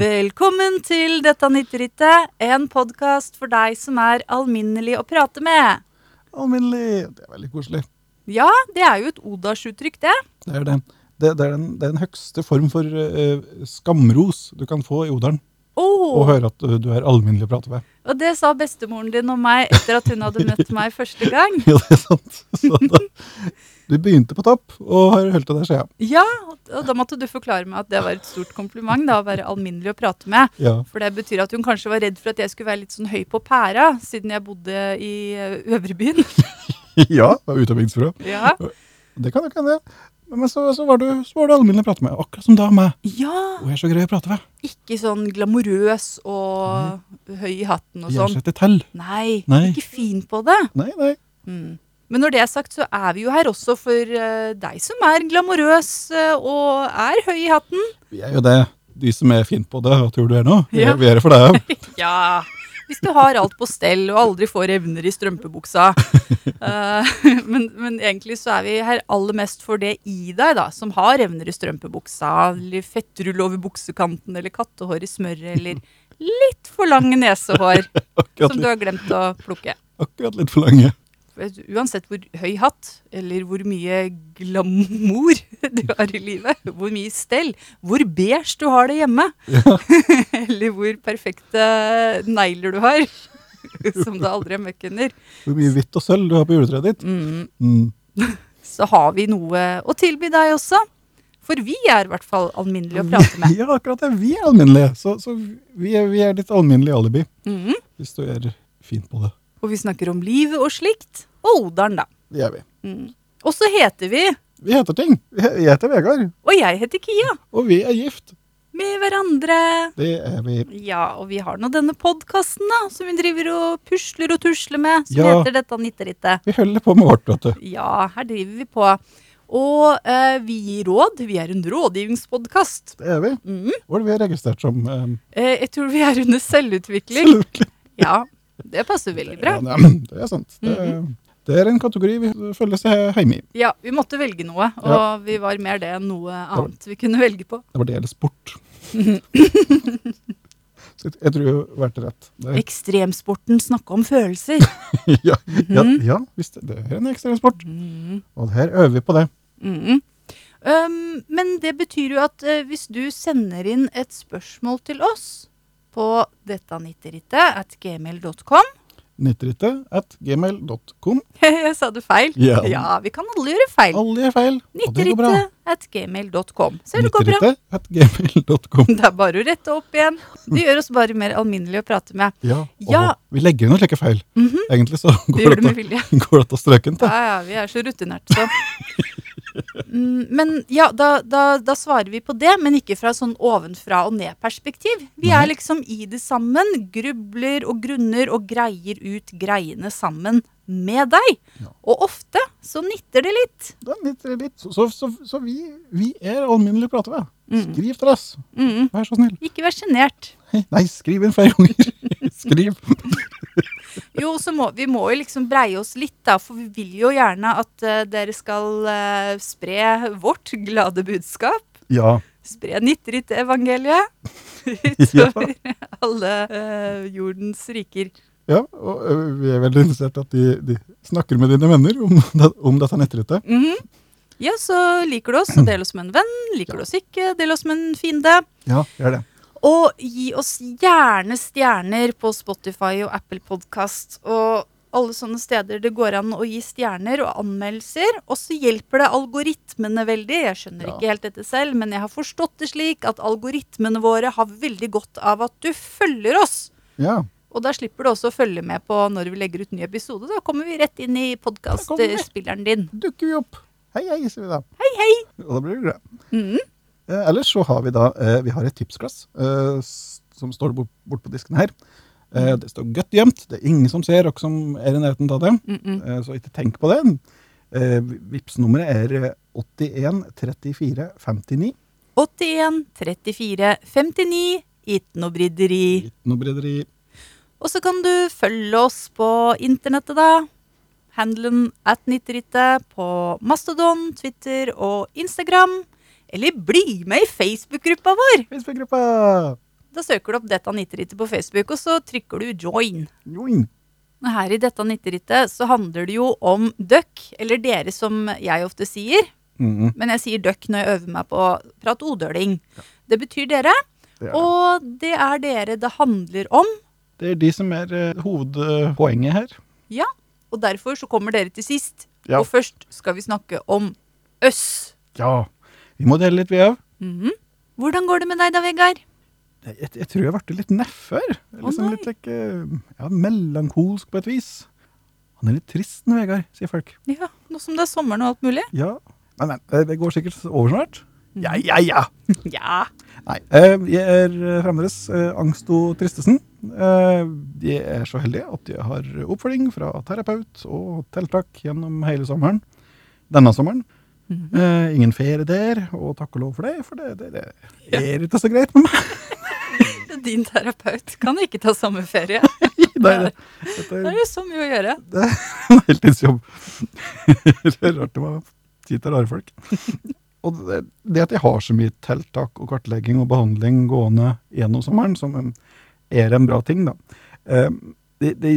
[0.00, 5.82] Velkommen til dette nytterittet, en podkast for deg som er alminnelig å prate med.
[6.32, 7.10] Alminnelig.
[7.18, 7.82] Det er veldig koselig.
[8.32, 10.14] Ja, det er jo et Odas-uttrykk, det.
[10.46, 10.78] Det er det.
[11.20, 15.02] Det, det, er den, det er den høgste form for uh, skamros du kan få
[15.04, 15.42] i odalen.
[15.76, 16.22] Oh.
[16.22, 17.84] Og høre at du, du er alminnelig å prate med.
[18.08, 21.60] Og det sa bestemoren din om meg etter at hun hadde møtt meg første gang.
[21.68, 22.40] Ja, det er sant.
[22.56, 23.04] Så da,
[23.90, 25.90] du begynte på topp og har holdt deg der siden.
[26.10, 26.24] Ja,
[26.70, 29.46] og da måtte du forklare meg at det var et stort kompliment, da, å være
[29.50, 30.48] alminnelig å prate med.
[30.62, 30.76] Ja.
[30.90, 33.10] For det betyr at hun kanskje var redd for at jeg skulle være litt sånn
[33.10, 36.22] høy på pæra, siden jeg bodde i eh, Øvrebyen.
[37.10, 38.12] ja, var utdanningsfrø.
[38.26, 38.54] Ja.
[39.20, 39.80] Det kan jo hende.
[40.30, 42.68] Men så, så, var du, så var du alminnelig å prate med, akkurat som da
[42.70, 42.92] meg.
[43.18, 43.32] ja.
[43.60, 44.44] Og jeg er så grei å prate med.
[44.62, 48.36] Ikke sånn glamorøs og høy i hatten og Gjør sånn.
[48.38, 48.76] seg til tell.
[48.94, 49.64] Nei, Nei.
[49.72, 50.60] ikke fin på det.
[50.78, 51.10] Nei, nei.
[51.50, 51.72] Mm.
[52.10, 54.98] Men når det er sagt, så er vi jo her også for eh, deg som
[55.06, 57.84] er glamorøs eh, og er høy i hatten.
[58.10, 58.58] Vi er jo det.
[59.00, 60.64] De som er fint på det, hva tror du er nå?
[60.74, 60.96] Vi Ja.
[60.98, 61.76] vi er det for deg.
[62.00, 62.42] Ja,
[62.90, 65.92] hvis du har alt på stell og aldri får evner i strømpebuksa.
[65.94, 67.10] uh,
[67.52, 70.90] men, men egentlig så er vi her aller mest for det i deg, da, som
[70.98, 75.78] har evner i strømpebuksa, eller fettrull over buksekanten, eller kattehår i smøret, eller
[76.20, 77.86] litt for lange nesehår
[78.42, 79.78] som du har glemt å plukke.
[80.02, 80.90] akkurat litt for lange.
[81.72, 84.00] Uansett hvor høy hatt, eller hvor mye
[84.36, 85.40] glamour
[85.78, 89.26] du har i livet, hvor mye stell, hvor beige du har det hjemme,
[90.44, 91.64] eller hvor perfekte
[92.28, 93.04] negler du har,
[94.04, 95.12] som det aldri er møkk under,
[95.46, 97.04] Hvor mye hvitt og sølv du har på juletreet ditt.
[97.04, 98.36] mm, Mm.
[98.64, 100.78] så har vi noe å tilby deg også.
[101.50, 103.56] For vi er i hvert fall alminnelige å prate med.
[103.58, 104.10] Ja, akkurat det.
[104.20, 104.92] Vi er alminnelige.
[105.00, 107.74] Så, så vi, er, vi er ditt alminnelige alibi, Mhm.
[107.98, 108.50] hvis du er
[108.84, 109.32] fint på det.
[109.64, 112.04] Og vi snakker om livet og slikt, og oderen, da.
[112.30, 112.62] Det er vi.
[112.88, 113.08] Mm.
[113.44, 114.24] Og så heter vi,
[114.62, 115.14] Vi heter ting.
[115.40, 118.34] Jeg heter Vegard, og jeg heter Kia, og vi er gift.
[118.80, 119.56] med hverandre.
[119.96, 120.58] Det er vi.
[120.86, 124.78] Ja, og vi har nå denne podkasten da, som vi driver og pusler og tusler
[124.80, 125.32] med, som Ja.
[125.42, 126.40] heter dette Nitterittet.
[126.46, 127.52] Vi holder på med vårt, vet du.
[127.72, 128.86] Ja, her driver vi på.
[129.50, 131.18] Og eh, vi gir råd.
[131.26, 132.96] Vi er en rådgivningspodkast.
[133.00, 133.30] Det er vi.
[133.44, 133.72] Mm.
[133.88, 134.76] Hvor er det vi er registrert som?
[134.86, 137.26] Um, Eh, jeg tror vi er under selvutvikling.
[137.26, 137.70] Selvutvikling.
[138.00, 138.24] Ja,
[138.64, 139.56] det passer veldig bra.
[139.58, 140.48] Ja, nei, men det er sant.
[140.62, 141.16] Det, Mhm.
[141.48, 143.42] Det er en kategori vi følger seg hjemme i.
[143.58, 145.16] Ja, vi måtte velge noe, og Ja.
[145.24, 147.62] vi var mer det enn noe annet vi kunne velge på.
[147.72, 148.56] Det var det eller sport.
[151.00, 152.26] Jeg, tror jeg valgte rett.
[152.44, 154.60] Det, Ekstremsporten snakke om følelser.
[155.24, 155.94] ja, ja, Mhm.
[156.04, 156.58] ja, visst.
[156.60, 157.62] Det er en ekstremsport.
[157.64, 158.18] Mm.
[158.36, 159.22] Og her øver vi på det.
[159.64, 160.02] Mm.
[160.60, 165.48] Um, men det betyr jo at uh, hvis du sender inn et spørsmål til oss
[165.96, 168.68] på dettanitterittet at gmail.com
[169.20, 171.18] Nitterittet at gmail.com.
[171.44, 172.32] Jeg sa det feil.
[172.40, 172.98] Ja.
[173.04, 173.96] vi kan alle gjøre feil.
[174.00, 175.32] Alle gjør feil, og det går bra.
[175.70, 176.78] At gmail.com.
[176.88, 177.50] Ser det går bra.
[177.76, 178.88] At gmail.com.
[178.96, 180.16] Det er bare å rette opp igjen.
[180.50, 182.32] Det gjør oss bare mer alminnelige å prate med.
[182.42, 183.02] Ja, og Ja.
[183.30, 184.22] vi legger inn noen slike feil.
[184.40, 184.64] Mhm.
[184.72, 187.06] Egentlig så går det det, til- går det til strøken til.
[187.12, 188.48] Ja, ja, vi er så rutinerte, så.
[189.86, 194.04] Mm, Men ja, da, da, da svarer vi på det, men ikke fra sånn ovenfra
[194.08, 195.06] og ned-perspektiv.
[195.20, 201.10] Vi er liksom i det sammen, grubler og grunner og greier ut greiene sammen med
[201.10, 201.30] deg.
[201.58, 201.72] Ja.
[201.90, 203.72] Og ofte så nytter det litt.
[203.82, 204.56] Da nitter det litt.
[204.60, 205.56] Så, så, så, så vi,
[205.90, 207.30] vi er alminnelige å prate med.
[207.50, 207.64] Mm.
[207.66, 208.26] Skriv til oss.
[208.54, 208.86] Mm.
[208.92, 209.34] Vær så snill.
[209.42, 210.32] Ikke vær sjenert.
[210.74, 211.90] Nei, skriv inn flere ganger.
[212.44, 212.78] Skriv.
[214.22, 217.12] Jo, så må vi må jo liksom breie oss litt, da, for vi vil jo
[217.14, 221.64] gjerne at uh, dere skal uh, spre vårt glade budskap.
[221.90, 222.18] Ja.
[222.46, 224.12] Spre Nitterit-evangeliet
[225.02, 225.54] utover
[226.00, 228.10] alle uh, jordens riker.
[228.50, 232.22] ja og vi er veldig interessert i at de, de snakker med dine venner om,
[232.70, 233.44] om dette nettrittet.
[233.44, 233.80] -hmm.
[234.40, 236.30] Ja, så liker du oss, så del oss med en venn.
[236.56, 238.38] Liker du oss ikke, del oss med en fiende.
[238.64, 239.24] Ja, gjør det.
[239.66, 244.66] Og gi oss gjerne stjerner på Spotify og Apple Podcast og
[244.96, 248.22] alle sånne steder det går an å gi stjerner og anmeldelser.
[248.26, 250.38] Og så hjelper det algoritmene veldig.
[250.48, 250.94] Jeg skjønner Ja.
[250.96, 254.90] ikke helt dette selv, men jeg har forstått det slik at algoritmene våre har veldig
[254.90, 256.70] godt av at du følger oss.
[256.98, 257.20] Ja.
[257.52, 260.26] Og da slipper du også å følge med på når vi legger ut ny episode.
[260.26, 262.88] Da kommer vi rett inn i podkastspilleren din.
[262.92, 263.56] dukker vi opp.
[263.94, 264.60] Hei, hei, sier vi da.
[264.78, 265.14] Hei, hei!
[265.46, 266.00] Og da blir det glad.
[266.32, 266.58] Mhm.
[267.10, 269.80] Eh, ellers så har vi da eh, vi har et tipsglass eh,
[270.40, 271.72] som står bort, bort på disken her.
[272.34, 273.44] Eh, det står godt gjemt.
[273.50, 275.54] Det er ingen som ser dere som er i nærheten av det.
[275.66, 277.00] Mm Eh, så ikke tenk på det.
[277.74, 277.98] Eh,
[278.32, 281.74] Vipps-nummeret er eh, 81 34 59.
[282.16, 284.62] 81 34 59.
[284.86, 285.84] Ikke noe bryderi.
[286.08, 286.78] Ikke noe bryderi.
[287.60, 289.28] Og så kan du følge oss på
[289.60, 290.46] internettet, da.
[291.18, 295.82] Handelen at Nitterittet på Mastodon, Twitter og Instagram.
[296.32, 298.44] Eller bli med i Facebook-gruppa vår!
[298.50, 299.00] Facebook-gruppa!
[299.90, 303.08] Da søker du opp Detta nitterittet på Facebook, og så trykker du join.
[303.26, 303.64] Join.
[304.22, 308.86] Her i Detta nitterittet så handler det jo om døkk, eller dere som jeg ofte
[308.86, 309.26] sier.
[309.60, 309.90] Mhm.
[309.98, 311.48] Men jeg sier døkk når jeg øver meg på å
[311.82, 312.54] prate odøling.
[313.10, 313.72] Det betyr dere,
[314.20, 314.34] Det det.
[314.38, 316.70] og det er dere det handler om.
[317.18, 319.50] Det er de som er uh, hovedpoenget her.
[319.92, 320.06] Ja,
[320.52, 322.06] og derfor så kommer dere til sist.
[322.28, 322.38] Ja.
[322.40, 323.90] Og først skal vi snakke om
[324.44, 324.94] øss.
[325.18, 325.44] Ja.
[326.00, 326.78] Vi må dele litt, vi òg.
[327.04, 327.36] Mhm.
[327.80, 328.98] Hvordan går det med deg da, Vegard?
[329.68, 331.34] Jeg, jeg, tror jeg ble litt nedfor.
[331.60, 332.36] Liksom oh, litt like,
[332.96, 334.48] ja, melankolsk på et vis.
[335.40, 336.94] Han er litt trist, nå, Vegard, sier folk.
[337.08, 338.64] Ja, Nå som det er sommeren og alt mulig.
[338.76, 338.94] Ja.
[339.40, 341.02] Men, men det- går sikkert over snart.
[341.04, 341.44] Mhm.
[341.44, 342.06] Ja, ja, ja.
[342.56, 342.80] Ja.
[343.28, 346.40] Nei, eh, jeg er eh, fremdeles Angst Angsto Tristesen.
[346.64, 347.28] Eh,
[347.60, 352.62] jeg er så heldig at jeg har oppfølging fra terapeut og tiltak gjennom hele sommeren.
[353.30, 353.84] Denne sommeren.
[354.30, 357.30] Eh, ingen ferie der, og takk og lov for det, for det, det,
[357.90, 359.10] det er ikke så greit med meg.
[360.26, 362.38] Din terapeut kan ikke ta samme ferie.
[363.00, 363.32] Nei, det,
[363.64, 364.94] dette Det er jo så mye å gjøre.
[365.14, 366.40] Det er en heltidsjobb.
[367.64, 368.40] det er rart det var
[368.90, 369.52] tid til rare folk.
[370.46, 374.84] Og det, det at jeg har så mye tiltak og kartlegging og behandling gående gjennom
[374.84, 375.54] sommeren, som en-
[376.10, 376.94] er en bra ting, da,
[377.46, 377.68] eh,
[378.20, 378.54] det, det,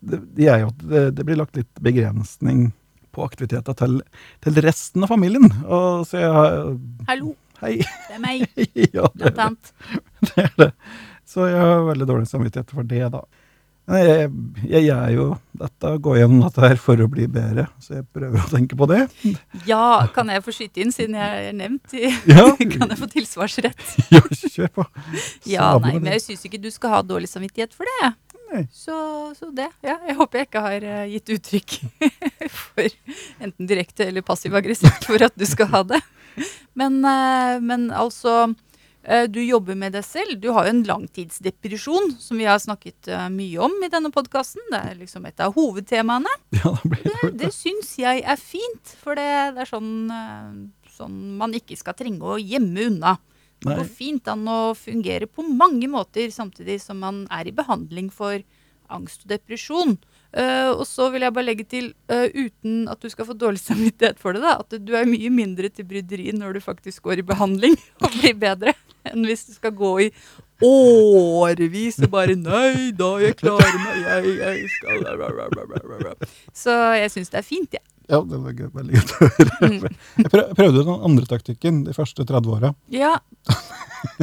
[0.00, 2.70] det, det er jo at det, det blir lagt litt begrensning
[3.14, 3.98] på aktiviteter til,
[4.44, 5.48] til resten av familien.
[5.66, 6.78] Og så jeg
[7.10, 7.76] Hallo, Hei.
[7.82, 8.46] det er meg.
[8.96, 9.74] ja, det, annet.
[10.30, 10.72] det er det.
[11.28, 13.24] Så jeg har veldig dårlig samvittighet for det, da.
[13.88, 14.30] Men Jeg,
[14.68, 15.26] jeg gjør jo
[15.56, 18.88] dette, går gjennom dette her for å bli bedre, så jeg prøver å tenke på
[18.90, 18.98] det.
[19.68, 21.94] Ja, kan jeg få skyte inn, siden jeg er nevnt?
[21.96, 23.86] I, Ja, kan jeg få tilsvarsrett?
[24.12, 24.84] ja kjør på.
[25.48, 28.12] Ja, nei, men jeg syns ikke du skal ha dårlig samvittighet for det.
[28.72, 28.94] Så,
[29.36, 29.68] så det.
[29.84, 31.74] Ja, jeg håper jeg ikke har eh, gitt uttrykk
[32.62, 32.86] for
[33.44, 36.00] enten direkte eller passiv-aggressivt for at du skal ha det.
[36.78, 38.54] Men, eh, men altså
[39.02, 40.38] eh, Du jobber med deg selv.
[40.40, 44.64] Du har jo en langtidsdepresjon, som vi har snakket mye om i denne podkasten.
[44.72, 46.32] Det er liksom et av hovedtemaene.
[46.62, 49.28] Ja, det Det, det syns jeg er fint, for det,
[49.58, 49.92] det er sånn,
[50.96, 53.18] sånn man ikke skal trenge å gjemme unna.
[53.58, 58.10] Det går fint an å fungere på mange måter samtidig som man er i behandling
[58.14, 58.38] for
[58.92, 59.96] angst og depresjon.
[60.28, 63.62] Uh, og så vil jeg bare legge til, uh, uten at du skal få dårlig
[63.62, 67.22] samvittighet for det, da, at du er mye mindre til bryderi når du faktisk går
[67.22, 68.76] i behandling og blir bedre,
[69.08, 70.08] enn hvis du skal gå i
[70.64, 76.16] årevis og bare Nei da, jeg klarer meg, jeg, jeg skal bla, bla, bla.
[76.56, 77.84] Så jeg syns det er fint, jeg.
[77.84, 79.56] Ja, det var gøy, veldig godt å høre.
[79.68, 79.96] Mm.
[80.22, 82.70] Jeg prøv- prøvde den andre taktikken de første 30 åra.
[82.94, 83.12] Ja,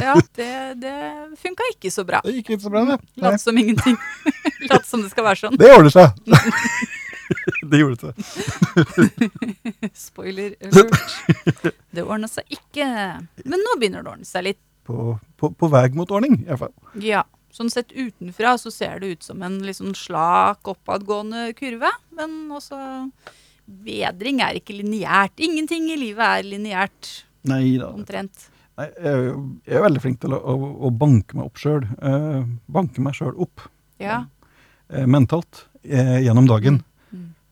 [0.00, 0.50] ja det,
[0.82, 0.94] det
[1.42, 2.18] funka ikke så bra.
[2.24, 2.98] Det gikk ikke så bra, det.
[3.14, 3.96] Nei, Lat som ingenting.
[4.72, 5.58] Lat som det skal være sånn.
[5.60, 6.08] det ordner seg.
[7.70, 9.90] det gjorde det.
[9.94, 11.16] Spoiler alert.
[11.90, 12.86] Det ordna seg ikke.
[13.46, 14.62] Men nå begynner det å ordne seg litt.
[14.86, 16.74] På, på, på vei mot ordning, i hvert fall.
[17.02, 17.24] Ja.
[17.56, 21.88] Sånn sett utenfra så ser det ut som en sånn slak, oppadgående kurve.
[22.14, 22.76] Men også
[23.66, 25.38] bedring er ikke lineært.
[25.42, 27.10] Ingenting i livet er lineært,
[27.46, 27.92] Nei da.
[27.94, 28.48] omtrent.
[28.76, 29.36] Nei, jeg,
[29.72, 30.56] er veldig flink til å, å,
[30.86, 31.86] å banke meg opp sjøl.
[31.96, 33.64] Eh, banke meg sjøl opp
[34.02, 34.24] Ja.
[34.92, 36.82] eh, mentalt eh, gjennom dagen.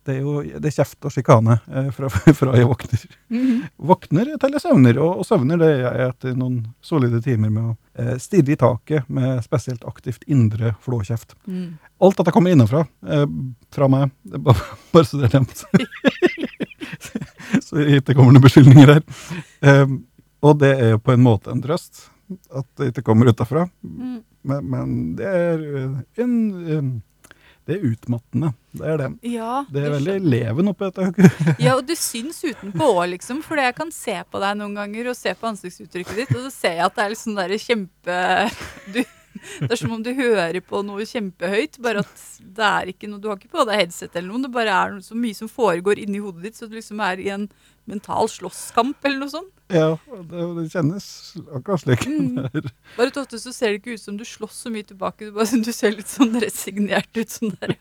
[0.04, 0.10] Mm.
[0.10, 2.08] Det er jo det er kjeft og sjikane eh, fra,
[2.38, 3.04] fra jeg våkner.
[3.28, 3.62] Mhm.
[3.76, 7.64] Våkner til jeg søvner, og, og søvner det gjør jeg etter noen solide timer med
[7.64, 11.34] å eh, stirre i taket med spesielt aktivt indre flåkjeft.
[11.46, 11.78] Mm.
[12.04, 13.26] Alt dette kommer innenfra, eh,
[13.74, 14.58] fra meg, bare,
[14.92, 15.64] bare så det er nevnt.
[17.64, 19.02] så ikke kommer noen beskyldninger her.
[19.64, 19.86] Eh,
[20.44, 22.10] og det er jo på en måte en trøst,
[22.52, 23.66] at det ikke kommer utafra.
[23.82, 24.22] Mm.
[24.44, 26.34] Men, men det er en, en
[26.68, 26.88] eh,
[27.64, 28.50] Det er utmattende.
[28.76, 29.06] Det er det.
[29.32, 31.30] Ja, Det er veldig leven oppi dette.
[31.62, 33.40] Ja, og du syns utenpå òg, liksom.
[33.46, 36.52] For jeg kan se på deg noen ganger og se på ansiktsuttrykket ditt, og så
[36.52, 38.18] ser jeg at det er litt sånn derre kjempe
[38.92, 39.00] du,
[39.60, 43.20] Det er som om du hører på noe kjempehøyt, bare at det er ikke noe
[43.22, 46.00] Du har ikke på deg headset eller noe, det bare er så mye som foregår
[46.02, 47.48] inni hodet ditt, så du liksom er i en
[47.84, 49.50] mental slåsskamp eller noe sånt.
[49.72, 49.90] Ja,
[50.30, 51.06] det, det kjennes
[51.56, 52.04] akkurat slik.
[52.08, 52.38] Mm.
[52.38, 54.86] Det er- Bare at ofte så ser det ikke ut som du slåss så mye
[54.88, 57.74] tilbake, du, bare, du ser litt sånn resignert ut, sånn der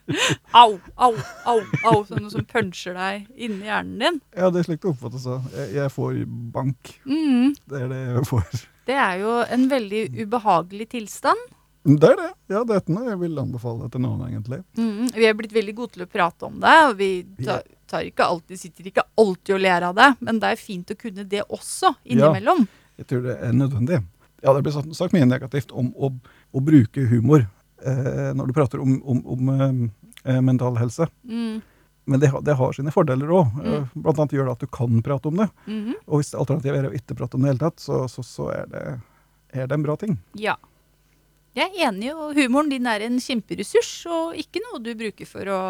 [0.52, 1.14] Au, au,
[1.48, 4.20] au, au, sånn noe som puncher deg inni hjernen din.
[4.36, 5.24] Ja, det er slik det oppfattes.
[5.28, 5.38] da.
[5.56, 6.20] Jeg, jeg får
[6.56, 6.94] bank.
[7.08, 7.54] Mm.
[7.72, 8.62] Det er det jeg får.
[8.84, 11.52] Det er jo en veldig ubehagelig tilstand.
[11.84, 12.30] Det er det.
[12.48, 14.62] Ja, det er noe jeg vil anbefale til noen, egentlig.
[14.80, 17.08] Mm, vi er blitt veldig gode til å prate om det, og vi
[17.44, 17.60] tar,
[17.90, 20.96] tar ikke alltid, sitter ikke alltid og ler av det, men det er fint å
[20.96, 22.64] kunne det også innimellom.
[22.96, 24.00] Jeg tror det er nødvendig.
[24.44, 26.10] Ja, det blir sagt, sagt mye negativt om å,
[26.52, 27.44] å bruke humor
[27.84, 29.54] eh, når du prater om, om, om
[30.24, 31.06] eh, mental helse.
[31.28, 31.60] Mm,
[32.06, 33.54] Men det, det har sine fordeler òg.
[33.64, 33.86] Mm.
[34.04, 35.46] Blant annet gjør det at du kan prate om det.
[35.68, 38.02] mhm, Og hvis alternativet er å ikke prate om det i det hele tatt, så,
[38.12, 38.84] så, så er, det,
[39.56, 40.18] er det en bra ting.
[40.36, 40.56] Ja.
[41.54, 45.50] Jeg er enig, og humoren din er en kjemperessurs, og ikke noe du bruker for
[45.54, 45.60] å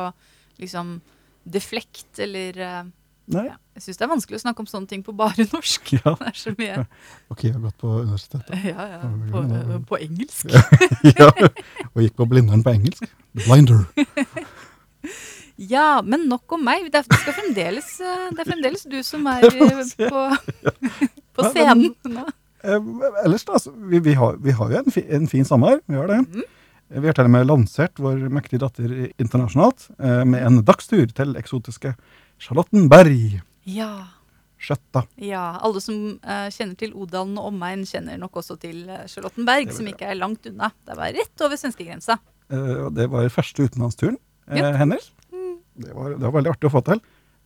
[0.61, 0.97] liksom
[1.45, 2.85] deflekt eller eh,
[3.35, 3.47] Nei?
[3.49, 3.57] ja.
[3.75, 5.93] Jeg syns det er vanskelig å snakke om sånne ting på bare norsk.
[5.99, 6.15] Ja.
[6.21, 6.77] Det er så mye
[7.33, 8.55] Ok, jeg har gått på universitetet.
[8.73, 9.01] Ja, ja.
[9.33, 9.43] På,
[9.91, 10.53] på engelsk.
[11.11, 11.29] ja,
[11.91, 13.09] og gikk på Blindern på engelsk.
[13.45, 13.85] Blinder.
[15.57, 16.89] Ja, men nok om meg.
[16.93, 20.25] Det er, det fremdeles, eh, det er fremdeles du som er eh, på,
[21.37, 22.25] på scenen nå.
[22.65, 22.91] Eh,
[23.25, 23.59] ellers da,
[23.93, 26.21] vi, vi, har, vi har jo en, fi, en fin sommer, vi har det.
[26.45, 28.91] Eh, Vi har til og med lansert vår mektige datter
[29.21, 31.95] internasjonalt eh, med en dagstur til eksotiske
[32.45, 33.41] Charlottenberg.
[33.67, 33.89] Ja.
[34.65, 35.03] Skjøtta.
[35.21, 35.59] ja.
[35.65, 39.89] Alle som eh, kjenner til Odalen og omegn, kjenner nok også til eh, Charlottenberg, som
[39.91, 40.71] ikke er langt unna.
[40.87, 42.17] Det var rett over svenskegrensa.
[42.53, 44.17] Eh, det var første utenlandsturen
[44.49, 45.11] eh, hennes.
[45.35, 45.59] Mm.
[45.85, 47.03] Det var, det var veldig artig å få til.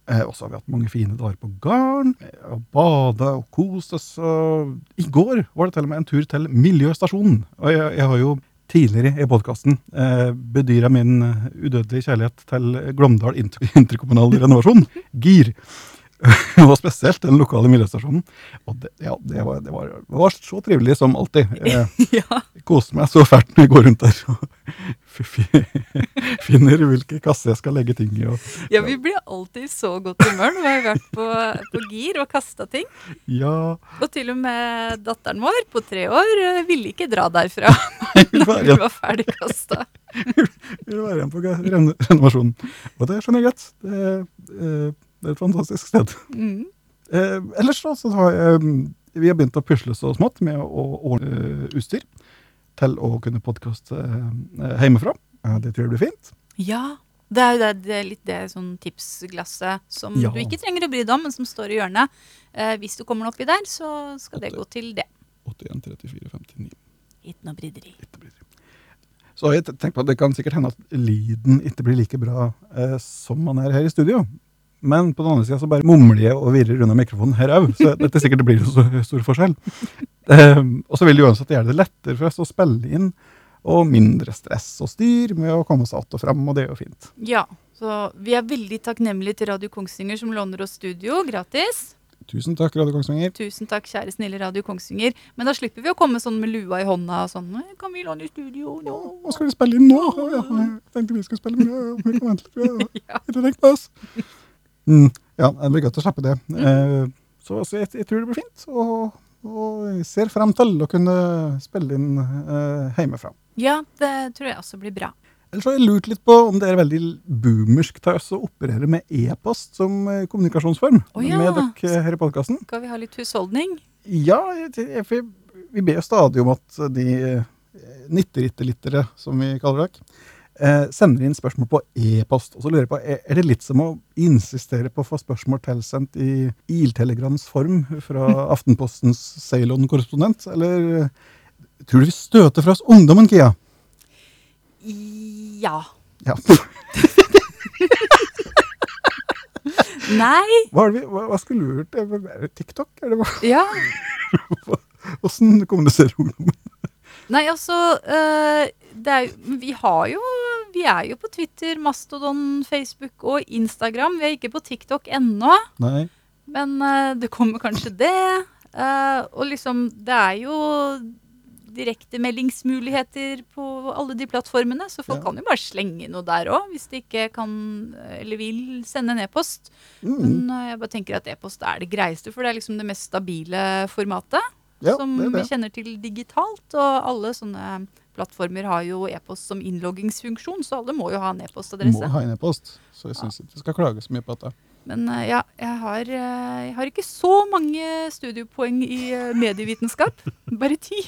[0.08, 3.48] Eh, og så har vi hatt mange fine dager på garn, eh, og bada og
[3.54, 4.10] kost oss.
[4.18, 7.42] I går var det til og med en tur til Miljøstasjonen.
[7.58, 8.38] Og jeg, jeg har jo
[8.68, 14.84] tidligere i podkasten eh, bedyra min eh, udødelige kjærlighet til Glåmdal interkommunal renovasjon,
[15.16, 15.54] GIR.
[16.66, 18.25] Og spesielt den lokale miljøstasjonen.
[18.66, 21.46] Og det, ja, det, var, det, var, det var så trivelig som alltid.
[21.68, 22.38] Eh, ja.
[22.56, 24.44] jeg koser meg så fælt når jeg går rundt der og
[26.46, 28.25] finner hvilke kasser jeg skal legge ting i.
[28.30, 31.26] Og, ja, vi blir alltid i så godt humør når vi har vært på,
[31.75, 32.87] på gir og kasta ting.
[33.40, 33.54] ja,
[33.98, 37.75] Og til og med datteren vår på tre år eh, ville ikke dra derfra
[38.38, 39.84] når vi var ferdig kasta.
[40.14, 42.54] Vi vil være igjen på renovasjonen.
[42.96, 43.68] Og det skjønner jeg godt.
[43.84, 44.08] Det,
[44.56, 44.88] eh,
[45.22, 46.12] det er et fantastisk sted.
[46.34, 46.66] Mm.
[47.10, 48.80] Eh, ellers da, så har jeg, mm,
[49.18, 50.84] vi har begynt å pusle så smått med å
[51.14, 52.04] ordne eh, utstyr
[52.78, 55.14] til å kunne podkaste eh, hjemmefra.
[55.44, 56.32] Eh, det tror jeg blir fint.
[56.60, 56.96] Ja.
[57.28, 60.30] Det er det, det er litt det sånn tipsglasset som Ja.
[60.32, 62.08] du ikke trenger å bry deg om, men som står i hjørnet.
[62.56, 65.04] Eh, hvis du kommer oppi der, så skal det gå til det.
[65.44, 66.70] 81, 34, 59.
[67.28, 67.92] Ikke noe bryderi.
[68.00, 68.32] ikke det.
[69.38, 72.48] Så jeg tenker på at det kan sikkert hende at lyden ikke blir like bra
[72.75, 74.25] eh, som man er her i studio.
[74.80, 77.73] Men på den andre sida så bare mumler jeg og virrer unna mikrofonen her òg,
[77.78, 79.56] så dette sikkert blir så stor forskjell.
[80.30, 83.11] Eh, og så vil det uansett gjøre det lettere for oss å spille inn,
[83.68, 86.68] og mindre stress og styr med å komme oss att og fram, og det er
[86.70, 87.11] jo fint.
[87.16, 87.44] Ja,
[87.78, 91.94] så vi er veldig takknemlige til Radio Kongsvinger som låner oss studio gratis.
[92.28, 93.30] Tusen takk, Radio Kongsvinger.
[93.32, 95.14] Tusen takk, kjære snille Radio Kongsvinger.
[95.35, 97.54] Men da slipper vi å komme sånn med lua i hånda og sånn.
[97.80, 98.97] Kan vi låne i studio nå?
[99.25, 100.02] Hva skal vi spille inn nå?
[100.35, 102.66] Ja, jeg tenkte vi skulle spille, inn, ja, vi kan vente
[103.49, 103.97] litt.
[104.20, 104.28] Ja.
[104.88, 106.35] Mm, ja, det blir godt å slippe det.
[106.57, 107.07] Eh,
[107.45, 109.16] så så jeg, jeg tror det blir fint, og,
[109.47, 111.14] og jeg ser frem til å kunne
[111.62, 113.33] spille inn eh, hjemmefra.
[113.61, 115.12] Ja, det tror jeg også blir bra.
[115.49, 118.88] Ellers har jeg lurt litt på om det er veldig boomersk til oss å operere
[118.90, 121.38] med e-post som eh, kommunikasjonsform Oh, ja.
[121.40, 122.61] med dere her i podkasten.
[122.66, 123.78] Skal vi ha litt husholdning?
[124.09, 124.42] Ja,
[125.09, 125.25] for
[125.73, 127.47] vi ber jo stadig om at de nytterittelittere,
[128.09, 130.04] nitterittelittere, som vi kaller dere,
[130.60, 132.56] eh, sender inn spørsmål på e-post.
[132.56, 133.88] Og så lurer jeg på, er, er det litt som å
[134.18, 136.48] insistere på å få spørsmål tilsendt i
[136.80, 140.48] iltelegrams form fra Aftenpostens Ceylon-korrespondent?
[140.54, 141.08] Eller eh,
[141.86, 143.52] tror du vi støter fra oss ungdommen, Kia?
[145.62, 145.82] Ja.
[146.26, 146.34] Ja.
[150.08, 150.58] Nei.
[150.72, 151.94] Hva, vi, hva, hva skulle du gjort?
[152.00, 152.90] Er det TikTok?
[153.02, 153.28] Er det hva?
[153.44, 153.64] Ja.
[155.20, 156.56] Hvordan kommuniserer ungdommen?
[157.28, 157.75] Nei, altså
[158.08, 158.70] eh,
[159.04, 159.28] er,
[159.61, 160.20] Vi har jo
[160.75, 164.18] Vi er jo på Twitter, Mastodon, Facebook og Instagram.
[164.20, 165.54] Vi er ikke på TikTok ennå,
[165.85, 166.06] Nei.
[166.49, 168.14] men eh, det kommer kanskje det.
[168.75, 170.58] Eh, og liksom Det er jo
[171.78, 175.25] direktemeldingsmuligheter på alle de plattformene, så folk Ja.
[175.28, 179.20] kan jo bare slenge noe der òg, hvis de ikke kan eller vil sende en
[179.20, 179.70] e-post.
[180.02, 180.18] Mm.
[180.47, 183.06] Men jeg bare tenker at e-post er det greieste, for det er liksom det mest
[183.12, 184.42] stabile formatet.
[184.85, 185.40] Ja, som det det.
[185.40, 186.66] vi kjenner til digitalt.
[186.75, 187.87] Og alle sånne
[188.18, 192.11] plattformer har jo e-post som innloggingsfunksjon, så alle må jo ha en e-postadresse.
[192.11, 194.54] ha en e-post, så jeg syns ikke vi skal klage så mye på dette.
[194.88, 200.25] Men eh, ja, jeg har, eh, jeg har ikke så mange studiepoeng i eh, medievitenskap.
[200.62, 201.02] Bare ti.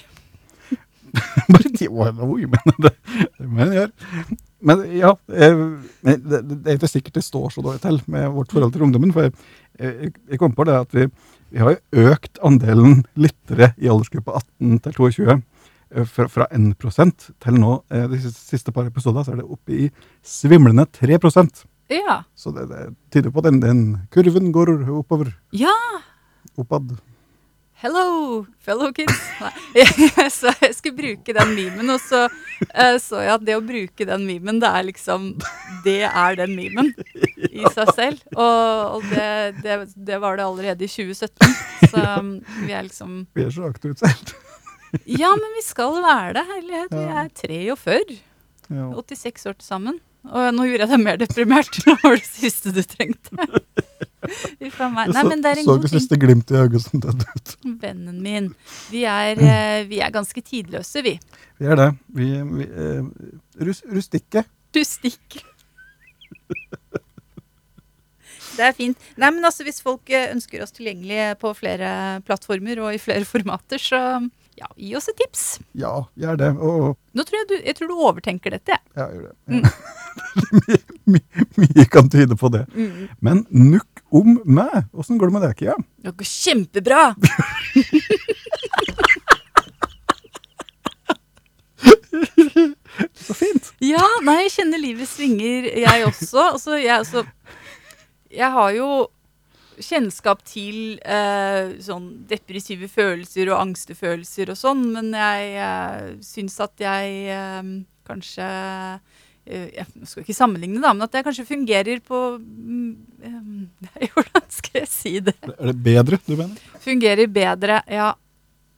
[1.55, 2.95] Bare ti oi, men det,
[3.39, 3.91] det må en gjøre.
[4.61, 8.53] Men ja, det, det det er ikke sikkert det står så dårlig til med vårt
[8.53, 9.15] forhold til ungdommen.
[9.17, 9.33] For jeg,
[9.81, 11.07] jeg, jeg kom på det at vi,
[11.51, 16.75] vi har jo økt andelen lyttere i aldersgruppa 18 til 22 eh, fra, fra 1
[17.43, 19.91] til nå, eh, de siste- siste par episodene, så er det oppe i
[20.23, 22.21] svimlende 3% Ja.
[22.39, 23.81] Så det, det tyder på at den, den
[24.15, 25.33] kurven går oppover.
[25.53, 25.75] ja.
[26.59, 26.97] Oppad.
[27.81, 29.17] Hello, fellow kids.
[30.35, 32.27] Så jeg skulle bruke den memen, og så
[32.75, 35.31] eh, så jeg at det å bruke den memen, det er liksom
[35.87, 36.91] Det er den memen
[37.49, 38.21] i seg selv.
[38.37, 41.57] Og, og det, det, det var det allerede i 2017.
[41.89, 42.35] Så um,
[42.67, 44.35] vi er liksom Vi er så akterutseilt.
[45.09, 46.93] Ja, men vi skal være det, herlighet.
[46.93, 47.33] Vi er
[47.81, 48.21] 43.
[48.77, 48.93] Ja.
[48.93, 50.01] 86 år til sammen.
[50.29, 51.79] Og nå gjorde jeg deg mer deprimert.
[51.87, 53.49] Nå var det siste du trengte.
[54.61, 55.13] Uff a meg.
[55.15, 56.03] Nei, så, men det er en så god det ting.
[56.03, 57.55] siste glimt i øyet som døde ut.
[57.81, 58.51] Vennen min.
[58.93, 61.15] Vi er, eh, vi er ganske tidløse, vi.
[61.61, 61.89] Vi er det.
[62.19, 63.07] Vi, vi eh,
[63.65, 64.45] rus, rustikke.
[64.75, 64.83] Du.
[68.51, 68.99] Det er fint.
[69.17, 73.25] Nei, men altså, Hvis folk eh, ønsker oss tilgjengelig på flere plattformer og i flere
[73.25, 74.01] formater, så
[74.61, 75.45] ja, gi oss et tips.
[75.79, 76.51] Ja, gjør det.
[76.61, 78.77] Og Nå tror jeg du, jeg tror du overtenker dette.
[78.77, 78.83] jeg.
[79.01, 79.37] ja, gjør det.
[79.49, 79.65] Mm.
[80.61, 80.81] mye,
[81.15, 82.67] mye, mye kan tyde på det.
[83.25, 84.85] Men nukk om meg.
[84.93, 85.77] Åssen går det med deg, Kia?
[86.05, 87.03] Det går kjempebra!
[93.15, 93.73] Så fint.
[93.85, 96.51] Ja, nei, jeg kjenner livet svinger, jeg også.
[96.53, 97.25] Altså, jeg, altså,
[98.35, 98.89] jeg har jo
[99.85, 106.85] kjennskap til eh, sånn depressive følelser og angstefølelser og sånn, men jeg eh, syns at
[106.85, 107.71] jeg eh,
[108.11, 108.47] kanskje
[109.47, 112.91] eh, Jeg skal ikke sammenligne, da, men at jeg kanskje fungerer på mm,
[114.01, 115.37] eh, hvordan skal jeg si det?
[115.57, 116.59] Er det bedre, du mener?
[116.85, 118.13] Fungerer bedre, ja.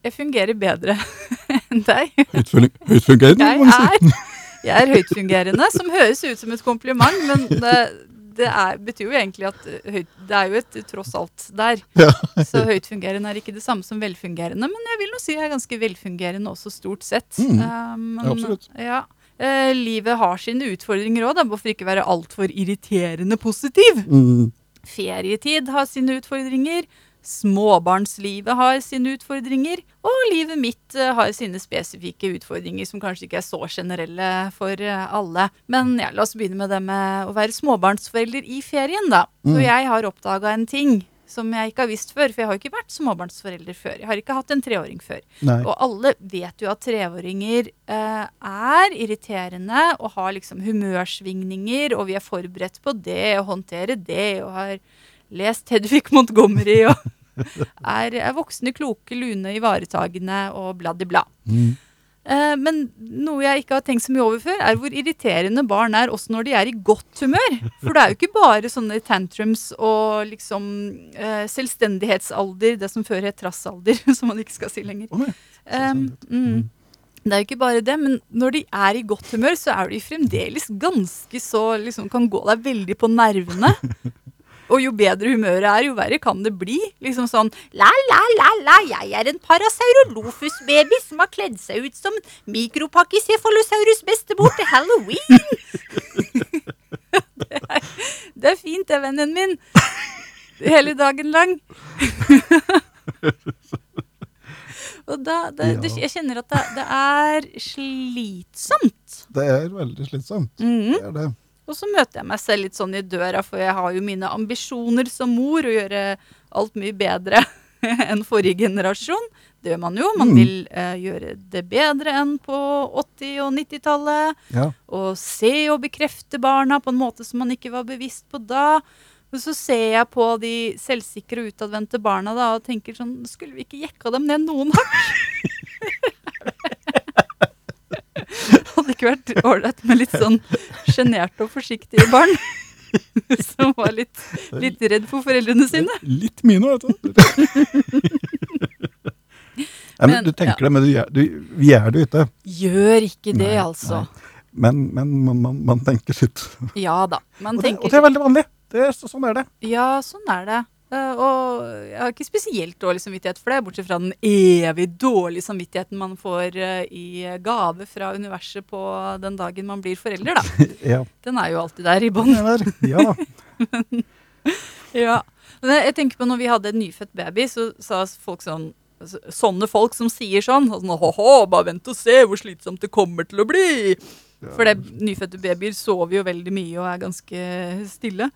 [0.02, 0.96] Jeg fungerer bedre
[1.70, 2.14] enn deg.
[2.34, 4.14] Høytfungerende, må man si.
[4.66, 7.76] jeg er høytfungerende, som høres ut som et kompliment, men det,
[8.36, 11.82] det er, betyr jo egentlig at eh, høyt, det er jo et tross alt der.
[12.02, 12.10] Ja.
[12.48, 15.52] Så høytfungerende er ikke det samme som velfungerende, men jeg vil nå si jeg er
[15.52, 17.30] ganske velfungerende også, stort sett.
[17.38, 17.60] Mm.
[17.60, 18.68] Um, Ja, absolutt.
[18.78, 19.02] Ja.
[19.42, 24.02] Uh, livet har sine utfordringer òg, hvorfor ikke være altfor irriterende positiv?
[24.06, 24.50] Mm.
[24.88, 26.88] Ferietid har sine utfordringer.
[27.22, 29.82] Småbarnslivet har sine utfordringer.
[30.02, 34.74] Og livet mitt eh, har sine spesifikke utfordringer som kanskje ikke er så generelle for
[34.82, 35.48] eh, alle.
[35.70, 39.28] Men ja, la oss begynne med det med å være småbarnsforelder i ferien, da.
[39.46, 39.54] Mm.
[39.54, 41.00] For jeg har oppdaga en ting
[41.32, 42.32] som jeg ikke har visst før.
[42.32, 43.94] For jeg har ikke vært småbarnsforelder før.
[44.00, 45.22] Jeg har ikke hatt en treåring før.
[45.46, 45.60] Nei.
[45.62, 52.18] Og alle vet jo at treåringer eh, er irriterende og har liksom humørsvingninger, og vi
[52.18, 54.76] er forberedt på det og håndterer det, og har
[55.32, 57.08] lest Hedvig Montgomery og
[57.40, 61.24] er, er voksne, kloke, lune, ivaretagende og bladdi-bla.
[61.48, 61.72] Mm.
[62.22, 65.96] Eh, men noe jeg ikke har tenkt så mye over før, er hvor irriterende barn
[65.98, 67.56] er også når de er i godt humør.
[67.80, 70.68] For det er jo ikke bare sånne tantrums og liksom
[71.16, 75.10] eh, selvstendighetsalder, det som før het trassalder, som man ikke skal si lenger.
[75.10, 75.26] Oh,
[75.66, 76.62] mm.
[77.22, 79.90] Det er jo ikke bare det, men når de er i godt humør, så er
[79.90, 83.74] de fremdeles ganske så liksom Kan gå deg veldig på nervene.
[84.72, 86.78] Og jo bedre humøret er, jo verre kan det bli.
[87.04, 91.96] Liksom sånn La, la, la, la, jeg er en parasaurolophus-baby som har kledd seg ut
[91.98, 92.16] som
[92.54, 95.42] mikropakkisefalosaurus bestemor til halloween.
[97.42, 97.90] det, er,
[98.34, 99.58] det er fint, det, vennen min.
[100.62, 101.56] Hele dagen lang.
[105.10, 105.88] Og da, det, Ja.
[106.04, 109.16] jeg kjenner at det, det er slitsomt.
[109.34, 110.52] Det er veldig slitsomt.
[110.62, 110.92] Mhm.
[110.94, 111.28] Det er det.
[111.68, 114.28] Og så møter jeg meg selv litt sånn i døra, for jeg har jo mine
[114.34, 116.16] ambisjoner som mor å gjøre
[116.58, 117.38] alt mye bedre
[118.10, 119.28] enn forrige generasjon.
[119.62, 120.08] Det gjør man jo.
[120.18, 120.34] Man Mm.
[120.40, 122.58] vil eh, gjøre det bedre enn på
[122.98, 124.34] 80- og 90-tallet.
[124.56, 124.66] Ja.
[124.90, 128.80] Og se og bekrefte barna på en måte som man ikke var bevisst på da.
[129.32, 133.54] Og så ser jeg på de selvsikre og utadvendte barna da, og tenker sånn Skulle
[133.56, 134.98] vi ikke jekka dem ned noen hakk?
[138.76, 140.38] Hadde ikke vært ålreit med litt sånn
[140.88, 142.32] sjenerte og forsiktige barn?
[143.52, 144.18] Som var litt,
[144.60, 145.94] litt redd for foreldrene sine?
[146.04, 146.92] Litt mine, vet du.
[150.02, 150.66] Nei, men, Men, du tenker ja.
[150.66, 151.22] det, men du, du,
[151.60, 152.22] vi gjør det jo ikke.
[152.58, 154.02] Gjør ikke det, Nei, altså.
[154.52, 156.42] Men, men man, man, man tenker sitt.
[156.76, 157.20] Ja da.
[157.44, 158.44] Man Og det, og det er veldig vanlig.
[158.72, 159.44] Det er, så- sånn er det.
[159.68, 160.60] Ja, sånn er det.
[160.92, 165.46] Eh, og jeg har ikke spesielt dårlig samvittighet for det, bortsett fra den evig dårlige
[165.46, 167.06] samvittigheten man får eh, i
[167.40, 168.82] gave fra universet på
[169.22, 170.68] den dagen man blir forelder, da.
[170.92, 172.34] Ja, Den er jo alltid der i bånn.
[172.84, 173.16] ja da.
[174.92, 175.22] Ja.
[175.62, 178.72] Men jeg, tenker på når vi hadde en nyfødt baby, så sa folk sånn
[179.34, 183.26] Sånne folk som sier sånn, sånn Hå-hå, bare vent og se hvor slitsomt det kommer
[183.26, 183.96] til å bli.
[184.44, 187.40] For det, nyfødte babyer sover jo veldig mye og er ganske
[187.90, 188.28] stille.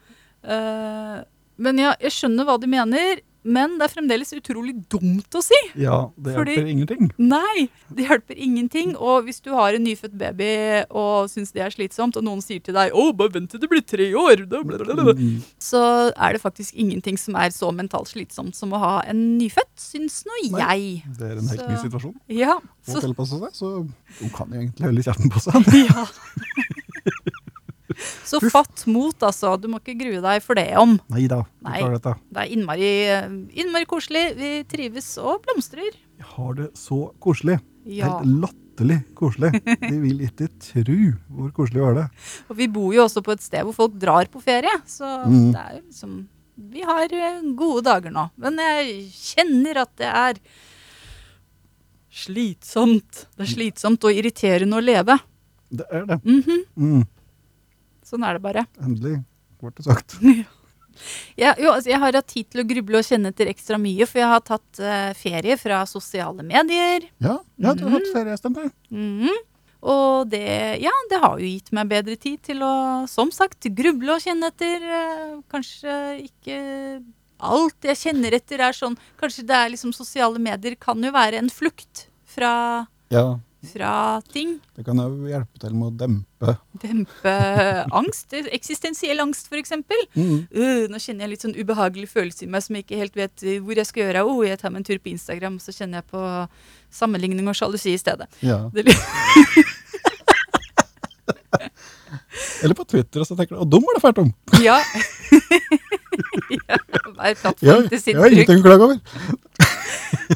[0.42, 1.20] Eh,
[1.58, 5.54] men ja, jeg skjønner hva de mener, men det er fremdeles utrolig dumt å si.
[5.78, 7.10] Ja, det Fordi- hjelper ingenting.
[7.16, 8.96] Nei, det hjelper ingenting.
[8.98, 12.58] Og hvis du har en nyfødt baby og syns det er slitsomt, og noen sier
[12.60, 15.42] til deg 'Å, bare vent til det blir tre år', da, bla, bla, bla, Mm.
[15.60, 19.76] så er det faktisk ingenting som er så mentalt slitsomt som å ha en nyfødt,
[19.78, 21.04] syns nå jeg.
[21.16, 22.14] Det er en helt Så- ny situasjon.
[22.28, 23.88] Ja, så, tilpasse seg, så
[24.18, 25.54] hun kan jo egentlig holde kjeften på seg.
[25.86, 26.06] ja.
[28.26, 29.54] Så fatt mot, altså.
[29.60, 30.96] Du må ikke grue deg for det om.
[31.14, 31.80] Nei da, vi Nei.
[31.94, 32.14] dette.
[32.34, 32.90] Det er innmari,
[33.62, 34.24] innmari koselig.
[34.38, 35.94] Vi trives og blomstrer.
[36.16, 37.60] Vi har det så koselig.
[37.86, 38.16] Ja.
[38.18, 39.52] Helt latterlig koselig.
[39.90, 40.96] De vil ikke tru
[41.30, 42.06] hvor koselig vi har det.
[42.50, 45.52] Og vi bor jo også på et sted hvor folk drar på ferie, så Mm.
[45.54, 46.16] det er liksom
[46.58, 48.30] Vi har eh, gode dager nå.
[48.40, 50.38] Men jeg kjenner at det er
[52.10, 53.26] slitsomt.
[53.36, 55.18] Det er slitsomt og irriterende å leve.
[55.70, 56.20] Det er det.
[56.24, 57.06] Mhm, Mm,
[58.06, 58.66] Sånn er det bare.
[58.82, 59.18] endelig
[59.60, 60.18] ble det sagt.
[61.36, 64.06] Ja, jo, altså, jeg har hatt tid til å gruble og kjenne etter ekstra mye,
[64.08, 67.04] for jeg har tatt uh, ferie fra sosiale medier.
[67.20, 68.78] Ja, ja du har hatt ferie stemmer du.
[68.96, 69.42] Mhm.
[69.86, 70.40] Og det,
[70.80, 74.48] ja, det har jo gitt meg bedre tid til å, som sagt, gruble og kjenne
[74.48, 74.88] etter.
[74.88, 75.92] Uh, Kanskje
[76.24, 76.58] ikke
[77.36, 81.36] alt jeg kjenner etter er sånn Kanskje det er liksom sosiale medier kan jo være
[81.42, 84.60] en flukt fra, Ja, fra ting.
[84.76, 86.52] det kan jo hjelpe til med å dempe.
[86.82, 87.32] Dempe
[87.96, 88.34] angst.
[88.54, 89.72] Eksistensiell angst, f.eks.
[90.14, 90.46] Mm.
[90.54, 93.46] Uh, nå kjenner jeg litt sånn ubehagelig følelse i meg som jeg ikke helt vet
[93.64, 94.26] hvor jeg skal gjøre.
[94.28, 96.22] Oh, jeg tar meg en tur på Instagram, så kjenner jeg på
[96.94, 98.28] sammenligning og sjalusi i stedet.
[98.44, 98.60] Ja.
[101.56, 101.70] Er
[102.64, 104.32] Eller på Twitter, og så tenker du 'Å, dum var det fælt om'.
[104.66, 104.76] ja.
[106.52, 106.76] ja.
[107.16, 108.32] Hver plattform Ja, til jeg sitt har bruk.
[108.32, 108.98] ingenting å klage over.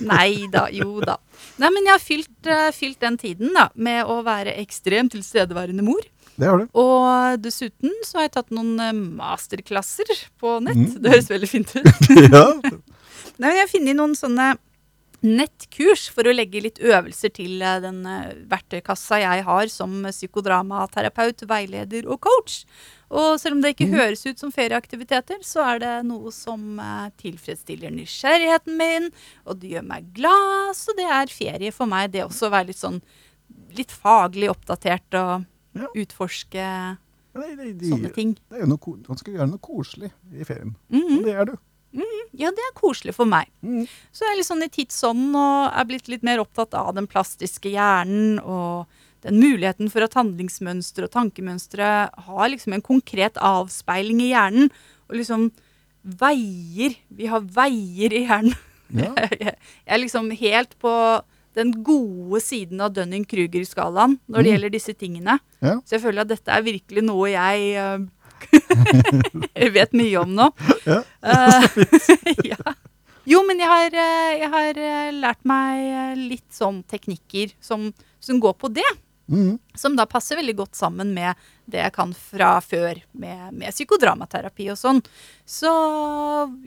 [0.06, 1.16] Nei da, jo da.
[1.60, 5.84] Nei, men jeg har fylt, uh, fylt den tiden da, med å være ekstremt tilstedeværende
[5.84, 6.00] mor.
[6.40, 6.70] Det har du.
[6.80, 10.08] Og dessuten så har jeg tatt noen eh, masterklasser
[10.40, 10.78] på nett.
[10.78, 11.02] Mm.
[11.04, 11.90] Det høres veldig fint ut.
[12.32, 12.46] ja.
[12.64, 14.46] Nei, men jeg har funnet noen sånne
[15.26, 21.44] nettkurs for å legge litt øvelser til eh, den eh, verktøykassa jeg har som psykodramaterapeut,
[21.50, 22.62] veileder og coach.
[23.10, 23.96] Og selv om det ikke mm.
[23.98, 29.10] høres ut som ferieaktiviteter, så er det noe som eh, tilfredsstiller nysgjerrigheten min,
[29.44, 32.12] og det gjør meg glad, så det er ferie for meg.
[32.14, 33.00] Det også å være litt sånn
[33.76, 35.86] litt faglig oppdatert og Ja.
[35.94, 38.32] utforske ja, det, det, det, sånne ting.
[38.50, 40.72] det er jo noe, man skal gjøre noe koselig i ferien.
[40.90, 41.18] Mhm.
[41.18, 41.52] Og det er du.
[41.92, 43.48] Ja, det er koselig for meg.
[43.66, 43.82] Mm.
[44.14, 47.08] Så jeg er litt sånn i tidsånden og er blitt litt mer opptatt av den
[47.10, 48.86] plastiske hjernen og
[49.26, 51.88] den muligheten for at handlingsmønstre og tankemønstre
[52.28, 54.70] har liksom en konkret avspeiling i hjernen.
[55.10, 55.50] Og liksom
[56.04, 58.54] veier Vi har veier i hjernen.
[58.96, 59.10] Ja.
[59.40, 60.92] Jeg er liksom helt på
[61.58, 64.54] den gode siden av Dunning-Kruger-skalaen når det Mm.
[64.54, 65.34] gjelder disse tingene.
[65.60, 65.74] Ja.
[65.84, 67.74] Så jeg føler at dette er virkelig noe jeg
[69.54, 70.48] eh, vet mye om nå.
[70.86, 71.66] Ja, Eh,
[72.52, 72.74] ja.
[73.28, 78.40] Jo, men jeg har, eh, jeg har eh, lært meg litt sånn teknikker som, som
[78.42, 78.88] går på det.
[79.30, 79.58] Mm.
[79.78, 81.38] Som da passer veldig godt sammen med
[81.72, 85.00] det jeg kan fra før, med, med psykodramaterapi og sånn.
[85.50, 85.70] Så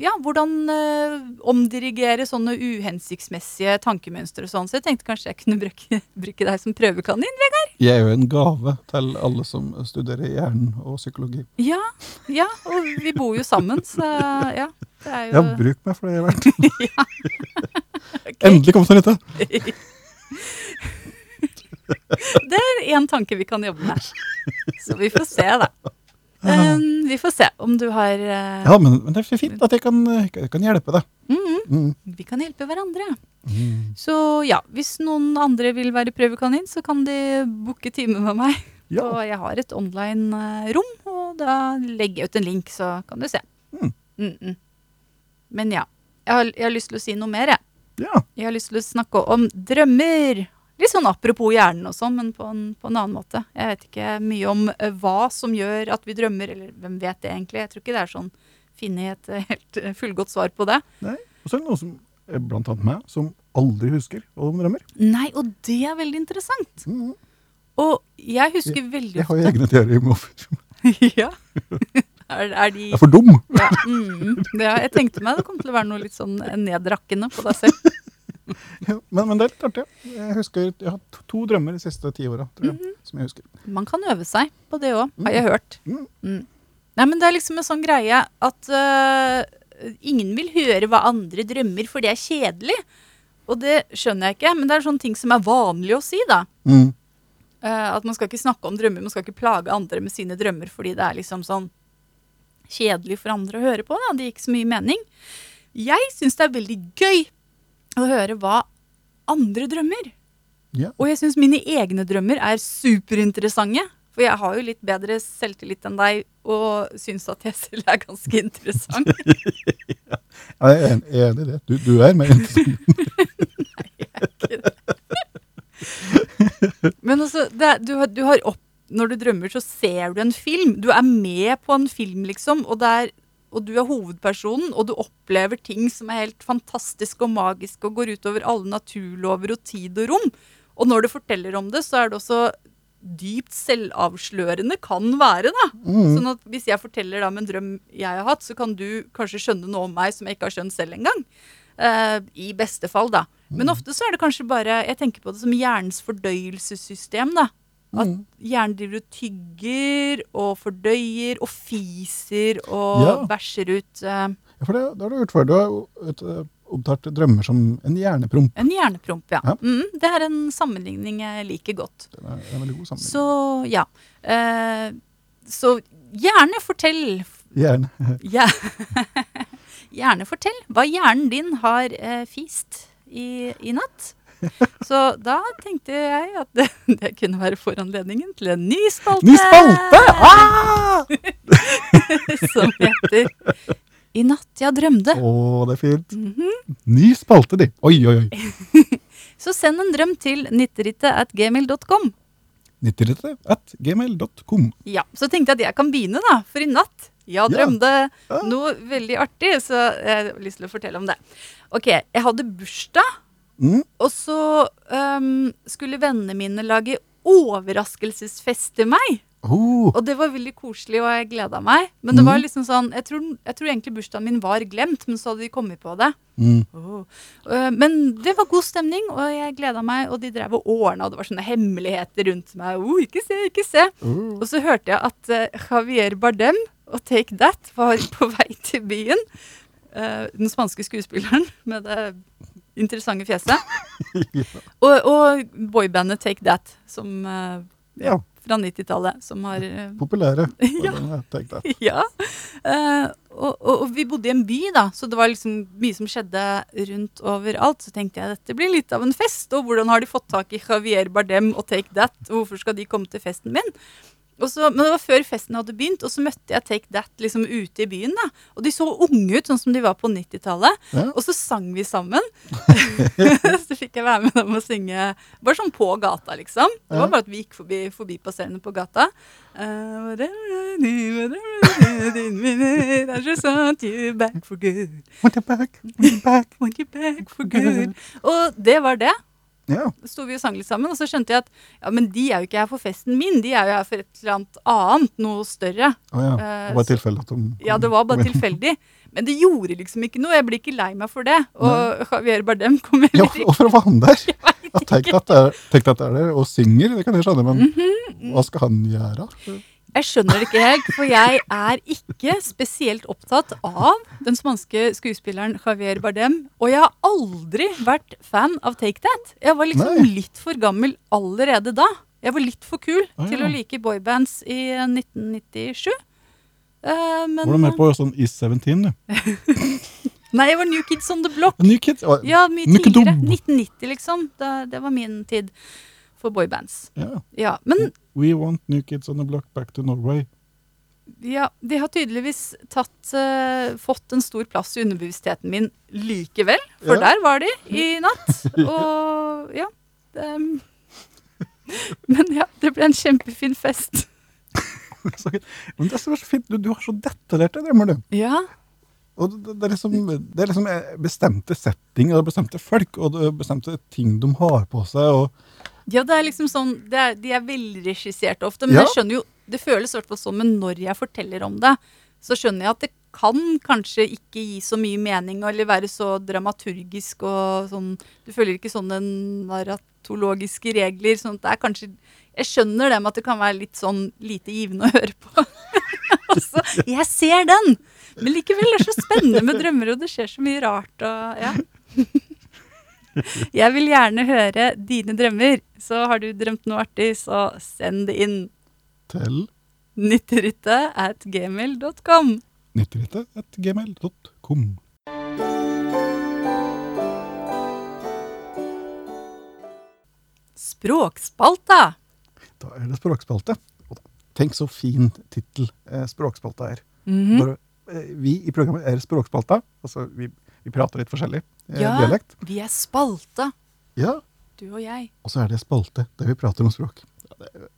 [0.02, 1.16] ja, hvordan eh,
[1.50, 4.70] omdirigere sånne uhensiktsmessige tankemønstre og sånn.
[4.70, 7.40] Så jeg tenkte kanskje jeg kunne bruke, bruke deg som prøvekanin.
[7.44, 7.76] Vegard?
[7.84, 11.46] Jeg er jo en gave til alle som studerer hjernen og psykologi.
[11.62, 11.82] Ja,
[12.32, 14.08] ja, og vi bor jo sammen, så
[14.56, 14.70] ja.
[15.04, 16.46] Det er jo Ja, bruk meg for det jeg er verdt.
[18.24, 18.52] okay.
[18.52, 19.18] Endelig kom det nytte.
[22.52, 24.14] Det er én tanke vi kan jobbe med.
[24.84, 25.70] Så vi får se, da.
[26.44, 29.72] Um, vi får se om du har uh, Ja, men, men det er fint at
[29.72, 31.06] jeg kan, jeg kan hjelpe deg.
[31.32, 31.62] Mm -hmm.
[31.70, 31.96] mm.
[32.18, 33.16] Vi kan hjelpe hverandre.
[33.48, 33.96] Mm.
[33.96, 38.56] Så ja, hvis noen andre vil være prøvekanin, så kan de booke time med meg.
[38.90, 39.04] Ja.
[39.04, 40.36] Og jeg har et online
[40.68, 43.40] eh, og da legger jeg ut en link, så kan du se.
[43.72, 43.94] Mm.
[44.18, 44.56] Mhm.
[45.50, 45.86] Men ja,
[46.26, 47.60] jeg har, jeg har lyst til å si noe mer, jeg.
[48.06, 48.22] ja.
[48.36, 50.48] Jeg har lyst til å snakke om drømmer.
[50.82, 53.44] Litt sånn apropos hjernen og sånn, men på en, på en annen måte.
[53.54, 57.20] Jeg vet ikke mye om eh, hva som gjør at vi drømmer, eller hvem vet
[57.22, 57.62] det egentlig.
[57.62, 58.32] Jeg tror ikke det er sånn
[58.80, 60.80] funnet et eh, helt eh, fullgodt svar på det.
[61.06, 61.18] Nei.
[61.44, 61.94] Og så er det noe som
[62.50, 64.88] blant annet meg, som aldri husker hva de drømmer.
[64.98, 66.88] Nei, og det er veldig interessant.
[66.90, 67.14] Mhm.
[67.82, 70.58] Og jeg husker veldig Jeg har jo egne teorier om hvorfor.
[71.22, 71.30] ja.
[72.30, 73.32] Er, er de Jeg er for dum.
[73.58, 77.30] ja, mm, det, jeg tenkte meg det kom til å være noe litt sånn nedrakkende
[77.34, 77.90] på deg selv.
[79.14, 79.84] Men, men det er litt artig.
[80.04, 82.94] Jeg husker, jeg har to, to drømmer de siste ti åra, Mm jeg.
[83.08, 83.46] Som jeg husker.
[83.78, 85.78] Man kan øve seg på det òg, har jeg hørt.
[85.88, 86.08] Mm.
[86.26, 86.42] Mm.
[87.00, 89.40] Nei, men det er liksom en sånn greie at uh,
[90.02, 92.76] ingen vil høre hva andre drømmer, for det er kjedelig.
[93.50, 96.20] Og det skjønner jeg ikke, men det er sånne ting som er vanlig å si,
[96.30, 96.44] da.
[96.68, 96.92] Mm.
[97.64, 100.36] Eh, at man skal ikke snakke om drømmer, man skal ikke plage andre med sine
[100.40, 101.70] drømmer fordi det er liksom sånn
[102.72, 103.96] kjedelig for andre å høre på.
[104.00, 104.14] Da.
[104.16, 105.04] Det gir ikke så mye mening.
[105.74, 107.24] Jeg syns det er veldig gøy
[108.00, 108.62] å høre hva
[109.30, 110.12] andre drømmer.
[110.74, 110.90] Ja.
[110.98, 113.84] Og jeg syns mine egne drømmer er superinteressante.
[114.14, 118.02] For jeg har jo litt bedre selvtillit enn deg, og syns at jeg selv er
[118.06, 119.10] ganske interessant.
[120.60, 121.58] Ja, Jeg er en- er enig i det.
[121.70, 122.80] Du, du er mer interessant.
[127.04, 128.60] Men altså, det, er- du, du har opp,
[128.94, 130.76] når du drømmer, så ser du en film.
[130.84, 132.66] Du er med på en film, liksom.
[132.68, 133.12] Og, det er,
[133.54, 138.02] og du er hovedpersonen, og du opplever ting som er helt fantastiske og magiske og
[138.02, 140.30] går utover alle naturlover og tid og rom.
[140.74, 142.44] Og når du forteller om det, så er det også
[143.04, 145.52] dypt selvavslørende kan være.
[145.52, 145.66] da.
[145.84, 146.14] Mm.
[146.16, 149.04] Sånn at Hvis jeg forteller da om en drøm jeg har hatt, så kan du
[149.16, 151.26] kanskje skjønne noe om meg som jeg ikke har skjønt selv engang.
[151.74, 153.26] Uh, I beste fall, da.
[153.54, 157.34] Men ofte så er det kanskje bare Jeg tenker på det som hjernens fordøyelsessystem.
[157.36, 157.50] da.
[157.94, 158.26] At Mm.
[158.42, 163.16] hjernen driver og tygger og fordøyer og fiser og Ja.
[163.30, 165.46] bæsjer ut Uh, Ja, for det, det har du gjort før.
[165.46, 168.52] Du har opptatt omtalt drømmer som en hjernepromp.
[168.58, 169.24] en hjernepromp.
[169.30, 169.42] Ja.
[169.44, 169.54] Ja.
[169.62, 172.08] Mm, det er en sammenligning jeg liker godt.
[172.10, 173.12] Det er en veldig god sammenligning.
[173.12, 173.84] Så ja.
[174.24, 174.98] Uh,
[175.46, 175.80] så
[176.16, 177.90] gjerne fortell Gjerne.
[178.24, 178.48] Ja.
[179.94, 184.14] Gjerne fortell hva hjernen din har uh, fist i, i natt.
[184.90, 186.68] Så da tenkte jeg at det,
[187.02, 189.26] det kunne være foranledningen til en ny spalte.
[189.28, 190.02] Ny spalte!
[190.24, 191.04] Ah!
[192.54, 193.30] Som heter
[194.14, 195.16] I natt jeg drømte.
[195.18, 195.32] Å,
[195.70, 196.18] det er fint.
[196.18, 196.76] Mhm.
[196.98, 197.70] Ny spalte, de.
[197.86, 198.90] Oi, oi, oi.
[199.44, 202.12] Så send en drøm til nitterittet at gmail.com.
[202.84, 204.68] 90 at gmail.com.
[204.92, 206.42] Ja, så tenkte jeg at jeg kan begynne, da.
[206.52, 208.40] For i natt jeg drømte Ja.
[208.44, 211.16] noe veldig artig, så jeg har lyst til å fortelle om det.
[211.72, 213.08] Ok, jeg hadde bursdag.
[213.64, 213.82] Mm.
[214.04, 214.38] Og så
[214.92, 219.22] um, skulle vennene mine lage overraskelsesfest til meg.
[219.44, 221.90] Oh, Og det var veldig koselig, og jeg gleda meg.
[222.02, 222.44] Men det var Mhm.
[222.46, 225.50] liksom sånn Jeg tror, jeg tror egentlig bursdagen min var glemt, men så hadde de
[225.50, 226.14] kommet på det.
[226.40, 226.66] mm.
[226.74, 227.04] Oh.
[227.46, 231.06] Uh, men det var god stemning, og jeg gleda meg, og de drev og ordna,
[231.06, 232.78] og det var sånne hemmeligheter rundt meg.
[232.80, 233.90] Oh, ikke se, ikke se.
[234.02, 234.40] Oh.
[234.40, 236.56] Og så hørte jeg at uh, Javier Bardem
[236.88, 239.20] og Take That var på vei til byen.
[239.96, 242.16] Uh, den spanske skuespilleren med det
[242.80, 243.54] interessante fjeset.
[244.84, 247.62] Og, og boybandet Take That, som uh,
[248.02, 250.50] Ja, fra 90-tallet, som har eh, populære.
[250.84, 250.92] Ja.
[250.92, 252.02] Take har jeg tenkt at- Ja.
[252.66, 255.96] Uh, og, og, og vi bodde i en by, da, så det var liksom mye
[255.98, 256.44] som skjedde
[256.92, 257.82] rundt overalt.
[257.86, 260.52] Så tenkte jeg dette blir litt av en fest, og hvordan har de fått tak
[260.54, 262.14] i Javier Bardem og Take That?
[262.30, 263.72] Og hvorfor skal de komme til festen min?
[264.42, 267.46] Så, men det var før festen hadde begynt, og så møtte jeg Take That liksom
[267.46, 268.16] ute i byen.
[268.18, 268.30] da.
[268.58, 270.80] Og de så unge ut, sånn som de var på 90-tallet.
[270.94, 271.06] Ja.
[271.14, 272.24] Og så sang vi sammen.
[273.68, 275.12] så fikk jeg være med dem og synge
[275.44, 276.70] bare sånn på gata, liksom.
[276.90, 279.10] Det var bare at vi gikk forbi forbipasserende på gata.
[279.54, 280.18] Uh,
[283.14, 285.04] I just want you back for good.
[285.22, 286.56] Want you back, want you back.
[286.60, 287.94] Want you back for good.
[288.24, 289.14] Og det var det.
[289.72, 289.86] Ja.
[290.06, 291.50] Sto vi og sang litt sammen, og så skjønte jeg at
[291.82, 294.02] ja, men de er jo ikke her for festen min, de er jo her for
[294.04, 295.94] et eller annet annet, noe større.
[296.12, 296.34] Oh, ja.
[296.36, 298.76] Eh, Det var tilfeldig at de Ja, det var bare tilfeldig.
[299.14, 300.34] Men det gjorde liksom ikke noe.
[300.34, 301.38] Jeg blir ikke lei meg for det.
[301.62, 304.18] Og Javier Bardem kom Ja, hvorfor var han der?
[304.74, 305.38] Jeg tenkte tenk at det
[305.94, 308.32] er, er der og synger, det kan jeg skjønne, men Mhm.
[308.34, 309.28] hva skal han gjøre?
[309.94, 315.60] Jeg skjønner det ikke helt, for jeg er ikke spesielt opptatt av den spanske skuespilleren
[315.62, 316.40] Javier Bardem.
[316.58, 319.36] Og jeg har aldri vært fan av Take That.
[319.44, 320.08] Jeg var liksom Nei.
[320.22, 321.86] litt for gammel allerede da.
[322.24, 325.92] Jeg var litt for kul Ah, til å like boybands i 1997.
[326.84, 328.82] Uh, men Var du med på sånn Is 17?
[328.84, 328.92] du?
[330.34, 331.60] Nei, jeg var New Kids on the Block.
[331.62, 332.02] New Kids?
[332.26, 333.14] Ja, mye tidligere.
[333.22, 334.24] 1990, liksom.
[334.42, 335.52] Det, det var min tid
[336.24, 336.88] for boybands.
[337.00, 337.20] Ja.
[337.38, 340.24] Ja, men We want New Kids on the Block back to Norway.
[341.24, 346.62] Ja, de har tydeligvis tatt, uh, fått en stor plass i underbevisstheten min likevel.
[346.80, 347.02] For Ja.
[347.10, 347.50] der var de
[347.84, 348.32] i natt.
[348.64, 349.68] Og ja.
[350.16, 350.30] Det,
[352.14, 354.06] men ja, det ble en kjempefin fest.
[355.76, 357.98] Men det er så fint, du, du har så detaljerte drømmer, du.
[358.16, 358.38] Ja.
[359.20, 363.18] Og det, det, er liksom, det er liksom eh, bestemte settinger og bestemte folk, og
[363.36, 365.10] bestemte ting de har på seg.
[365.26, 368.84] og ja, det er liksom sånn det er, De er velregisserte ofte, men Ja.
[368.86, 371.74] jeg skjønner jo Det føles i hvert fall sånn, men når jeg forteller om det,
[372.24, 376.16] så skjønner jeg at det kan kanskje ikke gi så mye mening eller være så
[376.24, 378.98] dramaturgisk og sånn Du føler ikke sånne
[379.52, 381.16] narratologiske regler.
[381.20, 381.90] sånn at det er kanskje
[382.38, 385.46] Jeg skjønner det med at det kan være litt sånn lite givende å høre på.
[386.34, 387.76] altså, jeg ser den!
[388.18, 391.44] Men likevel er det så spennende med drømmer, og det skjer så mye rart og
[391.44, 391.54] ja.
[393.60, 398.16] Jeg vil gjerne høre dine drømmer, så har du drømt noe artig, så send det
[398.26, 398.38] inn.
[399.12, 399.48] til
[399.94, 402.42] Nytteryttet at gmail.com.
[402.74, 404.64] nytterittet.gmail.com.
[410.58, 411.82] Språkspalta!
[412.64, 413.56] Da er det språkspalte.
[414.34, 416.82] Tenk så fin tittel eh, språkspalta er.
[417.06, 417.38] Mm -hmm.
[417.38, 417.58] Når,
[417.92, 419.62] eh, vi i programmet er språkspalta.
[419.84, 420.30] Altså, vi,
[420.64, 421.96] vi prater litt forskjellig eh, Ja.
[422.00, 422.36] dialekt.
[422.48, 423.50] Vi er spalte.
[424.00, 424.20] Ja,
[424.60, 425.10] du og jeg.
[425.24, 427.04] og så er det spalte der vi prater om språk.
[427.30, 427.70] Ja, det,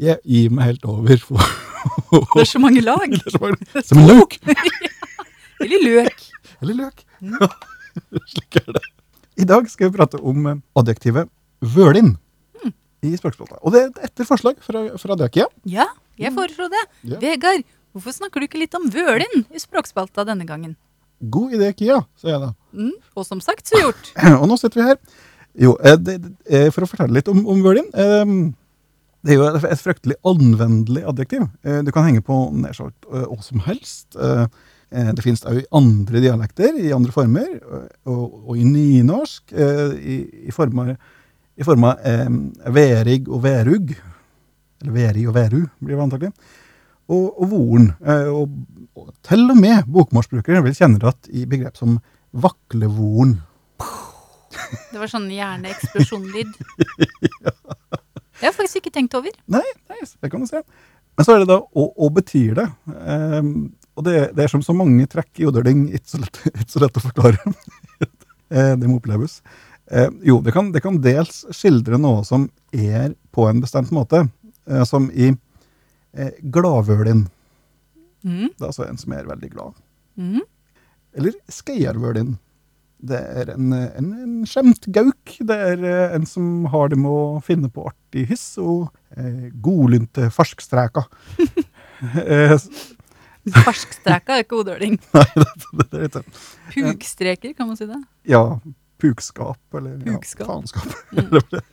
[0.00, 1.42] Jeg gir meg helt over for
[2.34, 3.04] Det er så mange lag.
[3.10, 4.38] Det er så mange- Som en løk!
[5.60, 6.22] Eller løk.
[6.62, 7.04] Eller løk.
[7.20, 7.48] Ja,
[8.32, 8.82] slik er det.
[9.40, 11.28] I dag skal vi prate om eh, adjektivet
[11.60, 12.14] vølin
[13.04, 13.56] i språkspalta.
[13.64, 15.46] Og det er etter forslag fra, fra Døkia.
[15.68, 15.86] Ja,
[16.20, 16.82] jeg foreslo det.
[17.08, 17.16] Ja.
[17.22, 17.64] Vegard,
[17.96, 20.74] hvorfor snakker du ikke litt om vølin i språkspalta denne gangen?
[21.20, 22.52] God idé, Kia, sier jeg da.
[22.72, 24.12] Mm, og som sagt, så gjort.
[24.40, 24.98] Og nå sitter vi her.
[25.60, 27.88] Jo, eh, det, det, eh, for å fortelle litt om, om Berlin.
[27.92, 28.34] eh,
[29.26, 31.48] Det er jo et fryktelig anvendelig adjektiv.
[31.66, 34.16] Eh, Du kan henge på nær sagt hva som helst.
[34.90, 37.50] Det finnes òg i andre dialekter, i andre former,
[38.10, 40.16] og, og i nynorsk, eh, i,
[40.48, 40.96] i former
[41.60, 42.30] i form av eh,
[42.72, 43.92] verig og verug.
[44.80, 46.32] Eller veri og veru, blir det antagelig.
[47.10, 47.90] Og, og voren.
[48.00, 48.54] Eh, og,
[48.98, 51.98] og til og med bokmålsbrukere vil kjenne igjen i begrep som
[52.30, 53.38] vaklevoren.
[54.90, 56.54] Det var sånn hjerneeksplosjonlyd.
[58.40, 59.34] Det har jeg faktisk ikke tenkt over.
[59.52, 60.62] Nei, nei, det kan du se.
[61.12, 62.64] Men så er det da hva betyr det?
[62.88, 63.50] Um,
[64.00, 66.22] og det, det er som så mange trekk i odøling, ikke
[66.54, 67.52] ikke så lett å forklare.
[68.50, 69.36] Eh, det må oppleves.
[69.94, 74.24] Eh, jo, det kan, det kan dels skildre noe som er på en bestemt måte,
[74.66, 77.28] eh, som i eh, gladvølin.
[78.24, 79.82] Mm, Det er altså en som er veldig glad.
[80.20, 80.40] mm.
[81.18, 82.36] Eller skeiarvølin.
[83.02, 85.32] Det er en, en, en skjemt gauk.
[85.48, 89.48] Det er eh, en som har det med å finne på artig hyss og eh,
[89.64, 91.08] godlynte farskstreker.
[92.04, 92.96] farskstreker
[93.64, 94.98] Farskstreka er ikke odøling.
[95.16, 97.98] nei, det, det, det er ikke Pukstreker, kan man si det?
[98.28, 98.42] Ja,
[99.00, 100.44] pukskap, eller Pukskap.
[100.44, 101.64] Ja, faenskap.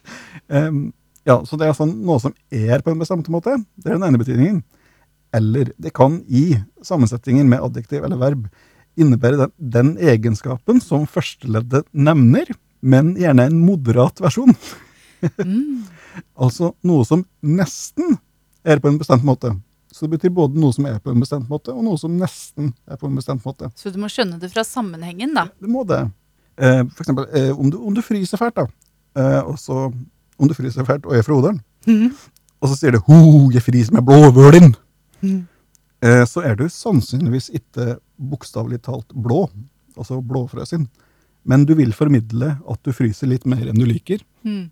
[0.48, 0.80] um,
[1.28, 3.58] ja, så det er sånn, noe som er på en bestemt måte.
[3.76, 4.64] Det er den ene betydningen.
[5.36, 8.48] Eller det kan i sammensetninger med adjektiv eller verb
[8.98, 12.50] innebære den, den egenskapen som førsteleddet nevner,
[12.82, 14.56] men gjerne en moderat versjon.
[15.44, 15.86] Mm.
[16.38, 18.16] Altså noe som nesten
[18.66, 19.52] er på en bestemt måte.
[19.94, 22.72] Så det betyr både noe som er på en bestemt måte, og noe som nesten
[22.90, 23.70] er på en bestemt måte.
[23.78, 25.48] Så du må skjønne det fra sammenhengen, da.
[25.62, 26.00] Du må det.
[26.58, 28.66] Eh, for eksempel, eh, om, du, om du fryser fælt, da.
[29.18, 29.88] Eh, og så,
[30.38, 32.10] om du fryser fælt og er fra Odalen, Mm.
[32.62, 34.74] og så sier du 'ho, jeg fryser med blåvølin',
[35.22, 35.44] Mm.
[36.06, 39.48] eh, så er du sannsynligvis ikke bokstavelig talt blå,
[39.98, 40.88] altså blåfrøsen,
[41.48, 44.20] Men du vil formidle at du fryser litt mer enn du liker.
[44.44, 44.70] Mm.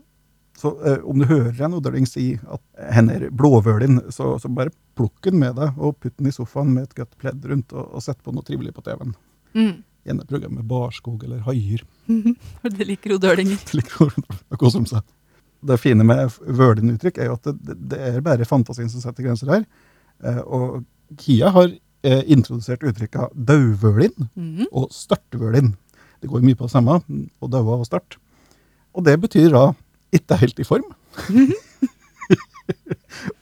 [0.58, 2.62] Så eh, om du hører en odøling si at
[2.96, 6.74] hen er blåvølin, så, så bare plukk den med deg og putt den i sofaen
[6.76, 9.16] med et godt pledd rundt, og, og sett på noe trivelig på TV-en.
[9.56, 9.76] Mm.
[10.06, 11.84] Gjerne programmet Barskog eller Haier.
[12.78, 13.62] det liker odølinger.
[15.66, 19.50] Det fine med Vølin-uttrykk er jo at det, det er bare fantasien som setter grenser
[19.50, 19.64] her.
[20.24, 20.84] Eh, og
[21.18, 21.72] Kia har
[22.06, 24.68] eh, introdusert uttrykka dauvølin Mm.
[24.72, 25.74] og størtvølin.
[26.22, 27.00] Det går mye på det samme,
[27.42, 28.18] og daua og start.
[28.96, 29.66] Og det betyr da
[30.16, 30.88] ikke helt i form.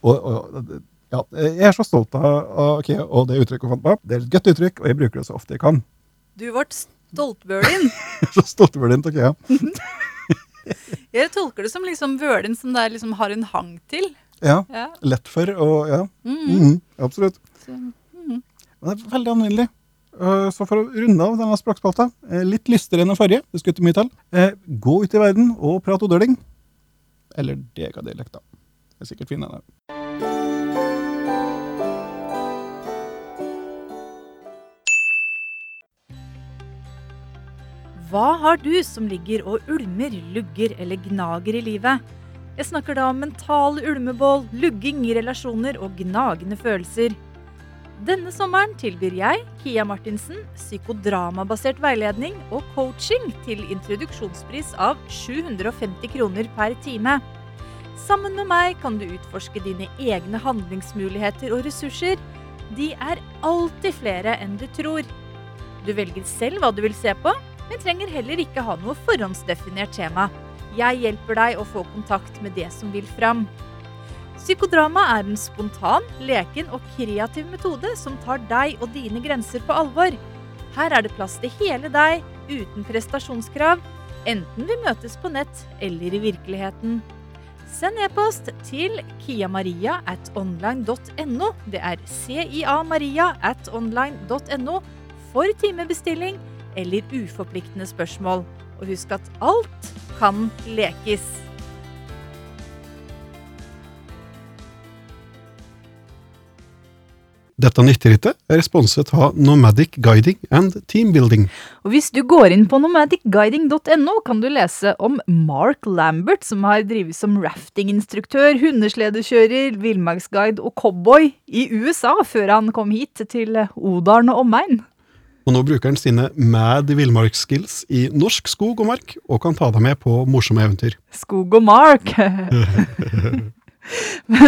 [0.03, 0.71] og, og
[1.13, 2.25] ja, jeg er så stolt av,
[2.57, 3.95] av Kia og det uttrykket hun fant på.
[4.03, 5.83] Det er et godt uttrykk, og jeg bruker det så ofte jeg kan.
[6.39, 7.89] Du ble stoltbølin.
[8.25, 9.33] Er så «stoltvølin» til Kia.
[11.13, 14.05] Jeg tolker det som liksom vølin som det liksom har en hang til.
[14.41, 14.87] Ja, Ja.
[15.01, 16.47] lett for, og ja, Mm.
[16.47, 17.37] mhm, absolutt.
[17.65, 17.93] Så, mm.
[18.81, 19.69] Men det er veldig anvendelig.
[20.19, 23.61] Eh, Så for å runde av denne språkspalta, eh, litt lystigere enn den forrige, det
[23.61, 26.37] skulle ikke mye til, eh, gå ut i verden og prat odøling.
[27.35, 28.39] Eller degadialekt, da.
[28.99, 29.61] Det er sikkert fin, den.
[38.11, 42.03] Hva har du som ligger og ulmer, lugger eller gnager i livet?
[42.53, 47.15] Jeg snakker da om mentale ulmebål, lugging i relasjoner og gnagende følelser.
[48.05, 56.51] Denne sommeren tilbyr jeg, Kia Martinsen, psykodramabasert veiledning og coaching til introduksjonspris av 750 kroner
[56.57, 57.17] per time.
[58.05, 62.21] Sammen med meg kan du utforske dine egne handlingsmuligheter og ressurser.
[62.77, 65.01] De er alltid flere enn du tror.
[65.87, 67.33] Du velger selv hva du vil se på,
[67.69, 70.29] men trenger heller ikke ha noe forhåndsdefinert tema.
[70.77, 73.45] Jeg hjelper deg å få kontakt med det som vil fram.
[74.43, 79.75] Psykodrama er en spontan, leken og kreativ metode som tar deg og dine grenser på
[79.83, 80.15] alvor.
[80.75, 83.79] Her er det plass til hele deg, uten prestasjonskrav,
[84.27, 86.99] enten vi møtes på nett eller i virkeligheten.
[87.73, 91.53] Send e-post til kiamaria at online.no.
[91.73, 94.81] Det er cia-maria at online.no
[95.31, 96.37] for timebestilling
[96.77, 98.43] eller uforpliktende spørsmål.
[98.79, 99.89] Og husk at alt
[100.19, 101.43] kan lekes.
[107.63, 111.45] Dette nytterittet er responset av Nomadic Guiding and Teambuilding.
[111.85, 116.83] Og hvis du går inn på nomadicguiding.no, kan du lese om Mark Lambert, som har
[116.89, 124.33] drevet som raftinginstruktør, hundesledekjører, villmarksguide og cowboy i USA før han kom hit til Odalen
[124.33, 124.81] og omegn.
[125.43, 129.71] Og nå bruker han sine mad villmarksskills i norsk skog og mark, og kan ta
[129.73, 130.95] deg med på morsomme eventyr.
[131.11, 132.13] Skog og Mark.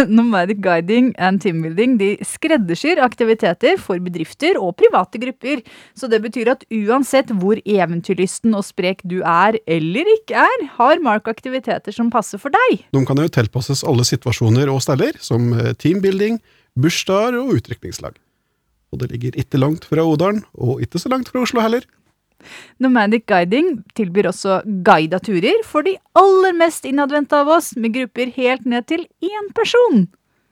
[0.08, 5.60] Nomadic Guiding and Teambuilding de skreddersyr aktiviteter for bedrifter og private grupper.
[5.92, 11.02] Så det betyr at uansett hvor eventyrlysten og sprek du er eller ikke er, har
[11.04, 12.86] Mark aktiviteter som passer for deg.
[12.96, 16.40] De kan jo tilpasses alle situasjoner og steller, som teambuilding,
[16.76, 18.16] bursdager og utdrikningslag.
[18.96, 21.84] Og det ligger ikke langt fra Odalen, og ikke så langt fra Oslo heller.
[22.80, 28.32] Nomadic Guiding tilbyr også guida turer for de aller mest innadvendte av oss, med grupper
[28.32, 30.06] helt ned til én person.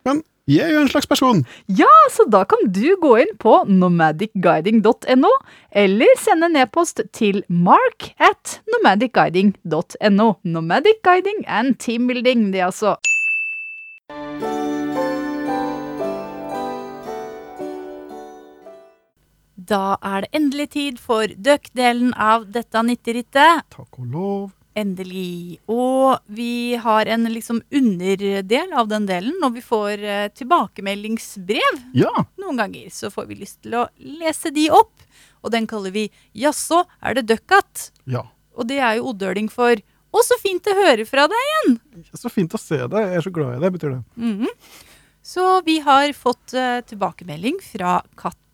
[0.05, 1.41] Men jeg er jo en slags person.
[1.73, 5.33] Ja, så da kan du gå inn på nomadicguiding.no,
[5.73, 10.29] eller sende en e-post til mark at nomadicguiding.no.
[10.45, 12.99] Nomadic Guiding and Teambuilding, det altså.
[19.65, 23.65] Da er det endelig tid for døkk-delen av dette nytterittet.
[23.73, 24.53] Takk og lov.
[24.75, 25.61] Endelig.
[25.71, 31.79] Og vi har en liksom underdel av den delen når vi får eh, tilbakemeldingsbrev.
[31.95, 32.11] Ja,
[32.43, 35.07] Noen ganger så får vi lyst til å lese de opp,
[35.45, 38.25] og den kaller vi 'Jaså, er det døkkat?' ja.
[38.55, 41.47] Og det er jo odøling for 'Å, så fint å høre fra deg'.
[41.47, 41.79] igjen'.
[42.15, 42.99] Så fint å se deg.
[42.99, 44.03] Jeg er så glad i deg, betyr det.
[44.17, 44.49] Mhm.
[45.25, 48.03] Så vi har fått eh, tilbakemelding fra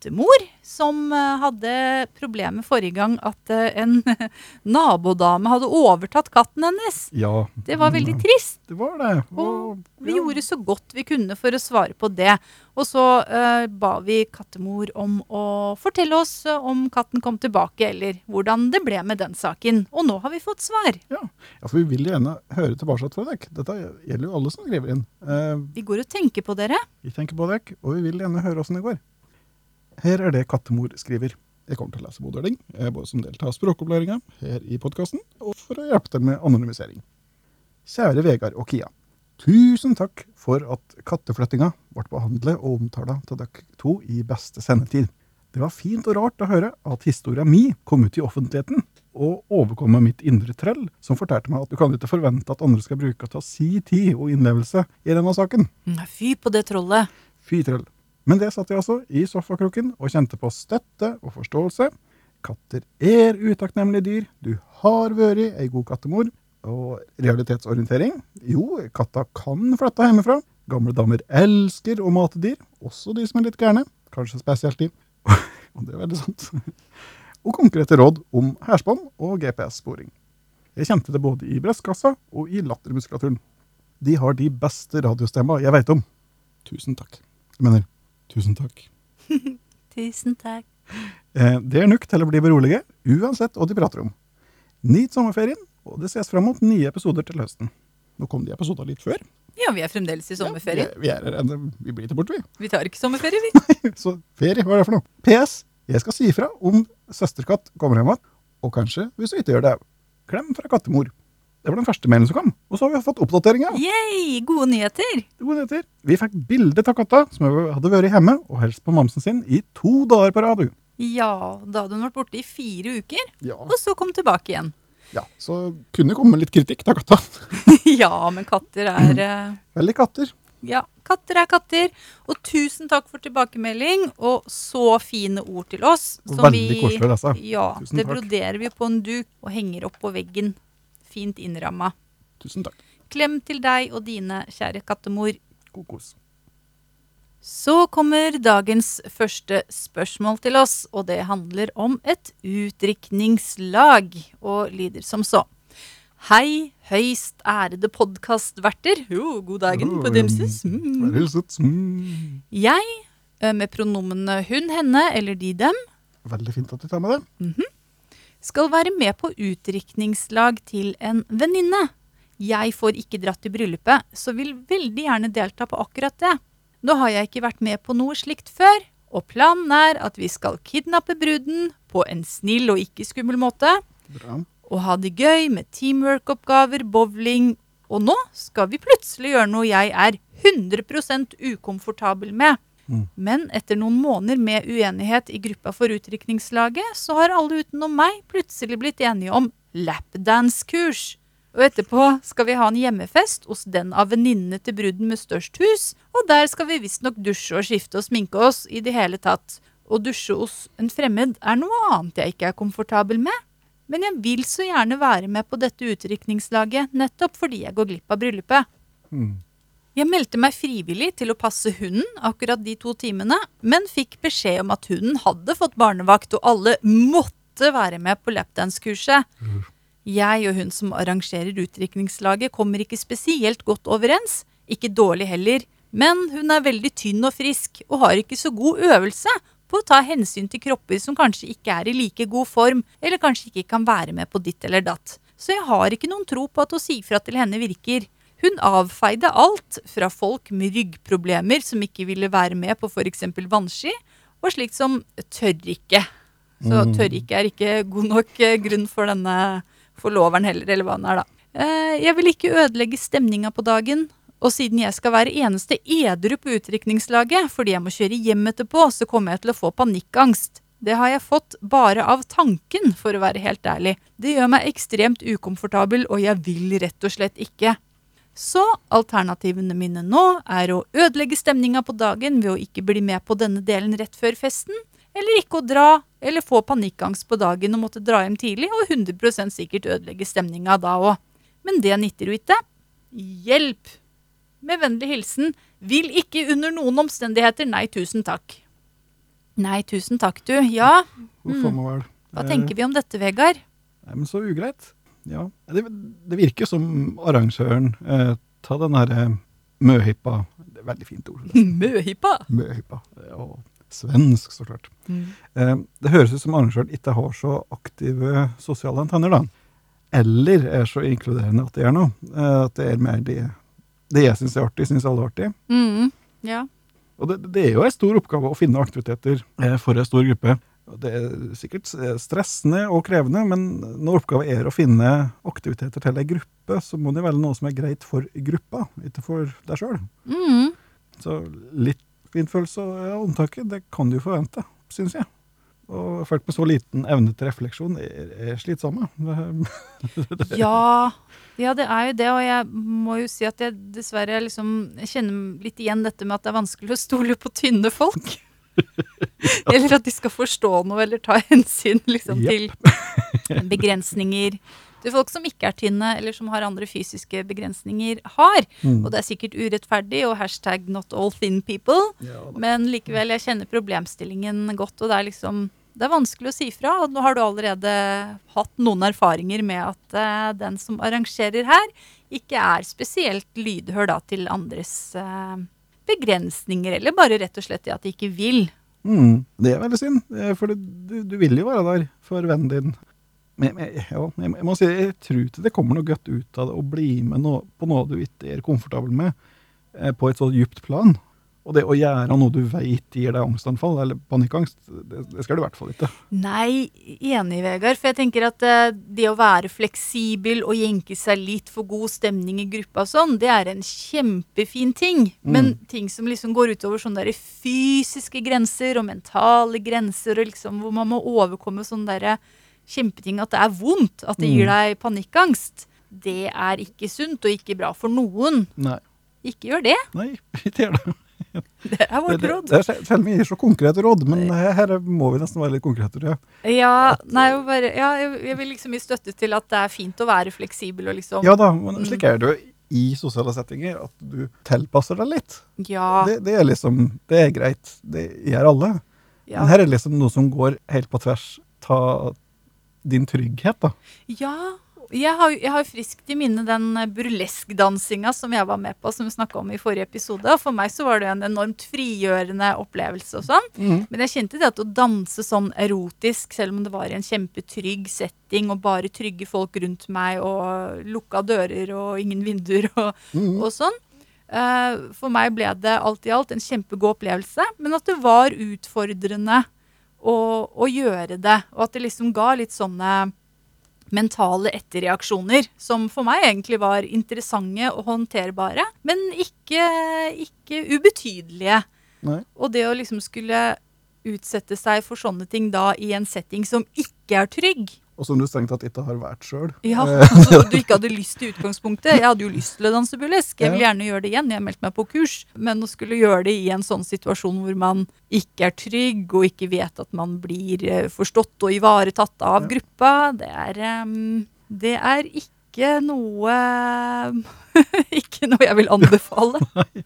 [0.01, 4.01] kattemor, som eh, hadde problemet forrige gang at eh, en
[4.63, 7.09] nabodame hadde overtatt katten hennes.
[7.11, 7.47] Ja.
[7.55, 8.59] Det var veldig trist.
[8.67, 9.23] Det var det.
[9.37, 10.17] Og vi ja.
[10.17, 12.37] gjorde så godt vi kunne for å svare på det.
[12.73, 18.21] Og så uh, ba vi kattemor om å fortelle oss om katten kom tilbake, eller
[18.31, 19.83] hvordan det ble med den saken.
[19.91, 20.95] Og nå har vi fått svar.
[21.11, 21.19] Ja.
[21.19, 23.51] ja, for vi vil gjerne høre tilbake fra dere.
[23.59, 23.77] Dette
[24.07, 25.03] gjelder jo alle som skriver inn.
[25.19, 26.79] Uh, Vi går og tenker på dere.
[27.03, 29.01] vi tenker på dere, og vi vil gjerne høre åssen det går.
[30.01, 31.35] Her er det kattemor skriver.
[31.69, 35.21] Jeg kommer til å lese modeling, eh, både som del av språkopplæringa her i podkasten,
[35.39, 37.03] og for å hjelpe dem med anonymisering.
[37.85, 38.89] Kjære Vegard og Kia.
[39.37, 45.07] Tusen takk for at katteflyttinga ble behandlet og omtala til dere to i beste sendetid.
[45.53, 48.81] Det var fint og rart å høre at historia mi kom ut i offentligheten,
[49.13, 52.61] og overkom med mitt indre trell, som fortalte meg at du kan ikke forvente at
[52.65, 55.67] andre skal bruke ta si tid og innlevelse i denne saken.
[56.09, 57.11] Fy på det trollet.
[57.45, 57.85] Fy trøll.
[58.29, 61.89] Men det satt jeg altså i sofakroken og kjente på støtte og forståelse.
[62.45, 64.29] Katter er utakknemlige dyr.
[64.41, 66.29] Du har vært ei god kattemor.
[66.61, 68.19] Og realitetsorientering.
[68.45, 70.37] Jo, katta kan flytte hjemmefra.
[70.69, 73.81] Gamle damer elsker å mate dyr, også de som er litt gærne.
[74.13, 74.91] Kanskje spesielt de.
[75.75, 76.51] og det er veldig sant.
[77.45, 80.11] og konkrete råd om hærspann og GPS-sporing.
[80.77, 83.39] Jeg kjente det både i brystkassa og i lattermuskulaturen.
[84.01, 86.05] De har de beste radiostemma jeg veit om.
[86.69, 87.19] Tusen takk.
[87.57, 87.83] Jeg mener,
[88.31, 88.85] tusen takk.
[89.95, 90.65] Tusen takk.
[91.35, 94.11] Eh, det er nok til å bli berolige, uansett hva de prater om.
[94.87, 97.69] Nyt sommerferien, og det ses fram mot nye episoder til høsten.
[98.21, 99.19] Nå kom de episoder litt før.
[99.59, 100.87] Ja, vi er fremdeles i sommerferie.
[101.03, 102.43] Ja, vi, vi, er vi blir ikke borte, vi.
[102.63, 103.51] Vi tar ikke sommerferie, vi.
[104.03, 105.05] Så ferie, hva er det for noe?
[105.27, 105.61] PS.
[105.91, 108.21] Jeg skal si ifra om søsterkatt kommer hjem igjen,
[108.63, 109.87] og kanskje hvis du ikke gjør det òg.
[110.31, 111.09] Klem fra kattemor.
[111.61, 112.51] Det var den første mailen som kom.
[112.71, 113.69] Og så har vi fått oppdateringa.
[113.77, 115.21] Yay, gode nyheter.
[115.37, 115.83] Gode nyheter.
[116.09, 117.45] Vi fikk bilde av katta, som
[117.75, 120.63] hadde vært hjemme og helst på mamsen sin i to dager på rad.
[121.01, 123.55] Ja, da hadde hun vært borte i fire uker, Ja.
[123.61, 124.73] og så kom tilbake igjen.
[125.13, 127.17] ja, så kunne komme litt kritikk av katta.
[127.85, 130.31] ja, men katter er eh, Veldig katter.
[130.61, 131.89] Ja, katter er katter.
[132.29, 136.19] Og tusen takk for tilbakemelding, og så fine ord til oss.
[136.25, 137.33] Veldig koselig å lese.
[137.49, 138.13] Ja, Tusen det takk.
[138.17, 140.53] broderer vi på en duk og henger opp på veggen.
[141.11, 141.91] Fint innramma.
[142.41, 142.79] Tusen takk.
[143.11, 145.35] Klem til deg og dine, kjære kattemor.
[145.75, 146.13] God kos.
[147.41, 155.01] Så kommer dagens første spørsmål til oss, og det handler om et utdrikningslag, og lyder
[155.01, 155.43] som så.
[156.29, 159.07] Hei, høyst ærede podkastverter.
[159.09, 160.61] Jo, god dagen på dimsis.
[160.69, 161.09] Mm.
[161.65, 162.43] Mm.
[162.53, 162.85] Jeg,
[163.41, 165.85] med pronomenene hun, henne eller de, dem,
[166.29, 167.21] Veldig fint at du tar med det.
[168.41, 171.89] Skal være med på utdrikningslag til en venninne.
[172.41, 176.33] Jeg får ikke dratt i bryllupet, så vil veldig gjerne delta på akkurat det.
[176.81, 178.81] Nå har jeg ikke vært med på noe slikt før,
[179.13, 183.69] og planen er at vi skal kidnappe bruden på en snill og ikke skummel måte,
[184.09, 184.39] Bra.
[184.71, 187.53] og ha det gøy med teamwork-oppgaver, bowling,
[187.91, 192.57] og nå skal vi plutselig gjøre noe jeg er 100% ukomfortabel med.
[193.15, 198.21] Men etter noen måneder med uenighet i gruppa for utrykningslaget, så har alle utenom meg
[198.31, 201.17] plutselig blitt enige om lapdance-kurs.
[201.51, 205.59] Og etterpå skal vi ha en hjemmefest hos den av venninnene til bruden med størst
[205.59, 209.19] hus, og der skal vi visstnok dusje og skifte og sminke oss i det hele
[209.19, 209.59] tatt.
[209.91, 213.47] Å dusje hos en fremmed er noe annet jeg ikke er komfortabel med.
[213.91, 218.13] Men jeg vil så gjerne være med på dette utrykningslaget, nettopp fordi jeg går glipp
[218.13, 218.69] av bryllupet.
[219.11, 219.33] Mm.
[219.91, 224.61] Jeg meldte meg frivillig til å passe hunden akkurat de to timene, men fikk beskjed
[224.63, 229.27] om at hunden hadde fått barnevakt, og alle måtte være med på lapdance-kurset.
[230.07, 236.29] Jeg og hun som arrangerer utdrikningslaget kommer ikke spesielt godt overens, ikke dårlig heller, men
[236.31, 239.35] hun er veldig tynn og frisk, og har ikke så god øvelse
[239.67, 243.19] på å ta hensyn til kropper som kanskje ikke er i like god form, eller
[243.19, 245.19] kanskje ikke kan være med på ditt eller datt.
[245.35, 248.07] Så jeg har ikke noen tro på at å si fra til henne virker.
[248.41, 253.21] Hun avfeide alt, fra folk med ryggproblemer som ikke ville være med på f.eks.
[253.49, 253.91] vannski,
[254.41, 256.01] og slikt som tør ikke.
[256.61, 256.93] Så Mm.
[256.97, 259.63] tør ikke er ikke god nok eh, grunn for denne
[259.97, 261.25] forloveren heller, eller hva den er, da.
[261.53, 264.09] Eh, Jeg vil ikke ødelegge stemninga på dagen.
[264.41, 268.87] Og siden jeg skal være eneste edru på utdrikningslaget, fordi jeg må kjøre hjem etterpå,
[268.91, 270.61] så kommer jeg til å få panikkangst.
[270.81, 273.97] Det har jeg fått bare av tanken, for å være helt ærlig.
[274.19, 277.75] Det gjør meg ekstremt ukomfortabel, og jeg vil rett og slett ikke.
[278.41, 283.21] Så alternativene mine nå er å ødelegge stemninga på dagen ved å ikke bli med
[283.27, 284.73] på denne delen rett før festen,
[285.13, 285.87] eller ikke å dra,
[286.23, 290.79] eller få panikkangst på dagen og måtte dra hjem tidlig, og 100 sikkert ødelegge stemninga
[290.81, 291.19] da òg.
[291.67, 292.57] Men det nytter jo ikke.
[293.45, 293.91] Hjelp!
[294.61, 298.57] Med vennlig hilsen vil ikke under noen omstendigheter, nei, tusen takk.
[299.61, 300.55] Nei, tusen takk, du.
[300.71, 303.59] Ja, a hva tenker vi om dette, Vegard?
[304.07, 304.93] Nei, men så ugreit.
[305.29, 305.49] Ja.
[305.71, 305.83] Det,
[306.31, 308.33] det virker som arrangøren eh,
[308.65, 309.25] ta den herre
[309.81, 311.43] møhippa Det er veldig fint ord.
[311.83, 312.35] Møhippa!
[312.49, 313.01] Møhippa.
[313.27, 313.47] Ja,
[313.91, 314.89] svensk, så klart.
[315.09, 319.41] Eh, det høres ut som arrangøren ikke har så aktive sosiale antenner, da.
[320.21, 322.11] Eller er så inkluderende at det er noe.
[322.33, 323.39] Eh, at det er mer det,
[324.13, 325.51] det jeg syns er artig, syns alle er artig.
[325.71, 326.09] Mm,
[326.47, 326.65] ja.
[327.21, 330.25] Og det, det er jo en stor oppgave å finne aktiviteter eh, for en stor
[330.25, 330.57] gruppe.
[330.99, 331.27] Det er
[331.57, 331.89] sikkert
[332.21, 333.65] stressende og krevende, men
[334.03, 335.11] når oppgaven er å finne
[335.47, 339.25] aktiviteter til en gruppe, så må det velge noe som er greit for gruppa, ikke
[339.25, 339.99] for deg sjøl.
[340.27, 340.71] Mm.
[341.21, 341.41] Så
[341.77, 345.27] litt finfølelse og unntaket, det kan du forvente, syns jeg.
[345.91, 349.09] Og folk med så liten evne til refleksjon er, er slitsomme.
[350.61, 351.11] Ja,
[351.59, 354.71] ja, det er jo det, og jeg må jo si at jeg dessverre liksom
[355.01, 358.31] jeg kjenner litt igjen dette med at det er vanskelig å stole på tynne folk.
[359.73, 362.77] Eller at de skal forstå noe eller ta hensyn liksom, yep.
[362.77, 364.57] til begrensninger.
[365.01, 368.67] Til folk som ikke er tynne, eller som har andre fysiske begrensninger, har.
[368.85, 368.99] Mm.
[369.01, 372.11] Og det er sikkert urettferdig, og hashtag not all thin people.
[372.21, 372.43] Ja.
[372.53, 376.69] Men likevel, jeg kjenner problemstillingen godt, og det er liksom det er vanskelig å si
[376.71, 376.93] fra.
[377.03, 377.91] Og nå har du allerede
[378.55, 381.91] hatt noen erfaringer med at uh, den som arrangerer her,
[382.31, 385.57] ikke er spesielt lydhør da, til andres eh,
[386.11, 388.65] begrensninger, eller bare rett og slett det at de ikke vil.
[389.07, 392.69] Mm, det er veldig synd, eh, for du, du, vil jo være der for vennen
[392.71, 392.93] din.
[393.61, 396.69] Men, men, ja, jeg, må si, jeg tror ikke det kommer noe godt ut av
[396.69, 399.35] det å bli med noe, på noe du ikke er komfortabel med,
[399.97, 401.15] eh, på et så djupt plan.
[401.61, 405.59] Og det å gjøre noe du vet gir deg angstanfall, eller panikkangst, det, det skal
[405.59, 406.07] du i hvert fall ikke.
[406.33, 406.87] Nei,
[407.21, 407.99] enig, Vegard.
[408.01, 412.09] For jeg tenker at eh, det å være fleksibel og jenke seg litt for god
[412.09, 415.27] stemning i gruppa og sånn, det er en kjempefin ting.
[415.45, 420.81] Men ting som liksom går utover sånne der fysiske grenser og mentale grenser, og liksom
[420.81, 422.41] hvor man må overkomme sånne der
[422.89, 427.53] kjempeting at det er vondt, at det gir deg panikkangst, det er ikke sunt og
[427.53, 428.65] ikke bra for noen.
[428.81, 428.97] Nei,
[429.47, 429.99] Ikke gjør det.
[430.17, 430.31] nei,
[430.65, 431.13] ikke gjør det.
[431.53, 432.67] Det er vårt råd.
[432.69, 435.73] det er sel- selv vi gir så konkrete råd, men her, må vi nesten være
[435.77, 436.35] litt konkrete, Ja.
[436.63, 436.91] Ja,
[437.27, 440.27] nei, bare, ja, jeg jeg vil liksom gi støtte til at det er fint å
[440.29, 442.57] være fleksibel og liksom Ja da, men slik er det jo
[442.91, 445.61] i sosiale settinger, at du tilpasser deg litt.
[445.87, 447.93] Ja, Det, det er liksom, det er greit.
[448.03, 448.89] Det gjør alle.
[449.47, 449.59] ja.
[449.61, 452.35] Men her er det liksom noe som går helt på tvers av
[453.07, 453.93] din trygghet, da.
[454.27, 454.55] ja.
[455.11, 459.11] Jeg har, jeg har friskt i minne den eh, burleskdansinga som jeg var med på,
[459.11, 460.47] som vi snakka om i forrige episode.
[460.47, 463.67] Og for meg så var det en enormt frigjørende opplevelse og sånn.
[464.11, 467.25] Men jeg kjente det at å danse sånn erotisk, selv om det var i en
[467.25, 473.11] kjempetrygg setting og bare trygge folk rundt meg og lukka dører og ingen vinduer og,
[473.35, 473.99] og sånn.
[474.51, 478.51] Uh, for meg ble det alt i alt en kjempegod opplevelse, men at det var
[478.51, 479.61] utfordrende
[480.19, 480.35] å,
[480.67, 481.61] å gjøre det.
[481.75, 483.31] Og at det liksom ga litt sånne
[484.15, 489.85] mentale etterreaksjoner, som for meg egentlig var interessante og håndterbare, men ikke,
[490.47, 491.81] ikke ubetydelige.
[492.27, 492.41] Nei.
[492.55, 493.61] Og det å liksom skulle
[494.27, 498.37] utsette seg for sånne ting da i en setting som ikke er trygg, Og som
[498.37, 499.71] du strengt tatt ikke har vært sjøl.
[499.87, 502.19] ja, altså, du ikke hadde lyst i utgangspunktet.
[502.19, 503.63] Jeg hadde jo lyst til å danse burlesk.
[503.63, 504.51] Jeg vil gjerne gjøre det igjen.
[504.53, 505.37] Jeg meldte meg på kurs.
[505.57, 509.47] Men å skulle gjøre det i en sånn situasjon hvor man ikke er trygg, og
[509.49, 513.81] ikke vet at man blir eh, forstått og ivaretatt av gruppa, det er,
[514.69, 516.55] det er ikke noe
[518.21, 519.61] Ikke noe jeg vil anbefale.
[519.73, 520.03] Nei,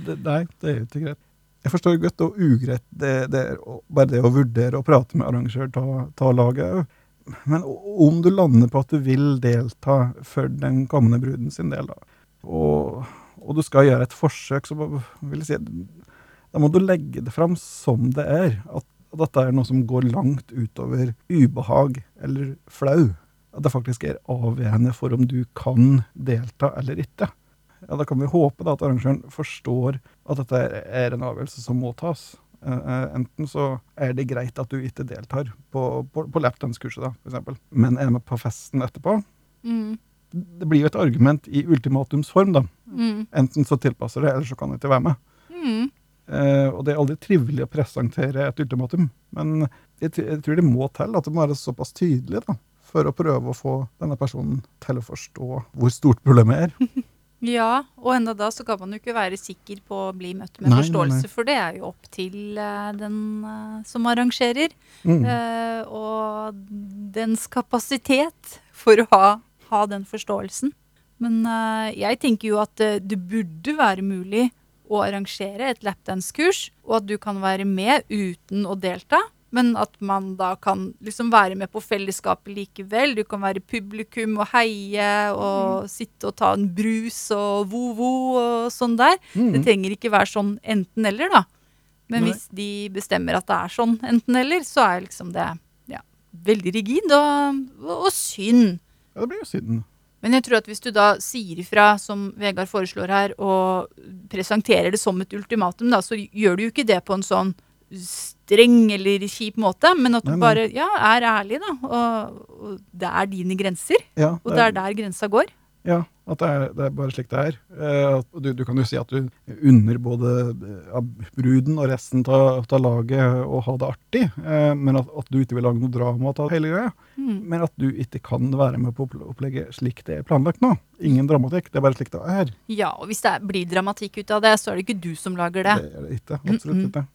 [0.00, 1.20] det er jo ikke greit.
[1.60, 3.58] Jeg forstår godt og ugreit det, det er
[3.92, 5.82] bare det å vurdere å prate med arrangør, ta,
[6.16, 6.94] ta laget òg.
[7.44, 11.88] Men om du lander på at du vil delta for den kommende bruden sin del,
[11.90, 11.96] da,
[12.44, 13.02] og,
[13.40, 15.60] og du skal gjøre et forsøk, så vil jeg si
[16.50, 18.54] da må du legge det fram som det er.
[18.74, 23.12] At, at dette er noe som går langt utover ubehag eller flau.
[23.54, 27.30] At det faktisk er avgjørende for om du kan delta eller ikke.
[27.86, 31.80] Ja, Da kan vi håpe da at arrangøren forstår at dette er en avgjørelse som
[31.80, 32.34] må tas.
[32.60, 37.02] Eh, eh, enten så er det greit at du ikke deltar på, på, på lapdance-kurset,
[37.06, 39.18] da, eksempel, men er med på festen etterpå.
[39.64, 39.96] Mm,
[40.30, 42.62] Det blir jo et argument i ultimatumsform, da.
[42.86, 45.24] mm, Enten så tilpasser det, eller så kan du ikke være med.
[45.54, 45.90] mm.
[46.30, 49.64] Eh, og det er aldri trivelig å presentere et ultimatum, men
[49.98, 52.54] jeg, jeg tror det må til at det må være såpass tydelig da,
[52.86, 56.76] for å prøve å få denne personen til å forstå hvor stort problemet er.
[57.40, 60.58] Ja, og enda da så kan man jo ikke være sikker på å bli møtt
[60.60, 61.32] med Nei, nei, forståelse, nei.
[61.32, 63.16] for det er jo opp til uh, den
[63.46, 64.74] uh, som arrangerer.
[65.08, 65.24] Mm.
[65.24, 66.60] Uh, og
[67.16, 69.30] dens kapasitet for å ha,
[69.72, 70.74] ha den forståelsen.
[71.20, 71.42] Men
[71.92, 74.46] jeg tenker jo at det burde være mulig
[74.88, 79.20] å arrangere et lapdance-kurs, og at du kan være med uten å delta.
[79.52, 83.16] Men at man da kan liksom være med på fellesskapet likevel.
[83.18, 88.70] Du kan være publikum og heie og sitte og ta en brus og vo-vo og
[88.70, 89.16] sånn der.
[89.34, 89.64] Det Mm.
[89.64, 91.44] trenger ikke være sånn enten-eller, da.
[92.08, 92.30] Men Nei.
[92.32, 95.48] hvis de bestemmer at det er sånn enten-eller, så er liksom det
[95.88, 96.00] ja,
[96.46, 98.78] veldig rigid og, og synd.
[99.14, 99.82] Ja, det blir jo synd.
[100.22, 103.88] Men jeg tror at hvis du da sier ifra, som Vegard foreslår her, og
[104.28, 107.54] presenterer det som et ultimatum, da, så gjør du jo ikke det på en sånn
[108.50, 111.76] streng eller kjip måte, men at du bare ja, er ærlig, da.
[111.86, 115.54] Og, og det er dine grenser, Ja, og det er der grensa går.
[115.88, 117.54] Ja, at det er, det er bare slik det er.
[117.72, 119.30] Eh, du, du kan jo si at du
[119.66, 121.06] unner både eh,
[121.38, 125.56] bruden og resten av laget å ha det artig, eh, men at, at du ikke
[125.56, 126.90] vil lage noe drama av hele greia.
[127.16, 127.38] Mm.
[127.50, 130.74] Men at du ikke kan være med på opplegget slik det er planlagt nå.
[131.00, 132.52] Ingen dramatikk, det er bare slik det er.
[132.76, 135.40] Ja, og hvis det blir dramatikk ut av det, så er det ikke du som
[135.40, 135.78] lager det.
[135.80, 136.42] Det er det ikke.
[136.44, 136.92] Absolutt Mm, mm.
[136.92, 137.06] ikke.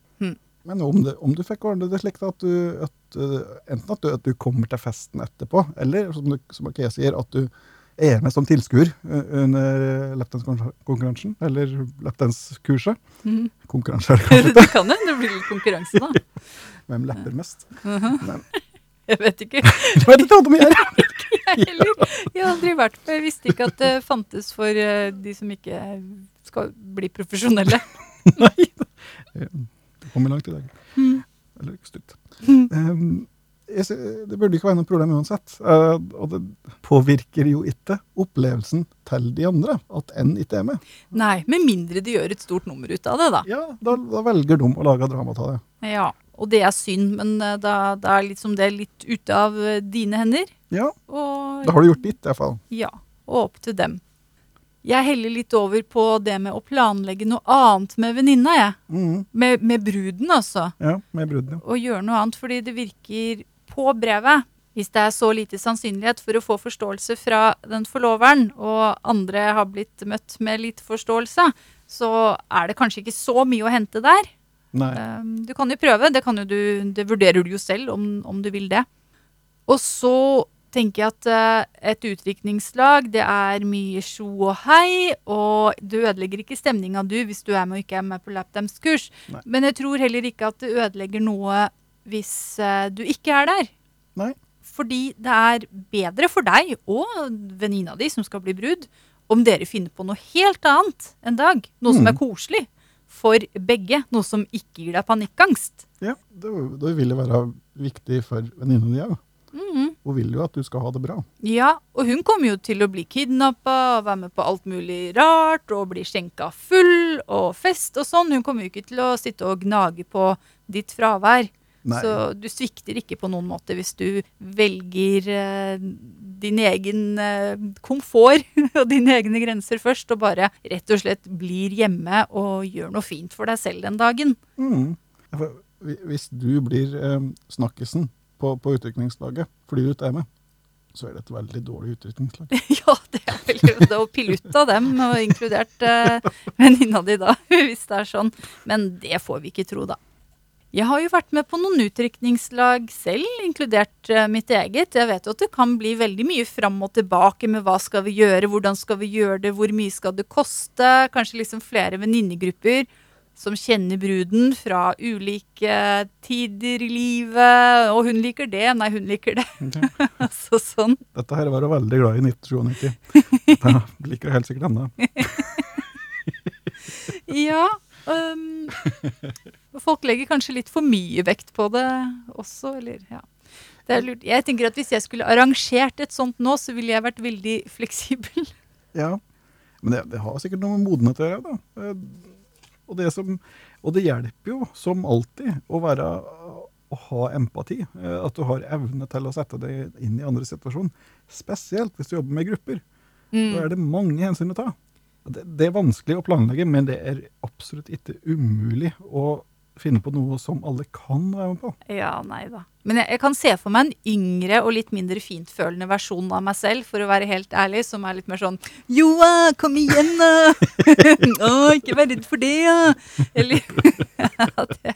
[0.66, 2.52] Men om, det, om du fikk ordne det slik at du,
[2.88, 6.70] at, eh, enten at du, at du kommer til festen etterpå, eller som, du, som
[6.72, 7.46] Akea sier, at du
[8.02, 12.98] er med som tilskuer eh, under lapdance-konkurransen, eller lapdance-kurset.
[13.24, 13.50] Mm.
[13.72, 14.54] Konkurranse det kanskje.
[14.58, 16.10] det kan hende det blir litt konkurranse, da.
[16.90, 17.68] Hvem lapper mest?
[17.84, 18.18] Mhm.
[18.26, 18.48] Men
[19.06, 19.62] Jeg vet ikke.
[19.62, 20.76] jeg vet ikke hva de gjør!
[21.36, 21.90] Jeg heller.
[22.34, 25.52] Jeg har aldri vært på Jeg visste ikke at det fantes for eh, de som
[25.54, 25.82] ikke
[26.50, 27.78] skal bli profesjonelle.
[28.42, 28.70] Nei.
[30.16, 30.66] Kommer langt i dag.
[30.96, 31.16] Mm.
[31.62, 32.16] Eller stutt.
[33.66, 35.56] Jeg ser- det burde ikke være noe problem uansett.
[35.60, 36.40] Uh, og det
[36.86, 40.84] påvirker jo ikke opplevelsen til de andre at en ikke er med.
[41.10, 43.42] Nei, med mindre de gjør et stort nummer ut av det, da.
[43.50, 45.60] Ja, da, da velger de å lage drama av det.
[45.96, 49.56] Ja, Og det er synd, men eh, da, da er liksom det litt ute av
[49.58, 50.46] eh, dine hender.
[50.70, 52.58] Ja, Og da har du gjort ditt i hvert fall.
[52.76, 52.90] Ja,
[53.26, 53.98] og opp til dem.
[54.86, 58.74] Jeg heller litt over på det med å planlegge noe annet med venninna, jeg.
[58.94, 59.16] Mm.
[59.32, 60.68] Med, med bruden, altså.
[60.78, 61.56] Ja, med bruden.
[61.58, 61.62] ja.
[61.64, 66.20] Og gjøre noe annet, fordi det virker på brevet hvis det er så lite sannsynlighet
[66.20, 71.46] for å få forståelse fra den forloveren, og andre har blitt møtt med lite forståelse,
[71.88, 72.10] så
[72.52, 74.28] er det kanskje ikke så mye å hente der.
[74.76, 74.92] Nei.
[75.00, 76.60] Um, du kan jo prøve, det, kan jo du,
[76.92, 78.84] det vurderer du jo selv om, om du vil det.
[79.72, 80.18] Og så
[80.76, 86.44] tenker jeg at eh, et utdrikningslag, det er mye sjo og hei, og du ødelegger
[86.44, 89.08] ikke stemninga du hvis du er med og ikke er med på lapdance-kurs.
[89.46, 91.66] Men jeg tror heller ikke at det ødelegger noe
[92.06, 93.72] hvis eh, du ikke er der.
[94.20, 94.34] Nei.
[94.76, 97.08] Fordi det er bedre for deg og
[97.62, 98.88] venninna di som skal bli brud,
[99.32, 101.64] om dere finner på noe helt annet en dag.
[101.82, 102.12] Noe som Mm.
[102.12, 102.64] er koselig
[103.10, 104.04] for begge.
[104.14, 105.86] Noe som ikke gir deg panikkangst.
[106.04, 106.52] Ja, det,
[106.82, 107.40] det vil det være
[107.88, 109.16] viktig for venninna di òg.
[109.56, 109.92] Mhm.
[110.04, 111.18] Hun vil jo at du skal ha det bra.
[111.48, 115.16] Ja, og hun kommer jo til å bli kidnappa og være med på alt mulig
[115.16, 118.34] rart og bli skjenka full og fest og sånn.
[118.36, 120.34] Hun kommer jo ikke til å sitte og gnage på
[120.72, 121.48] ditt fravær.
[121.86, 122.02] Nei.
[122.02, 124.08] Så du svikter ikke på noen måte hvis du
[124.58, 125.84] velger eh,
[126.42, 127.54] din egen eh,
[127.86, 128.42] komfort
[128.80, 133.06] og dine egne grenser først, og bare rett og slett blir hjemme og gjør noe
[133.06, 134.34] fint for deg selv den dagen.
[134.58, 134.96] Mm.
[136.10, 138.10] Hvis du blir eh, snakkisen
[138.40, 140.32] på, på utdrikningslaget fordi du ikke er med,
[140.96, 142.58] så er det et veldig dårlig utrykningslag.
[142.80, 146.18] Ja, det er vel det å pille ut av dem, og inkludert eh,
[146.60, 148.34] venninna di da, hvis det er sånn.
[148.70, 150.00] Men det får vi ikke tro, da.
[150.76, 154.98] Jeg har jo vært med på noen utrykningslag selv, inkludert eh, mitt eget.
[154.98, 158.04] Jeg vet jo at det kan bli veldig mye fram og tilbake med hva skal
[158.08, 160.92] vi gjøre, hvordan skal vi gjøre det, hvor mye skal det koste.
[161.16, 162.84] Kanskje liksom flere venninnegrupper
[163.36, 165.78] som kjenner bruden fra ulike
[166.24, 167.92] tider i livet.
[167.92, 169.46] Og hun liker det, nei, hun liker det.
[170.46, 170.96] Så sånn.
[171.18, 172.90] Dette her var hun veldig glad i 1997.
[173.52, 173.76] Dette
[174.08, 174.90] liker hun helt sikkert ennå.
[177.26, 177.66] Ja.
[178.06, 178.70] Um,
[179.82, 181.86] folk legger kanskje litt for mye vekt på det
[182.38, 183.24] også, eller ja.
[183.86, 187.56] Jeg tenker at Hvis jeg skulle arrangert et sånt nå, så ville jeg vært veldig
[187.70, 188.48] fleksibel.
[188.98, 189.16] Ja,
[189.82, 191.52] men det, det har sikkert noe med modenhet å gjøre.
[191.52, 191.92] da.
[192.88, 193.38] Og det, som,
[193.82, 196.06] og det hjelper jo, som alltid, å, være,
[196.94, 197.80] å ha empati.
[197.98, 200.92] Eh, At du har evne til å sette deg inn i andre situasjon.
[201.28, 202.82] Spesielt hvis du jobber med grupper.
[203.36, 204.70] Da er det mange hensyn å ta.
[205.26, 209.42] Det, det er vanskelig å planlegge, men det er absolutt ikke umulig å
[209.80, 211.72] finne på noe som alle kan være med på.
[211.92, 212.64] Ja, nei da.
[212.86, 216.44] Men jeg, jeg kan se for meg en yngre og litt mindre fintfølende versjon av
[216.46, 218.60] meg selv, for å være helt ærlig, som er litt mer sånn
[218.94, 220.54] Joa, kom igjen, da!
[221.50, 222.94] Å, ikke vær redd for det, ja!
[223.34, 223.66] Eller
[224.62, 224.96] at jeg,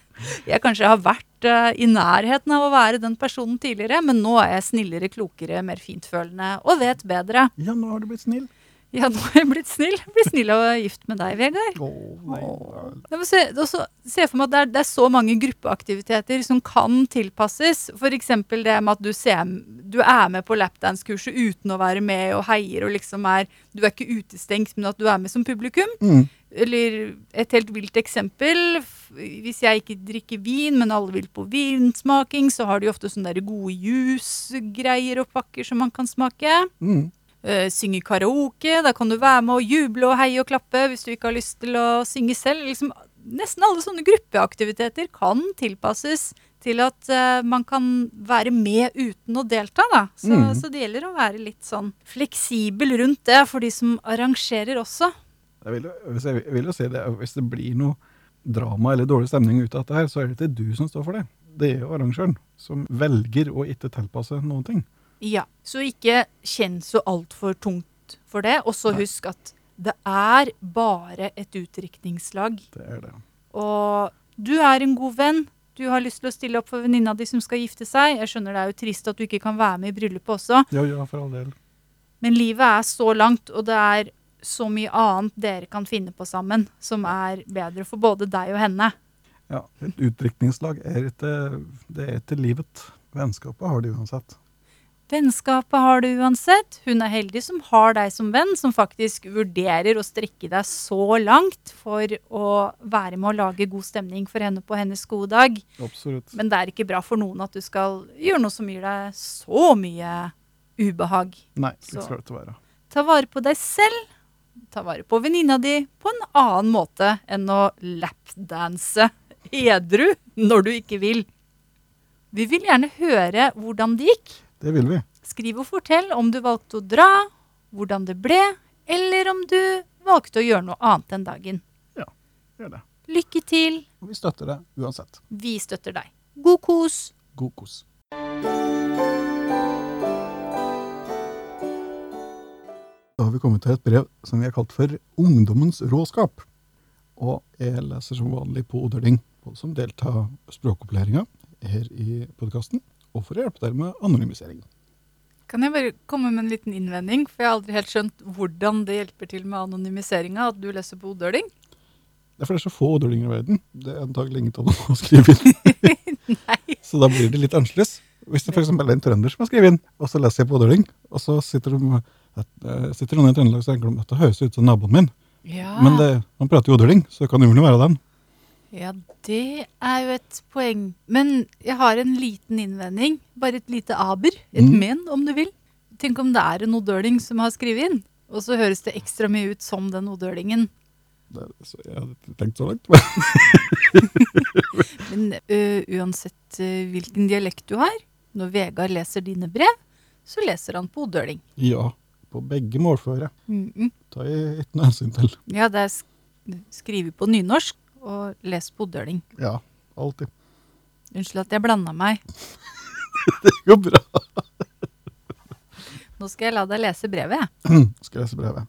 [0.53, 4.37] jeg kanskje har vært uh, i nærheten av å være den personen tidligere, men nå
[4.43, 7.49] er jeg snillere, klokere, mer fintfølende og vet bedre.
[7.57, 8.45] Ja, nå har du blitt snill.
[8.89, 9.95] Ja, nå har jeg blitt snill.
[9.99, 11.75] Jeg blir snill og gift med deg, Vegard.
[11.85, 13.19] Oh, nei.
[13.27, 17.03] Se, også, se for meg at det er, det er så mange gruppeaktiviteter som kan
[17.11, 17.83] tilpasses.
[17.93, 18.31] F.eks.
[18.49, 19.45] det med at du, ser,
[19.93, 23.83] du er med på lapdance-kurset uten å være med og heier og liksom er Du
[23.83, 25.93] er ikke utestengt, men at du er med som publikum.
[26.01, 26.25] Mm.
[26.49, 26.97] Eller
[27.37, 28.79] et helt vilt eksempel.
[29.13, 33.35] Hvis jeg ikke drikker vin, men alle vil på vinsmaking, så har de ofte sånne
[33.35, 36.57] der gode juicegreier og pakker som man kan smake.
[36.81, 37.11] Mm.
[37.39, 41.05] Uh, synge karaoke, da kan du være med og juble og heie og klappe hvis
[41.05, 42.65] du ikke har lyst til å synge selv.
[42.67, 42.91] Liksom,
[43.39, 49.45] nesten alle sånne gruppeaktiviteter kan tilpasses til at uh, man kan være med uten å
[49.47, 49.85] delta.
[49.93, 50.01] Da.
[50.19, 50.51] Så, Mm.
[50.59, 55.07] så det gjelder å være litt sånn fleksibel rundt det for de som arrangerer også.
[55.63, 57.95] Jeg vil, hvis jeg vil jo si det, hvis det blir noe
[58.43, 61.03] drama eller dårlig stemning ut av dette her, så er det ikke du som står
[61.07, 61.23] for det.
[61.59, 64.83] Det er jo arrangøren som velger å ikke tilpasse noen ting.
[65.21, 68.61] Ja, Så ikke kjenn så altfor tungt for det.
[68.65, 72.57] Og så husk at det er bare et utdrikningslag.
[72.73, 73.11] Det er det.
[73.53, 75.41] Og du er en god venn.
[75.75, 78.17] Du har lyst til å stille opp for venninna di som skal gifte seg.
[78.19, 80.63] Jeg skjønner det er jo trist at du ikke kan være med i bryllupet også,
[80.75, 81.53] Ja, ja, for all del.
[82.21, 84.09] men livet er så langt, og det er
[84.41, 88.59] så mye annet dere kan finne på sammen som er bedre for både deg og
[88.59, 88.91] henne.
[89.49, 91.31] Ja, et utdrikningslag er ikke,
[91.87, 92.83] det er ikke livet.
[93.15, 94.35] Vennskapet har de uansett.
[95.09, 96.81] Vennskapet har du uansett.
[96.85, 101.17] Hun er heldig som har deg som venn, som faktisk vurderer å strekke deg så
[101.17, 105.55] langt for å være med å lage god stemning for henne på hennes gode dag.
[105.81, 106.29] Absolutt.
[106.37, 109.15] Men det er ikke bra for noen at du skal gjøre noe som gir deg
[109.17, 110.11] så mye
[110.77, 111.33] ubehag.
[111.57, 112.53] Nei, det skal det være.
[112.93, 114.03] Ta vare på deg selv.
[114.69, 119.09] Ta vare på venninna di på en annen måte enn å lapdanse
[119.49, 121.23] edru når du ikke vil.
[122.29, 124.35] Vi vil gjerne høre hvordan det gikk.
[124.59, 124.97] Det vil vi.
[125.23, 127.07] Skriv og fortell om du valgte å dra,
[127.71, 128.39] hvordan det ble,
[128.91, 129.59] eller om du
[130.03, 131.61] valgte å gjøre noe annet den dagen.
[131.95, 132.07] Ja,
[132.59, 132.81] Gjør det.
[133.09, 133.77] Lykke til.
[134.03, 135.21] Og vi støtter deg uansett.
[135.31, 136.11] Vi støtter deg.
[136.43, 136.97] God kos.
[137.39, 137.79] God kos.
[143.15, 146.43] Da har vi kommet til et brev som vi har kalt for Ungdommens råskap.
[147.19, 149.21] Og jeg leser som vanlig på Odøling,
[149.55, 151.23] som deltar språkopplæringa
[151.65, 152.83] her i podkasten,
[153.15, 154.59] og for å hjelpe dere med anonymisering.
[155.49, 157.23] Kan jeg bare komme med en liten innvending?
[157.29, 160.99] For jeg har aldri helt skjønt hvordan det hjelper til med anonymiseringa at du leser
[161.01, 161.47] på Odøling.
[162.39, 163.57] Det er for det er så få odølinger i verden.
[163.75, 166.37] Det er antakelig ingen av dem å skrive inn.
[166.87, 167.97] Så da blir det litt annerledes.
[168.31, 168.69] Hvis det f.eks.
[168.71, 171.35] er en trønder som har skrevet inn, og så leser jeg på odøling, og så
[171.43, 171.99] sitter, de,
[172.39, 175.09] eh, sitter noen i Trøndelag og tenker at det høres ut som naboen min.
[175.49, 175.73] Ja.
[175.83, 177.99] Men det, han prater jo odøling, så det kan umulig være den.
[178.71, 178.91] Ja,
[179.25, 180.93] det er jo et poeng.
[181.07, 183.19] Men jeg har en liten innvending.
[183.39, 184.31] Bare et lite aber.
[184.53, 184.79] Et Mm.
[184.79, 185.49] men, om du vil.
[185.97, 188.03] Tenk om det er en odøling som har skrevet inn.
[188.29, 190.69] Og så høres det ekstra mye ut som den odølingen.
[191.33, 191.45] Jeg
[191.93, 192.87] hadde ikke tenkt så langt.
[195.11, 195.59] Men ø,
[195.99, 197.93] uansett uansett eh, hvilken dialekt du har.
[198.37, 199.75] Når Vegard leser dine brev,
[200.25, 201.39] så leser han på odøling.
[201.57, 201.89] Ja,
[202.29, 203.29] på begge målføre.
[203.47, 203.91] Mm -mm.
[204.13, 205.29] Ta jeg et hensyn til.
[205.47, 209.21] Ja, det er sk- skrive på nynorsk og lese Bodøling.
[209.41, 209.57] Ja,
[209.99, 210.31] alltid.
[211.15, 212.21] Unnskyld at jeg blanda meg.
[213.43, 214.01] Det går bra.
[216.19, 217.83] Nå skal jeg la deg lese brevet, jeg.
[218.07, 218.67] Skal lese brevet.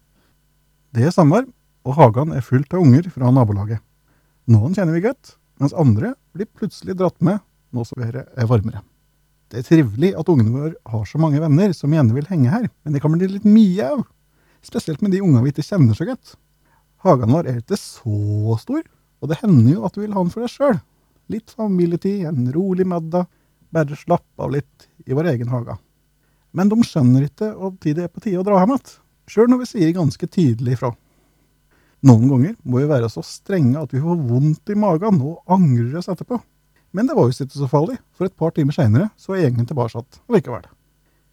[0.95, 1.47] Det er sommer,
[1.87, 3.83] og hagen er fullt av unger fra nabolaget.
[4.51, 7.41] Noen kjenner vi godt, mens andre blir plutselig dratt med
[7.75, 8.83] nå som været er varmere.
[9.51, 12.69] Det er trivelig at ungene våre har så mange venner som gjerne vil henge her,
[12.85, 14.05] men det kan bli litt mye av.
[14.63, 16.37] Spesielt med de ungene vi ikke kjenner så godt.
[17.03, 18.83] Hagen vår er ikke så stor,
[19.21, 20.81] og det hender jo at du vil ha den for deg sjøl.
[21.31, 23.29] Litt familietid, en rolig middag,
[23.71, 25.77] bare slappe av litt i vår egen hage.
[26.57, 28.97] Men de skjønner ikke når det er på tide å dra hjem igjen,
[29.31, 30.91] sjøl når vi sier ganske tydelig ifra.
[32.09, 36.01] Noen ganger må vi være så strenge at vi får vondt i magen og angrer
[36.01, 36.41] oss etterpå.
[36.97, 40.03] Men det var visst ikke så farlig, for et par timer seinere er gjengen tilbake
[40.33, 40.65] likevel.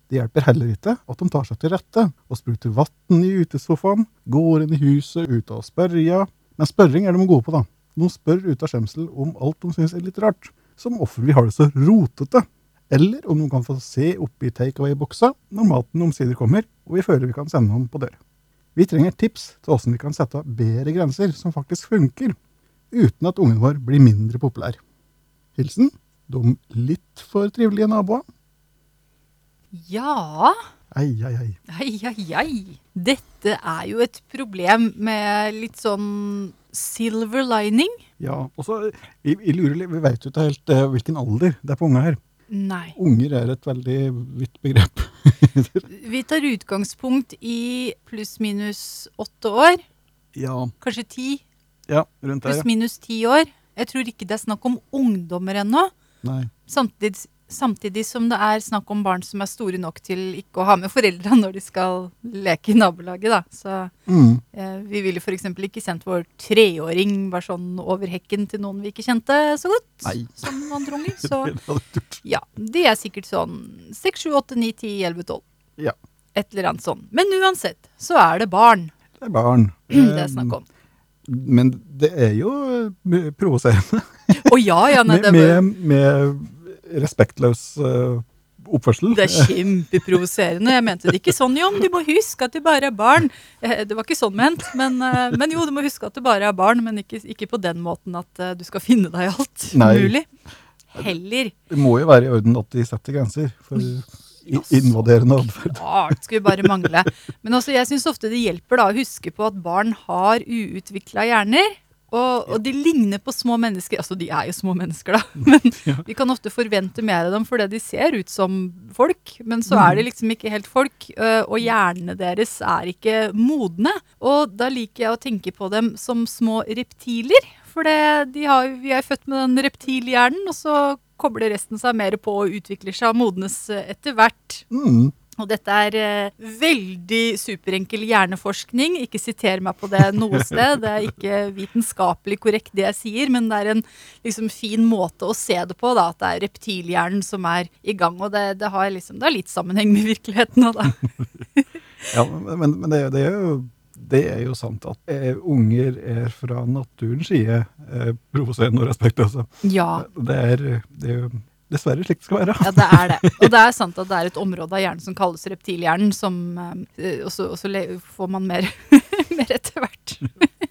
[0.08, 4.06] Det hjelper heller ikke at de tar seg til rette og spruter vann i utesofaen,
[4.30, 6.28] går inn i huset ute og spørrer,
[6.58, 7.64] Men spørring er de gode på, da.
[7.98, 11.34] De spør ut av skjemsel om alt de syns er litt rart, som hvorfor vi
[11.34, 12.44] har det så rotete.
[12.94, 17.28] Eller om de kan få se oppi takeaway-boksa når maten omsider kommer, og vi føler
[17.28, 18.14] vi kan sende dem på dør.
[18.78, 22.36] Vi trenger tips til hvordan vi kan sette bedre grenser som faktisk funker,
[22.94, 24.78] uten at ungen vår blir mindre populær.
[25.58, 25.90] Hilsen
[26.30, 28.24] de litt for trivelige naboene.
[29.90, 30.54] Ja
[30.96, 31.52] Ei, ei, ei.
[31.82, 32.78] Ei, ei, ei.
[32.96, 37.92] Dette er jo et problem med litt sånn silver lining.
[38.24, 38.80] Ja, og så,
[39.26, 41.90] vi, vi lurer litt, vi vet jo ikke helt uh, hvilken alder det er på
[41.90, 42.18] unger her.
[42.48, 42.94] Nei.
[43.04, 44.00] Unger er et veldig
[44.40, 45.04] vidt begrep.
[46.14, 49.82] Vi tar utgangspunkt i pluss-minus åtte år.
[50.40, 51.28] ja, Kanskje ti.
[51.92, 52.54] ja, rundt der.
[52.54, 53.44] Pluss-minus ti år.
[53.78, 55.84] Jeg tror ikke det er snakk om ungdommer ennå.
[56.72, 60.66] Samtidig, samtidig som det er snakk om barn som er store nok til ikke å
[60.68, 63.30] ha med foreldra når de skal leke i nabolaget.
[63.32, 63.42] Da.
[63.52, 63.78] Så
[64.08, 64.40] Mm.
[64.56, 65.44] eh, vi ville f.eks.
[65.52, 69.88] ikke sendt vår treåring bare sånn over hekken til noen vi ikke kjente så godt.
[70.08, 70.28] Nei.
[70.36, 71.18] Som andre unger.
[71.28, 71.42] Så
[72.24, 73.58] ja, de er sikkert sånn
[73.94, 75.42] 6, 7, 8, 9, 10, 11, 12.
[75.90, 75.94] Ja.
[76.38, 77.04] Et eller annet sånn.
[77.12, 78.90] Men uansett, så er det barn
[79.20, 79.70] Det er barn.
[79.90, 80.66] det er snakk om.
[81.28, 82.52] Men det er jo
[83.36, 84.00] provoserende.
[84.52, 86.48] Å ja, ja, nei, Med, det, er- med, med
[87.04, 88.18] respektløs eh,
[88.68, 89.14] oppførsel.
[89.16, 90.74] det er kjempeprovoserende.
[90.76, 91.80] Jeg mente det ikke sånn, Jon.
[91.80, 93.30] Du må huske at du bare er barn.
[93.62, 94.64] Eh, Det var ikke sånn ment.
[94.76, 97.48] Men, eh, men jo, du må huske at du bare er barn, men ikke, ikke
[97.54, 99.94] på den måten at du skal finne deg i alt Nei.
[100.02, 100.26] mulig.
[100.98, 101.52] Heller.
[101.70, 103.78] Det må jo være i orden at de setter grenser for
[104.48, 105.76] invaderende atferd.
[105.78, 107.04] Klart skulle bare mangle.
[107.44, 111.26] Men også, jeg syns ofte det hjelper da å huske på at barn har uutvikla
[111.28, 111.76] hjerner.
[112.16, 114.00] Og, og de ligner på små mennesker.
[114.00, 115.22] Altså, de er jo små mennesker, da.
[115.52, 118.60] Men vi kan ofte forvente mer av dem fordi de ser ut som
[118.96, 119.36] folk.
[119.44, 123.94] Men så er de liksom ikke helt folk, øh, og hjernene deres er ikke modne.
[124.24, 127.52] Og da liker jeg å tenke på dem som små reptiler.
[127.68, 130.78] For de har, vi er født med den reptilhjernen, og så
[131.22, 134.62] kobler resten seg mer på og utvikler seg og modnes øh, etter hvert.
[134.74, 135.12] Mm.
[135.38, 138.98] Og dette er eh, veldig superenkel hjerneforskning.
[139.04, 140.82] Ikke siter meg på det noe sted.
[140.84, 143.84] Det er ikke vitenskapelig korrekt det jeg sier, men det er en
[144.26, 145.94] liksom, fin måte å se det på.
[145.98, 148.18] Da, at det er reptilhjernen som er i gang.
[148.22, 150.70] Og det, det, har, liksom, det har litt sammenheng med virkeligheten.
[150.70, 151.66] òg, da.
[152.14, 153.54] Ja, men, men det, det, er jo,
[154.12, 159.48] det er jo sant at eh, unger er fra naturens side eh, provoserende og respektløse.
[159.74, 161.32] Ja, Det er, det er jo
[161.74, 162.56] dessverre slik det skal være.
[162.64, 163.32] ja, det er det.
[163.42, 166.38] Og det er sant at det er et område av hjernen som kalles reptilhjernen, som
[166.98, 167.50] eh, Og så
[168.18, 168.70] får man mer,
[169.38, 170.18] mer etter hvert.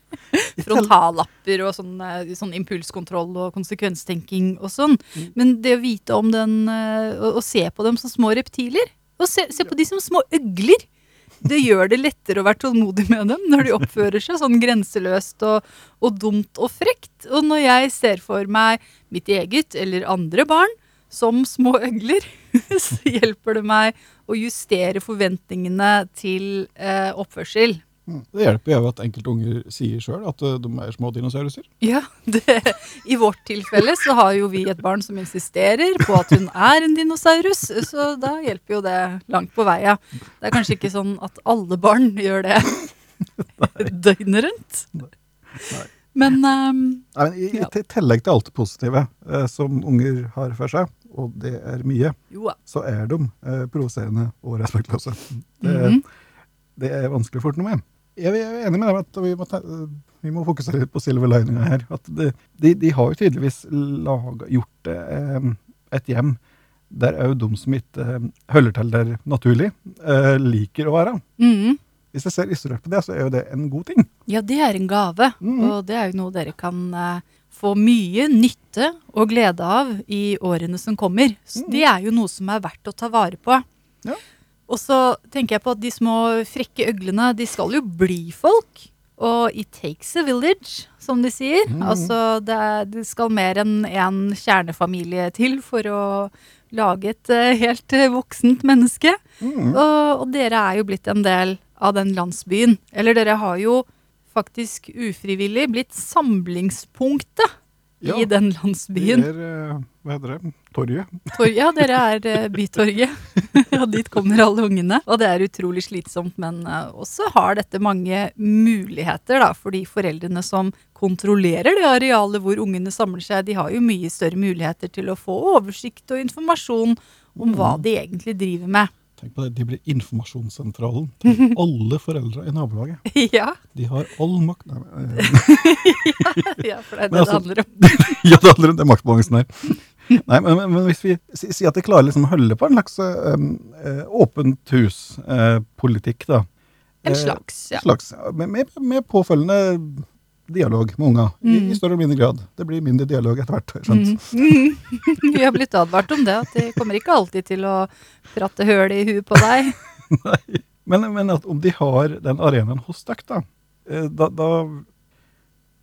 [0.67, 4.97] Frontallapper og sånn, eh, sånn impulskontroll og konsekvenstenking og sånn.
[5.39, 8.93] Men det å vite om den eh, og, og se på dem som små reptiler,
[9.17, 10.89] og se, se på de som små øgler
[11.45, 15.45] det gjør det lettere å være tålmodig med dem når de oppfører seg sånn grenseløst
[15.47, 15.67] og,
[16.01, 17.29] og dumt og frekt.
[17.29, 20.73] Og når jeg ser for meg mitt eget eller andre barn
[21.13, 22.25] som små øgler,
[22.87, 27.79] så hjelper det meg å justere forventningene til eh, oppførsel.
[28.07, 28.21] Mm.
[28.31, 31.65] Det hjelper jo at enkelte unger sier sjøl at eh, de er små dinosauruser.
[31.83, 32.05] Ja,
[32.37, 32.61] det,
[33.07, 36.87] I vårt tilfelle så har jo vi et barn som insisterer på at hun er
[36.87, 39.01] en dinosaurus, så da hjelper jo det
[39.33, 39.81] langt på vei.
[39.89, 39.97] Ja.
[40.39, 42.63] Det er kanskje ikke sånn at alle barn gjør det
[44.07, 44.87] døgnet rundt.
[46.17, 46.79] Men um,
[47.17, 47.67] Nei, men I Ja.
[47.69, 51.83] i, tillegg til alt det positive eh, som unger har for seg, og det er
[51.89, 55.13] mye, jo så er de eh, provoserende og respektløse.
[55.63, 56.03] Det, er- -hmm.
[56.81, 57.83] det er vanskelig å få noe med.
[58.17, 59.61] Jeg er enig med deg at vi må, ta,
[60.23, 61.87] vi må fokusere litt på silver lininga her.
[61.91, 65.51] At det, de, de har jo tydeligvis laget, gjort det eh,
[65.93, 66.37] et hjem
[66.89, 69.73] der òg de som ikke eh, holder til der naturlig,
[70.05, 71.21] eh, liker å være.
[71.39, 71.79] Mhm.
[72.13, 74.07] Hvis jeg ser isolert på det, så er jo det en god ting.
[74.27, 75.59] Ja, det er en gave, mm.
[75.71, 77.21] og det er jo noe dere kan eh,
[77.57, 81.37] få mye nytte og glede av i årene som kommer.
[81.47, 81.71] Så Mhm.
[81.73, 83.63] Det er jo noe som er verdt å ta vare på.
[84.05, 84.17] Ja.
[84.69, 88.89] Og så tenker jeg på at de små frekke øglene, de skal jo bli folk.
[89.17, 91.65] Og it takes a village, som de sier.
[91.71, 91.81] Mm.
[91.87, 96.03] Altså, det, det skal mer enn én kjernefamilie til for å
[96.77, 99.15] lage et eh, helt eh, voksent menneske.
[99.41, 99.71] Mm.
[99.73, 102.77] Og, og dere er jo blitt en del av den landsbyen.
[102.93, 103.85] Eller dere har jo
[104.37, 107.63] faktisk ufrivillig blitt samlingspunktet
[108.05, 108.13] Ja.
[108.21, 109.23] i den Vi landsbyen.
[109.25, 109.39] er,
[109.73, 111.07] eh, hva heter det, torget.
[111.35, 113.09] Tor ja, dere er eh, Bytorget.
[113.81, 114.99] og dit kommer alle ungene.
[115.09, 119.81] Og det er utrolig slitsomt, men eh, også har dette mange muligheter da, for de
[119.89, 123.47] foreldrene som kontrollerer det arealet hvor ungene samler seg.
[123.49, 126.95] De har jo mye større muligheter til å få oversikt og informasjon
[127.37, 128.93] om hva de egentlig driver med.
[129.17, 133.13] Tenk på det, De blir informasjonssentralen til alle foreldre i nabolaget.
[133.33, 137.63] ja, De har all makt Nei, eh, ja, for det er det altså- det handler
[137.65, 137.69] om.
[138.29, 139.47] Ja, det handler om det maktbalansen her.
[140.07, 142.77] Nei, men, men, hvis vi si- sier at de klarer liksom å holde på en
[142.79, 143.47] slags eh,
[143.89, 146.43] eh, åpent hus-politikk, da.
[147.07, 147.81] En slags, ja.
[147.83, 149.81] slags med, med, med påfølgende
[150.47, 151.71] dialog med unga, i, Mm.
[151.71, 152.43] i større eller mindre grad.
[152.57, 153.75] Det blir mindre dialog etter hvert.
[153.87, 154.27] skjønt.
[154.33, 154.77] Mm.
[155.35, 157.77] Vi har blitt advart om det, at de kommer ikke alltid til å
[158.35, 159.73] prate høl i huet på deg.
[160.25, 160.63] Nei.
[160.87, 163.41] Men, men at om de har den arenaen hos deg, da,
[163.91, 164.51] eh, da, da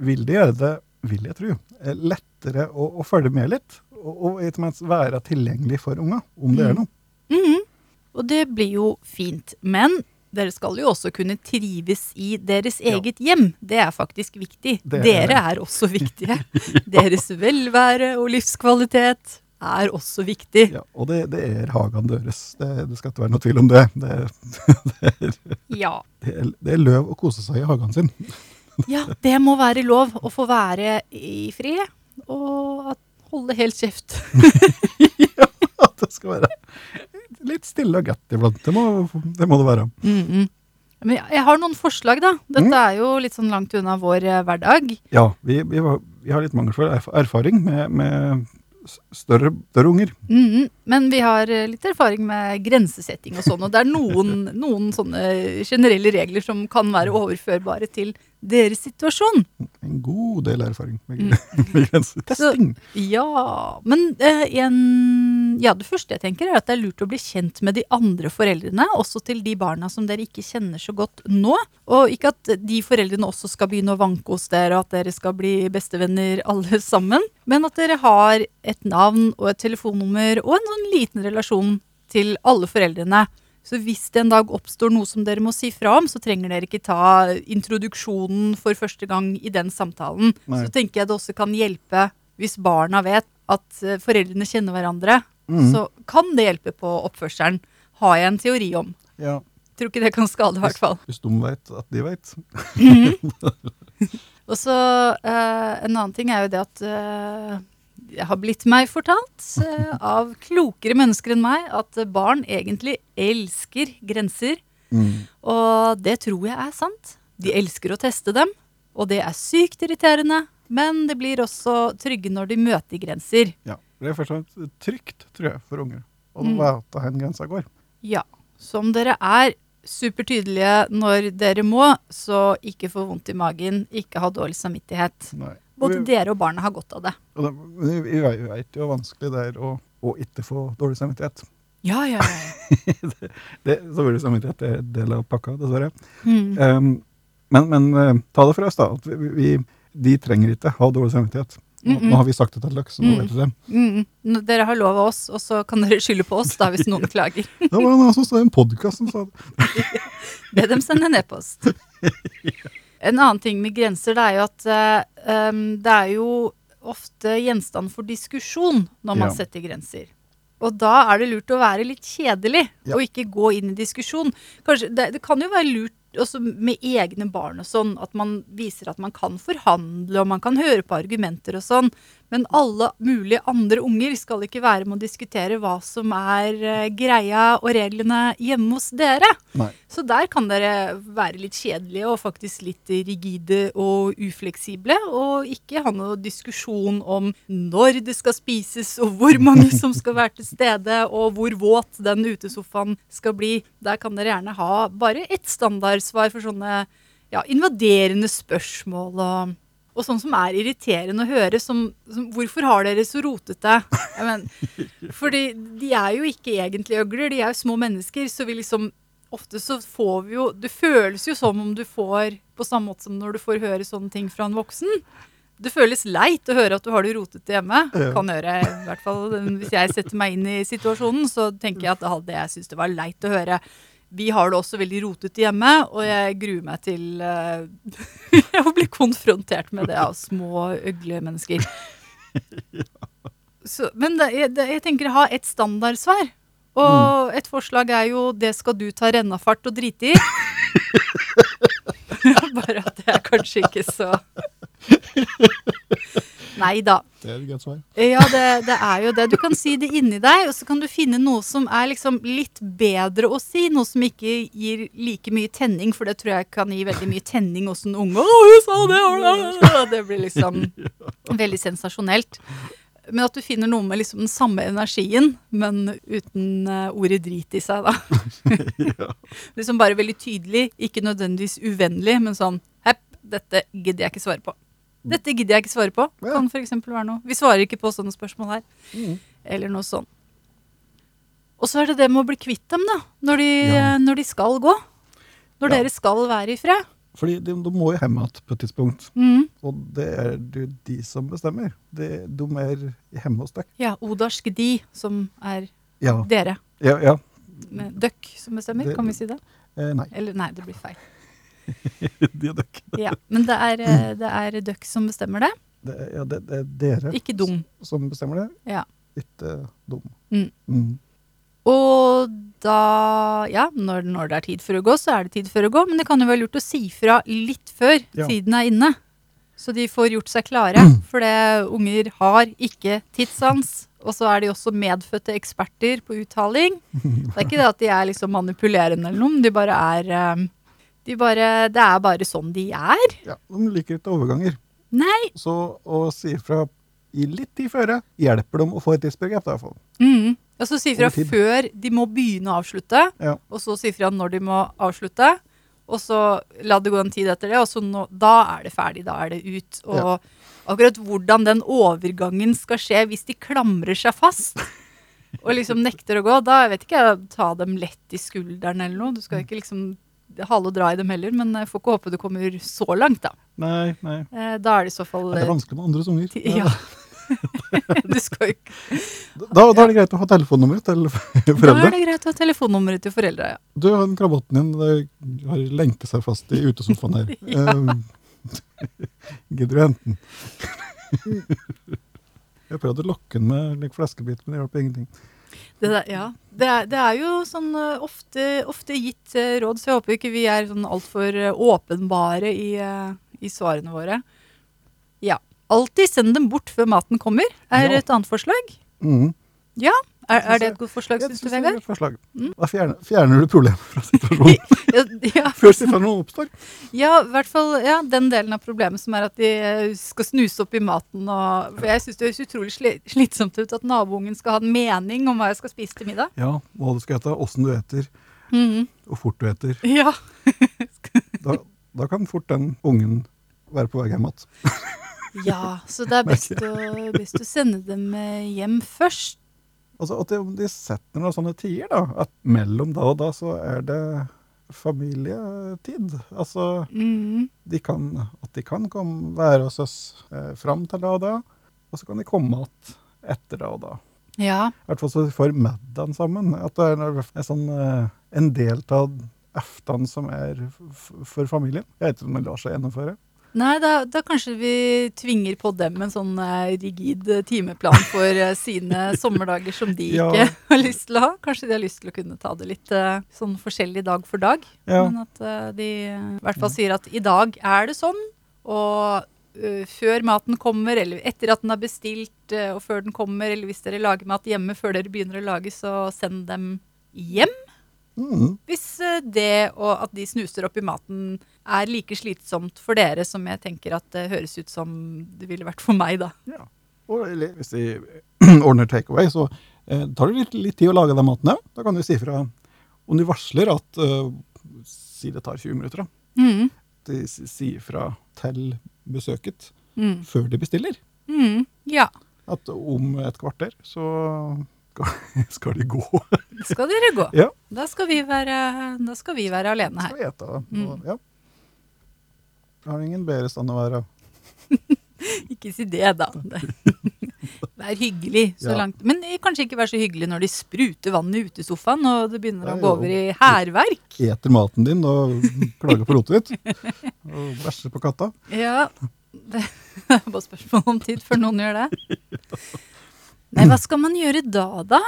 [0.03, 0.74] vil de gjøre det,
[1.11, 3.82] vil jeg tro, eh, lettere å, å følge med litt.
[4.03, 6.89] Og, og være tilgjengelig for unga, om det er noe.
[7.32, 7.61] Mhm.
[8.14, 9.55] Og det blir jo fint.
[9.61, 10.03] Men
[10.34, 12.96] dere skal jo også kunne trives i deres Ja.
[12.98, 13.54] eget hjem.
[13.62, 14.80] Det er faktisk viktig.
[14.84, 15.38] Det er Dere det.
[15.38, 16.38] er også viktige.
[16.98, 20.66] Deres velvære og livskvalitet er også viktig.
[20.74, 22.42] Ja, og det, det er hagen deres.
[22.60, 23.86] Det, det skal ikke være noe tvil om det.
[23.96, 24.18] Det,
[24.90, 25.38] det, er,
[25.86, 25.94] Ja.
[26.26, 28.10] det, er, er løv å kose seg i hagen sin.
[28.92, 31.86] ja, det må være lov å få være i fred.
[32.28, 32.92] Og
[33.32, 34.18] holde helt kjeft.
[35.08, 35.48] ja,
[36.02, 36.52] det skal være
[37.50, 38.60] litt stille og godt iblant.
[38.64, 38.84] Det må
[39.38, 39.89] det, må det være.
[40.04, 40.50] Mhm.
[41.06, 42.34] Men jeg- har noen forslag, da.
[42.50, 42.74] Dette Mm.
[42.74, 44.98] er jo litt sånn langt unna vår eh, hverdag.
[45.12, 48.48] Ja, vi, vi, har- vi har litt mangelfull erf erfaring med, med
[48.88, 50.12] s- større, større unger.
[50.30, 54.46] Mhm, Men vi har eh, litt erfaring med grensesetting og sånn, og det er noen,
[54.64, 58.14] noen sånne generelle regler som kan være overførbare til
[58.50, 59.44] deres situasjon.
[59.84, 61.34] En god del erfaring med, Mm.
[61.74, 62.70] med grensetesting.
[63.14, 64.78] Ja, men eh, en,
[65.62, 67.84] ja, det første jeg tenker er at det er lurt å bli kjent med de
[67.94, 71.56] andre foreldrene, også til de barna som dere ikke kjenner så godt nå.
[71.88, 75.14] Og ikke at de foreldrene også skal begynne å vanke hos dere, og at dere
[75.16, 80.58] skal bli bestevenner alle sammen, men at dere har et navn og et telefonnummer og
[80.58, 81.78] en sånn liten relasjon
[82.14, 83.24] til alle foreldrene.
[83.64, 86.51] Så hvis det en dag oppstår noe som dere må si fra om, så trenger
[86.51, 90.34] dere ikke ta introduksjonen for første gang i den samtalen.
[90.51, 90.66] Nei.
[90.66, 92.09] Så tenker jeg det også kan hjelpe
[92.41, 95.22] hvis barna vet at eh, foreldrene kjenner hverandre.
[95.47, 95.72] Mm.
[95.72, 97.61] Så kan det hjelpe på oppførselen.
[98.03, 98.93] Har jeg en teori om.
[99.22, 99.39] Ja,
[99.74, 100.99] Tror ikke det kan skade, i hvert fall.
[101.09, 102.34] hvis de vet at de vet.
[104.49, 104.76] Og så
[105.24, 107.55] eh, En annen ting er jo det at eh,
[108.22, 114.59] har blitt meg fortalt uh, av klokere mennesker enn meg at barn egentlig elsker grenser.
[114.93, 115.26] Mm.
[115.49, 117.16] Og det tror jeg er sant.
[117.41, 118.51] De elsker å teste dem,
[118.93, 120.43] og det er sykt irriterende.
[120.74, 123.51] Men det blir også trygge når de møter grenser.
[123.68, 126.03] Ja, det er først og fremst trygt, tror jeg, for unger.
[126.34, 126.57] Og Mm.
[126.57, 127.66] vet hvor grensa går.
[128.01, 128.24] Ja.
[128.57, 129.53] Så om dere er
[129.86, 135.34] supertydelige når dere må, så ikke få vondt i magen, ikke ha dårlig samvittighet.
[135.38, 135.55] Nei.
[135.84, 137.14] Både Vi- dere og barna har godt av det.
[137.36, 137.52] Det,
[137.84, 139.74] vi vi vet jo hvor vanskelig det er å,
[140.04, 141.44] å ikke få dårlig samvittighet.
[141.84, 142.94] Ja, ja, ja.
[143.68, 145.90] Det, dårlig samvittighet er en del av pakka, dessverre.
[146.24, 146.54] Mm.
[146.58, 146.94] Um,
[147.54, 148.88] men men eh, ta det fra oss, da.
[148.96, 149.50] At vi, vi,
[149.94, 151.58] de trenger ikke ha dårlig samvittighet.
[151.84, 152.10] Nå, Mm-mm.
[152.14, 153.18] nå har vi sagt det til Lux, så nå Mm.
[153.20, 153.50] vet du det.
[154.32, 154.46] Mm.
[154.48, 157.04] Dere har lov av oss, og så kan dere skylde på oss da hvis noen
[157.14, 157.44] klager.
[157.60, 159.84] Det var en som sa en podkast som sa det.
[160.56, 161.68] Be dem sende en e-post.
[163.04, 164.68] En annen ting med grenser, det er jo at
[165.51, 166.28] um, det er jo
[166.84, 169.36] ofte gjenstand for diskusjon når man Ja.
[169.43, 170.08] setter grenser.
[170.64, 172.95] Og da er det lurt å være litt kjedelig, Ja.
[172.95, 174.32] og ikke gå inn i diskusjon.
[174.64, 178.43] Kanskje, det, det kan jo være lurt også med egne barn og sånn, at man
[178.54, 181.89] viser at man kan forhandle og man kan høre på argumenter og sånn.
[182.34, 186.88] Men alle mulige andre unger skal ikke være med å diskutere hva som er eh,
[186.90, 189.30] greia og reglene hjemme hos dere.
[189.60, 189.70] Nei.
[189.86, 194.98] Så der kan dere være litt kjedelige og faktisk litt rigide og ufleksible.
[195.14, 200.18] Og ikke ha noe diskusjon om når det skal spises, og hvor mange som skal
[200.18, 203.60] være til stede, og hvor våt den utesofaen skal bli.
[203.84, 206.86] Der kan dere gjerne ha bare ett standardsvar for sånne
[207.34, 209.60] ja, invaderende spørsmål og
[209.94, 213.78] og sånn som er irriterende å høre, som, som Hvorfor har dere så rotete?
[214.18, 214.48] Men,
[215.20, 218.91] fordi de er jo ikke egentlig øgler, de er jo små mennesker, så vi liksom
[219.34, 223.08] Ofte så får vi jo Det føles jo som om du får På samme måte
[223.08, 225.00] som når du får høre sånne ting fra en voksen.
[225.64, 227.80] Det føles leit å høre at du har det rotete hjemme.
[227.94, 228.12] Ja.
[228.14, 231.96] Kan høre, i hvert fall Hvis jeg setter meg inn i situasjonen, så tenker jeg
[231.96, 233.58] at det hadde jeg syntes det var leit å høre.
[234.14, 237.66] Vi har det også veldig rotete hjemme, og jeg gruer meg til uh,
[238.68, 241.66] å bli konfrontert med det av små, øgle mennesker.
[243.66, 246.28] Så, men det, det, jeg tenker å ha et standardsvar.
[246.74, 250.18] Og et forslag er jo 'det skal du ta rennafart og drite i'.
[252.57, 254.09] Bare at det er kanskje ikke så
[256.64, 257.01] Nei da.
[257.24, 257.80] Det er et godt svar.
[257.99, 259.26] Ja, det, det er jo det.
[259.32, 262.20] Du kan si det inni deg, og så kan du finne noe som er liksom
[262.24, 263.68] litt bedre å si.
[263.74, 267.26] Noe som ikke gir like mye tenning, for det tror jeg kan gi veldig mye
[267.28, 268.24] tenning hos en unge.
[268.24, 269.01] Å, hun sa det,
[269.74, 270.64] og det blir liksom
[271.43, 272.39] veldig sensasjonelt.
[273.11, 277.57] Men at du finner noe med liksom den samme energien, men uten eh, ordet drit
[277.57, 277.95] i seg, da.
[279.59, 284.43] liksom bare veldig tydelig, ikke nødvendigvis uvennlig, men sånn Hepp, dette gidder jeg ikke svare
[284.43, 284.55] på.
[285.04, 286.06] Dette gidder jeg ikke svare på.
[286.24, 286.34] Ja.
[286.38, 287.22] Kan for være noe.
[287.28, 288.64] Vi svarer ikke på sånne spørsmål her.
[288.95, 289.20] Mm.
[289.45, 290.08] Eller noe sånt.
[291.60, 293.01] Og så er det det med å bli kvitt dem, da.
[293.24, 293.97] Når de, Ja.
[293.97, 294.74] når de skal gå.
[295.62, 295.76] Når Ja.
[295.78, 296.86] dere skal være i fred.
[297.16, 299.12] Fordi de, de må jo hjem igjen på et tidspunkt.
[299.16, 299.47] Mm.
[299.62, 301.74] Og det er det jo de som bestemmer.
[301.93, 303.66] De, de er hjemme hos deg.
[303.78, 305.68] Ja, odarsk de, som er
[306.01, 306.24] Ja.
[306.24, 306.58] dere.
[306.82, 307.16] ja, ja.
[307.72, 309.39] Døkk som bestemmer, Det- kan vi si det?
[309.78, 310.95] Eh, nei, Eller nei, det blir feil.
[312.97, 312.99] er.
[312.99, 315.51] Ja, Men det er, eh, det er døkk som bestemmer det,
[315.84, 317.64] Det, ja, det, det er dere ikke dum.
[317.84, 318.84] som bestemmer det, Ja.
[319.20, 319.55] ikke
[319.89, 320.03] dum.
[320.32, 320.49] Mm.
[320.68, 320.91] Mm.
[321.70, 322.32] Og
[322.64, 325.64] da Ja, når, når det er tid for å gå, så er det tid for
[325.68, 325.86] å gå.
[325.88, 328.28] Men det kan jo være lurt å si fra litt før Ja.
[328.28, 328.93] tiden er inne.
[329.55, 330.82] Så de får gjort seg klare.
[331.07, 333.88] For det, unger har ikke tidssans.
[334.03, 336.80] Og så er de også medfødte eksperter på uttaling.
[337.32, 340.09] Det er ikke det at de er liksom manipulerende eller noe, men de bare er
[340.11, 340.41] eh,
[341.04, 343.18] de bare, Det er bare sånn de er.
[343.28, 344.56] Ja, de liker ikke overganger.
[344.93, 345.32] Nei.
[345.39, 346.64] Så å si fra
[347.14, 349.76] i litt tid føre hjelper dem å få et tidsbegrep, fall.
[350.01, 350.34] Mm.
[350.62, 353.10] Og så si fra før de må begynne å avslutte.
[353.22, 353.36] Ja.
[353.49, 355.36] og så si fra når de må avslutte.
[355.84, 356.18] Og så
[356.64, 359.04] la det gå en tid etter det, og så nå, da er det ferdig.
[359.06, 359.82] Da er det ut.
[359.91, 360.24] Og
[360.72, 364.62] akkurat hvordan den overgangen skal skje hvis de klamrer seg fast
[365.41, 368.95] og liksom nekter å gå, da vet ikke jeg, ta dem lett i skulderen eller
[368.99, 369.16] noe.
[369.18, 369.95] Du skal ikke liksom
[370.50, 373.22] hale og dra i dem heller, men jeg får ikke håpe du kommer så langt,
[373.26, 373.32] da.
[373.62, 374.20] Nei, nei.
[374.32, 376.28] Eh, Da er det i så fall Det er vanskelig med andres unger.
[376.64, 376.70] Ja.
[378.04, 378.74] Du skal ikke
[379.56, 381.78] Da, da er det greit å ha telefonnummeret til foreldre?
[381.80, 383.62] Da er det greit å ha telefonnummeret til foreldre, ja.
[383.80, 387.32] Du, den kravatten din det har lenket seg fast i utesofaen her.
[387.48, 387.78] Ja.
[389.48, 390.18] Gidder du hente den?
[392.74, 395.08] Jeg prøvde å lokke den med like, fleskebit, men det hjalp ingenting.
[395.80, 396.26] Det, der, ja.
[396.58, 400.16] Det, er, det er jo sånn eh, ofte, ofte gitt eh, råd, så jeg håper
[400.18, 404.21] ikke vi er sånn altfor uh, åpenbare i, eh, i svarene våre.
[405.24, 405.39] Ja.
[405.74, 407.97] Alltid send dem bort før maten kommer, er Ja.
[408.04, 408.74] et annet forslag.
[409.01, 409.32] Mm.
[410.32, 411.75] Er, er det et godt forslag, syns du, Vegard?
[411.82, 412.13] et forslag.
[412.37, 412.54] Mm.
[412.55, 414.55] Da fjerner, fjerner du problemet fra situasjonen
[414.95, 415.04] Ja,
[415.36, 416.47] ja, før situasjonen oppstår.
[416.95, 420.25] ja, i hvert fall ja, den delen av problemet som er at de eh, skal
[420.29, 421.25] snuse opp i maten.
[421.28, 424.71] Og, for jeg syns det høres utrolig sli, slitsomt ut at naboungen skal ha en
[424.71, 426.32] mening om hva jeg skal spise til middag.
[426.39, 428.08] Ja, hva du skal ete, åssen du eter,
[428.54, 428.83] Mhm.
[429.09, 429.75] og fort du eter.
[429.87, 430.12] Ja.
[431.43, 431.55] Da,
[431.97, 433.24] da kan fort den ungen
[433.74, 434.75] være på vei hjem igjen.
[435.47, 436.74] ja, så det er best å,
[437.16, 439.39] best å sende dem eh, hjem først.
[439.99, 442.25] Altså at de, setter noen sånne tider, da.
[442.25, 443.99] At mellom da og da så er det
[444.74, 446.15] familietid.
[446.32, 447.49] Altså mm.
[447.70, 448.07] de kan,
[448.41, 449.97] at de kan komme, være hos oss
[450.33, 451.36] eh, fram til da og da,
[451.93, 452.97] og så kan de komme igjen
[453.33, 453.93] etter da og da.
[454.41, 454.71] Ja.
[454.74, 456.55] I hvert fall så vi får middagen sammen.
[456.57, 458.07] At det er en, sånn, eh,
[458.39, 459.13] en del av
[459.53, 461.86] aftenen som er for familien.
[461.99, 463.15] Jeg vet ikke om det lar seg gjennomføre.
[463.54, 464.75] Nei, da, da kanskje vi
[465.17, 470.09] tvinger på dem en sånn eh, rigid eh, timeplan for eh, sine sommerdager som de
[470.16, 470.30] Ja.
[470.34, 471.32] ikke har lyst til å ha.
[471.43, 472.96] Kanskje de har lyst til å kunne ta det litt
[473.34, 474.66] sånn forskjellig dag for dag.
[474.89, 475.04] Ja.
[475.05, 475.43] Men at
[475.78, 478.20] de i hvert fall sier at i dag er det sånn,
[478.63, 483.13] og Uh, før maten kommer, eller etter at den er bestilt, uh, og før den
[483.13, 486.80] kommer, eller hvis dere lager mat hjemme før dere begynner å lage, så send dem
[487.13, 487.54] hjem.
[488.20, 488.58] Mm.
[488.70, 493.26] Hvis eh, det og at de snuser opp i maten er like slitsomt for dere
[493.26, 494.92] som jeg tenker at det høres ut som
[495.40, 496.32] det ville vært for meg, da.
[496.50, 496.66] Ja.
[497.12, 497.26] Og
[497.58, 497.86] hvis de
[498.68, 499.48] ordner takeaway, så
[499.88, 501.62] eh, tar det litt, litt tid å lage den maten òg.
[501.76, 502.44] Da kan du si fra
[503.04, 504.32] om du varsler at eh,
[504.88, 506.40] Si det tar 20 minutter, da.
[506.40, 506.70] Mm.
[507.08, 508.10] De sier fra
[508.40, 508.74] til
[509.08, 510.24] besøket Mm.
[510.26, 510.96] før de bestiller.
[511.30, 511.68] Mm.
[511.86, 512.08] Ja.
[512.50, 514.02] At om et kvarter så
[514.93, 516.03] skal- skal de gå.
[516.70, 517.28] Skal dere gå.
[517.33, 517.49] Ja.
[517.74, 518.57] Da skal vi være,
[519.01, 520.45] da skal vi være alene Skal vi ete.
[520.47, 520.63] da.
[520.70, 521.05] Mm.
[521.11, 521.17] ja.
[522.86, 524.03] Har ingen bedre stand å være.
[525.53, 526.28] Ikke si det, da.
[527.79, 528.78] Vær hyggelig så Ja.
[528.79, 529.01] langt.
[529.07, 532.70] Men kanskje ikke vær så hyggelig når de spruter vann i utesofaen og det begynner
[532.70, 534.20] Nei, å gå over i hærverk.
[534.24, 535.33] Eter maten din og
[535.82, 536.75] klager på rotet ditt.
[537.28, 538.29] Og bæsjer på katta.
[538.51, 538.86] Ja,
[539.33, 539.63] det
[540.07, 541.87] er bare spørsmål om tid før noen gjør det.
[543.54, 545.01] Nei, hva skal man gjøre da, da?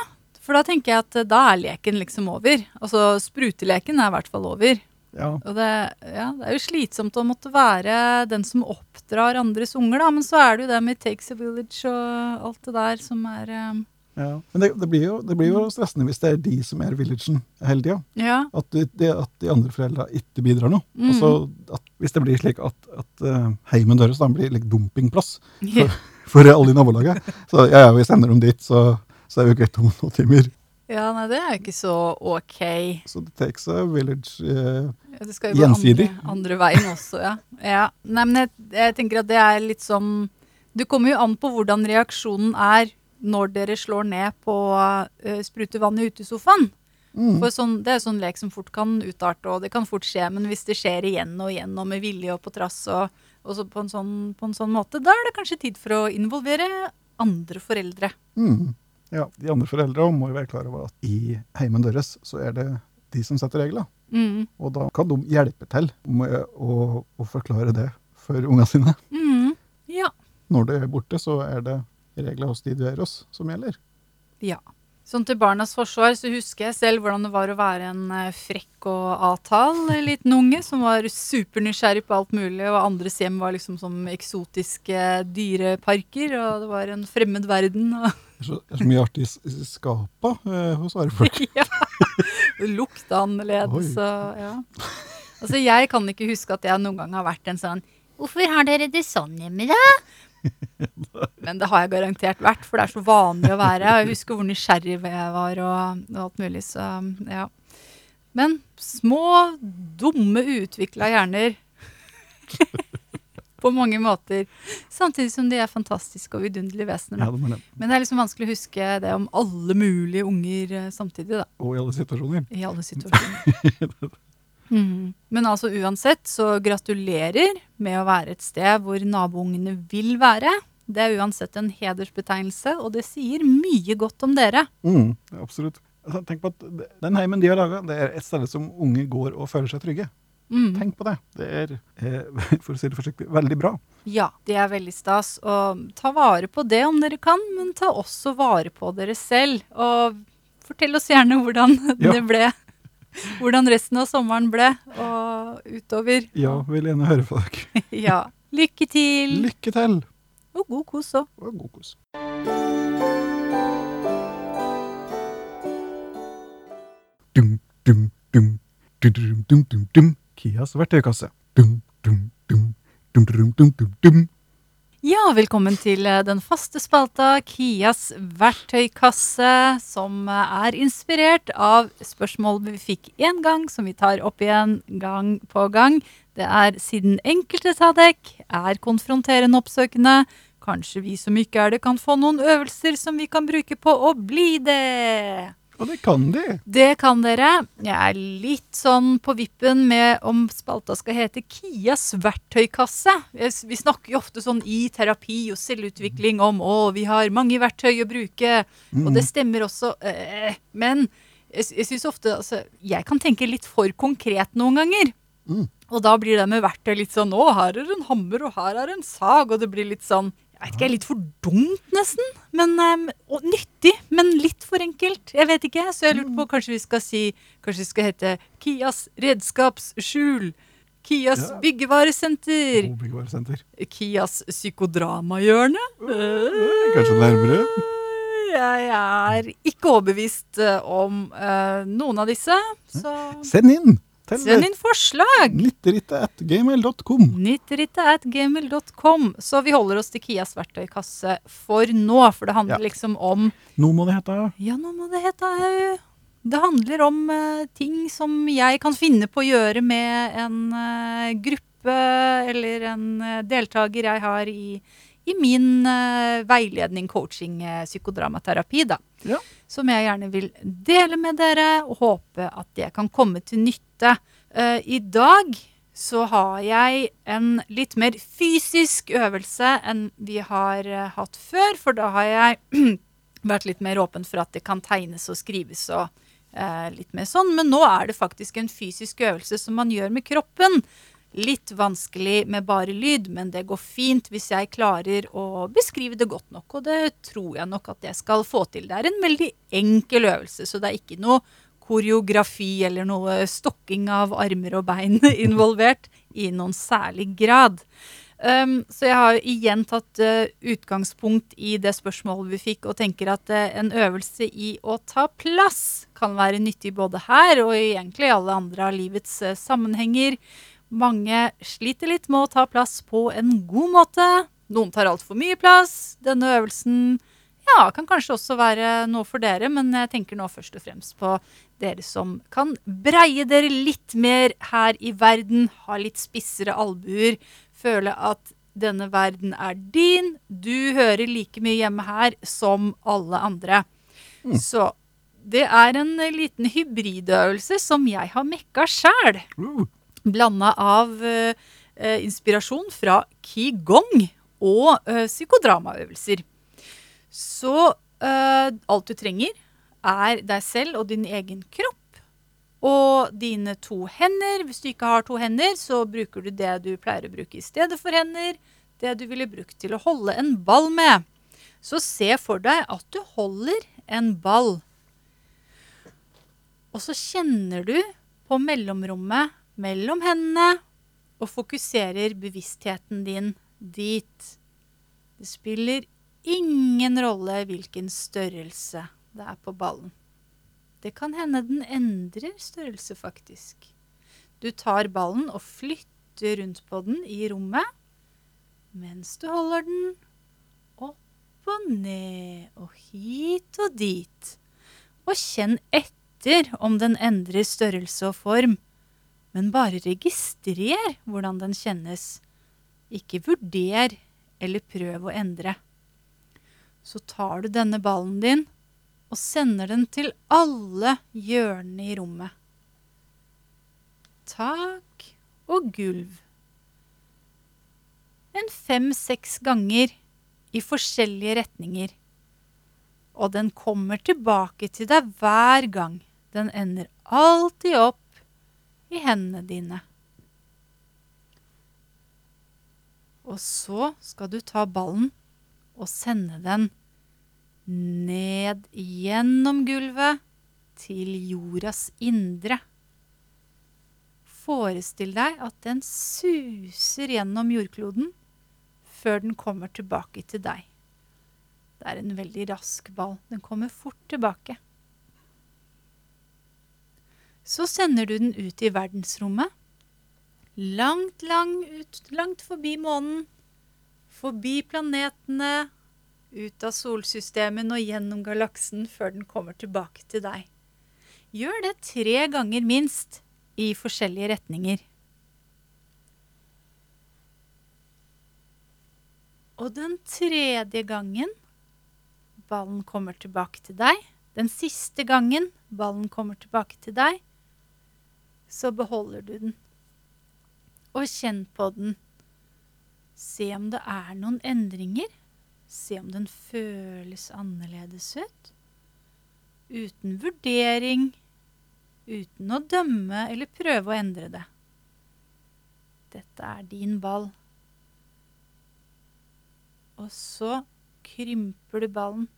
[0.45, 2.61] For da tenker jeg at eh, da er leken liksom over.
[2.81, 4.77] Altså spruteleken er i hvert fall over.
[5.15, 5.31] Ja.
[5.39, 5.71] Og det,
[6.11, 10.11] ja, det er jo slitsomt å måtte være den som oppdrar andres unger, da.
[10.13, 13.21] Men så er det jo det med 'takes a village' og alt det der som
[13.31, 13.85] er um...
[14.19, 14.31] ja.
[14.51, 16.97] Men det, det, blir jo, det blir jo stressende hvis det er de som er
[16.99, 17.99] villagen hele tida.
[18.19, 18.41] Ja.
[18.53, 20.83] At, at de andre foreldra ikke bidrar noe.
[20.99, 21.13] Mm.
[21.13, 21.31] Altså,
[21.79, 25.87] at, hvis det blir slik at, at uh, heimen deres da blir like dumpingplass ja.
[26.29, 28.97] for alle i nabolaget Så ja, vi sender dem dit, så,
[29.27, 30.49] så er vi kvitt om noen timer.
[30.85, 32.59] Ja, nei, det er jo ikke så ok.
[33.09, 34.85] Så det takes a village eh,
[35.15, 36.11] Ja, Det skal jo Gjensidig.
[36.11, 37.33] andre, andre veien også, ja.
[37.57, 37.87] ja.
[38.05, 40.27] Nei, men jeg, jeg tenker at det er litt sånn
[40.77, 42.93] Det kommer jo an på hvordan reaksjonen er
[43.25, 46.67] når dere slår ned på uh, sprute vann i utesofaen.
[47.15, 47.39] mm.
[47.41, 50.27] For sånn, det er sånn lek som fort kan utarte, og det kan fort skje.
[50.35, 53.09] Men hvis det skjer igjen og igjen og med vilje og på trass og,
[53.45, 55.93] og så på, en sånn, på en sånn måte, da er det kanskje tid for
[55.93, 56.67] å involvere
[57.21, 58.09] andre foreldre.
[58.35, 58.73] Mm.
[59.13, 62.55] Ja, De andre foreldra må jo være klar over at i heimen deres så er
[62.57, 62.65] det
[63.15, 63.85] de som setter regler.
[64.11, 64.45] Mm.
[64.59, 67.89] Og da kan de hjelpe til med å, å forklare det
[68.25, 68.95] for ungene sine.
[69.13, 69.53] Mm.
[69.93, 70.09] Ja.
[70.51, 71.77] Når det er borte, så er det
[72.17, 73.77] regler hos de du er hos, som gjelder.
[74.43, 74.59] Ja.
[75.05, 78.31] Sånn til barnas forsvar så husker jeg selv hvordan det var å være en eh,
[78.33, 83.53] frekk og avtal liten unge som var supernysgjerrig på alt mulig, og andres hjem var
[83.53, 87.93] liksom som eksotiske dyreparker, og det var en fremmed verden.
[88.35, 91.37] Det er så, det er så mye artig i skapa eh, hos arefolk.
[91.55, 91.63] ja.
[92.57, 94.49] Det lukta annerledes og ja.
[95.39, 97.83] Altså, jeg kan ikke huske at jeg noen gang har vært en sånn
[98.19, 99.79] Hvorfor har dere det sånn hjemme, da?
[101.45, 103.93] Men det har jeg garantert vært, for det er så vanlig å være.
[103.99, 106.89] Jeg husker hvor nysgjerrig jeg var og, og alt mulig, så
[107.29, 107.47] ja.
[108.35, 109.55] Men små,
[109.99, 111.55] dumme, uutvikla hjerner
[113.63, 114.43] på mange måter.
[114.91, 117.23] Samtidig som de er fantastiske og vidunderlige vesener.
[117.23, 117.61] Ja, det.
[117.79, 121.47] Men det er liksom vanskelig å huske det om alle mulige unger eh, samtidig, da.
[121.63, 122.45] Og i alle situasjoner.
[122.51, 124.15] I alle situasjoner.
[124.69, 125.13] Mhm.
[125.35, 130.51] Men altså uansett, så gratulerer med å være et sted hvor naboungene vil være.
[130.87, 134.67] Det er uansett en hedersbetegnelse, og det sier mye godt om dere.
[134.85, 135.79] Mm, absolutt.
[136.05, 136.65] Altså, tenk på at
[137.01, 139.81] Den heimen de har laga, det er et sted som unge går og føler seg
[139.81, 140.09] trygge.
[140.53, 140.75] Mm.
[140.77, 141.15] Tenk på det.
[141.35, 142.21] Det er, eh,
[142.63, 143.71] for å si det forsiktig, veldig bra.
[144.05, 145.39] Ja, det er veldig stas.
[145.41, 149.63] Og ta vare på det om dere kan, men ta også vare på dere selv.
[149.73, 150.19] Og
[150.65, 152.13] fortell oss gjerne hvordan Ja.
[152.13, 152.51] det ble.
[153.39, 156.27] Hvordan resten av sommeren ble, og utover.
[156.37, 157.83] Ja, vil gjerne høre fra dere.
[158.07, 158.23] Ja.
[158.55, 159.33] Lykke til!
[159.43, 159.95] Lykke til!
[160.55, 161.25] Og god kos òg.
[161.43, 161.95] Og god kos.
[167.35, 167.49] Dum,
[167.83, 168.47] dum, dum,
[169.03, 170.15] dum, dum, dum, dum, dum.
[170.39, 171.27] Kias verktøykasse.
[171.57, 172.63] Dum, dum, dum,
[173.15, 174.29] dum, dum, dum, dum, dum.
[175.05, 178.07] Ja, velkommen til eh, den faste spalta Kias
[178.39, 184.41] verktøykasse, som eh, er inspirert av spørsmål vi fikk én gang, som vi tar opp
[184.41, 185.99] igjen gang på gang.
[186.33, 190.23] Det er siden enkelte Sadek er konfronterende oppsøkende.
[190.65, 193.93] Kanskje vi som ikke er det, kan få noen øvelser som vi kan bruke på
[194.09, 195.53] å bli det.
[195.79, 196.43] Og det kan de.
[196.63, 197.49] Det kan dere.
[197.83, 203.11] Jeg er litt sånn på vippen med om spalta skal hete Kias verktøykasse.
[203.35, 207.99] Vi snakker jo ofte sånn i terapi og selvutvikling om å, vi har mange verktøy
[208.03, 208.63] å bruke.
[208.95, 209.95] Og det stemmer også.
[209.99, 211.07] eh, Men
[211.51, 215.11] jeg, jeg syns ofte altså, Jeg kan tenke litt for konkret noen ganger.
[215.45, 215.67] Mm.
[215.93, 218.79] Og da blir det med verktøy litt sånn Å, her er en hammer, og her
[218.81, 219.51] er en sag.
[219.51, 222.29] Og det blir litt sånn Jeg vet ikke, litt for dumt, nesten.
[222.55, 225.33] Men, um, og nyttig, men litt for enkelt.
[225.35, 225.83] Jeg vet ikke.
[225.93, 227.23] Så jeg lurte på kanskje vi skal si
[227.65, 228.31] Kanskje vi skal hete
[228.63, 230.53] Kias redskapsskjul.
[231.05, 231.59] Kias Ja.
[231.61, 232.87] byggevaresenter.
[232.87, 233.59] Hovedbyggevaresenter.
[233.89, 235.83] Kias psykodramahjørne.
[236.95, 237.59] Kanskje nærmere?
[238.55, 242.55] Jeg er ikke overbevist eh, om uh, noen av disse,
[242.87, 243.11] så
[243.43, 243.97] Send inn!
[244.25, 245.53] Send inn forslag!
[245.53, 247.27] Nitterittet at gmail.com.
[247.45, 249.35] Nitterittet.gmail.com.
[249.37, 252.87] Så vi holder oss til Kias verktøykasse for nå, for det handler Ja.
[252.87, 255.97] liksom om Nå må det hete Ja, nå må det hete au.
[256.45, 261.33] Det handler om uh, ting som jeg kan finne på å gjøre med en uh,
[261.41, 261.95] gruppe
[262.49, 264.79] eller en uh, deltaker jeg har i,
[265.25, 268.99] i min uh, veiledning, coaching, eh, psykodramaterapi, da.
[269.25, 269.39] Ja.
[269.67, 274.17] Som jeg gjerne vil dele med dere, og håpe at det kan komme til nytte.
[274.53, 275.55] Eh, I dag
[275.95, 281.97] så har jeg en litt mer fysisk øvelse enn vi har eh, hatt før, for
[281.97, 282.59] da har jeg
[283.51, 286.09] vært litt mer åpen for at det kan tegnes og skrives og
[286.51, 287.53] eh, litt mer sånn.
[287.57, 290.83] Men nå er det faktisk en fysisk øvelse som man gjør med kroppen.
[291.35, 296.29] Litt vanskelig med bare lyd, men det går fint hvis jeg klarer å beskrive det
[296.31, 296.77] godt nok.
[296.79, 298.87] Og det tror jeg nok at jeg skal få til.
[298.87, 301.41] Det er en veldig enkel øvelse, så det er ikke noe
[301.85, 307.83] koreografi eller noe stokking av armer og bein involvert i noen særlig grad.
[308.35, 313.31] Um, så jeg har igjen tatt uh, utgangspunkt i det spørsmålet vi fikk, og tenker
[313.31, 317.93] at uh, en øvelse i å ta plass kan være nyttig både her og i
[317.93, 320.35] egentlig alle andre av livets uh, sammenhenger.
[320.89, 324.27] Mange sliter litt med å ta plass på en god måte.
[324.73, 326.15] Noen tar altfor mye plass.
[326.23, 327.17] Denne øvelsen
[327.65, 331.15] ja, kan kanskje også være noe for dere, men jeg tenker nå først og fremst
[331.17, 331.31] på
[331.81, 337.39] dere som kan breie dere litt mer her i verden, ha litt spissere albuer,
[337.73, 343.83] føle at denne verden er din, du hører like mye hjemme her som alle andre.
[344.61, 344.91] Så
[345.45, 349.85] det er en liten hybridøvelse som jeg har mekka sjæl Uh,
[350.25, 351.53] blanda av eh,
[351.95, 354.27] eh, inspirasjon fra qigong
[354.65, 356.43] og eh, psykodramaøvelser.
[357.29, 357.75] Så
[358.23, 359.53] eh, alt du trenger,
[360.05, 362.01] er deg selv og din egen kropp.
[362.85, 364.65] Og dine to hender.
[364.67, 367.63] Hvis du ikke har to hender, så bruker du det du pleier å bruke i
[367.65, 368.59] stedet for hender.
[369.01, 371.25] Det du ville brukt til å holde en ball med.
[371.81, 374.77] Så se for deg at du holder en ball.
[376.93, 377.97] Og så kjenner du
[378.45, 380.79] på mellomrommet mellom hendene
[381.41, 384.51] og fokuserer bevisstheten din dit.
[385.35, 386.05] Det spiller
[386.45, 389.03] ingen rolle hvilken størrelse
[389.35, 390.13] det er på ballen.
[391.03, 393.91] Det kan hende den endrer størrelse, faktisk.
[394.63, 397.85] Du tar ballen og flytter rundt på den i rommet
[398.95, 400.13] mens du holder den
[401.03, 404.51] opp og ned og hit og dit.
[405.27, 408.77] Og kjenn etter om den endrer størrelse og form,
[409.55, 412.41] men bare registrer hvordan den kjennes.
[413.07, 414.17] Ikke vurder
[414.59, 415.77] eller prøv å endre.
[417.05, 418.65] Så tar du denne ballen din
[419.31, 422.51] og sender den til alle hjørnene i rommet.
[424.45, 425.29] Tak
[425.71, 426.41] og gulv.
[428.55, 430.11] En fem-seks ganger
[430.75, 432.11] i forskjellige retninger.
[433.35, 436.19] Og den kommer tilbake til deg hver gang.
[436.55, 438.21] Den ender alltid opp
[439.13, 440.01] i hendene dine.
[443.45, 445.29] Og så skal du ta ballen
[445.95, 446.89] og sende den
[447.85, 450.41] ned gjennom gulvet
[450.97, 452.79] til jordas indre.
[454.65, 458.31] Forestill deg at den suser gjennom jordkloden
[459.21, 460.81] før den kommer tilbake til deg.
[462.01, 463.37] Det er en veldig rask ball.
[463.49, 464.77] Den kommer fort tilbake.
[467.65, 469.73] Så sender du den ut i verdensrommet.
[470.75, 473.47] Langt, langt ut, langt forbi månen.
[474.29, 475.89] Forbi planetene,
[476.55, 480.67] ut av solsystemet og gjennom galaksen før den kommer tilbake til deg.
[481.55, 483.41] Gjør det tre ganger minst
[483.81, 485.01] i forskjellige retninger.
[489.81, 491.51] Og den tredje gangen
[492.69, 494.21] ballen kommer tilbake til deg,
[494.55, 497.41] den siste gangen ballen kommer tilbake til deg,
[498.75, 499.73] så beholder du den.
[501.15, 502.15] Og kjenn på den.
[503.39, 505.31] Se om det er noen endringer.
[505.87, 508.71] Se om den føles annerledes ut.
[509.87, 511.29] Uten vurdering,
[512.27, 514.63] uten å dømme eller prøve å endre det.
[516.35, 517.47] Dette er din ball.
[520.19, 520.81] Og så
[521.23, 522.49] krymper du ballen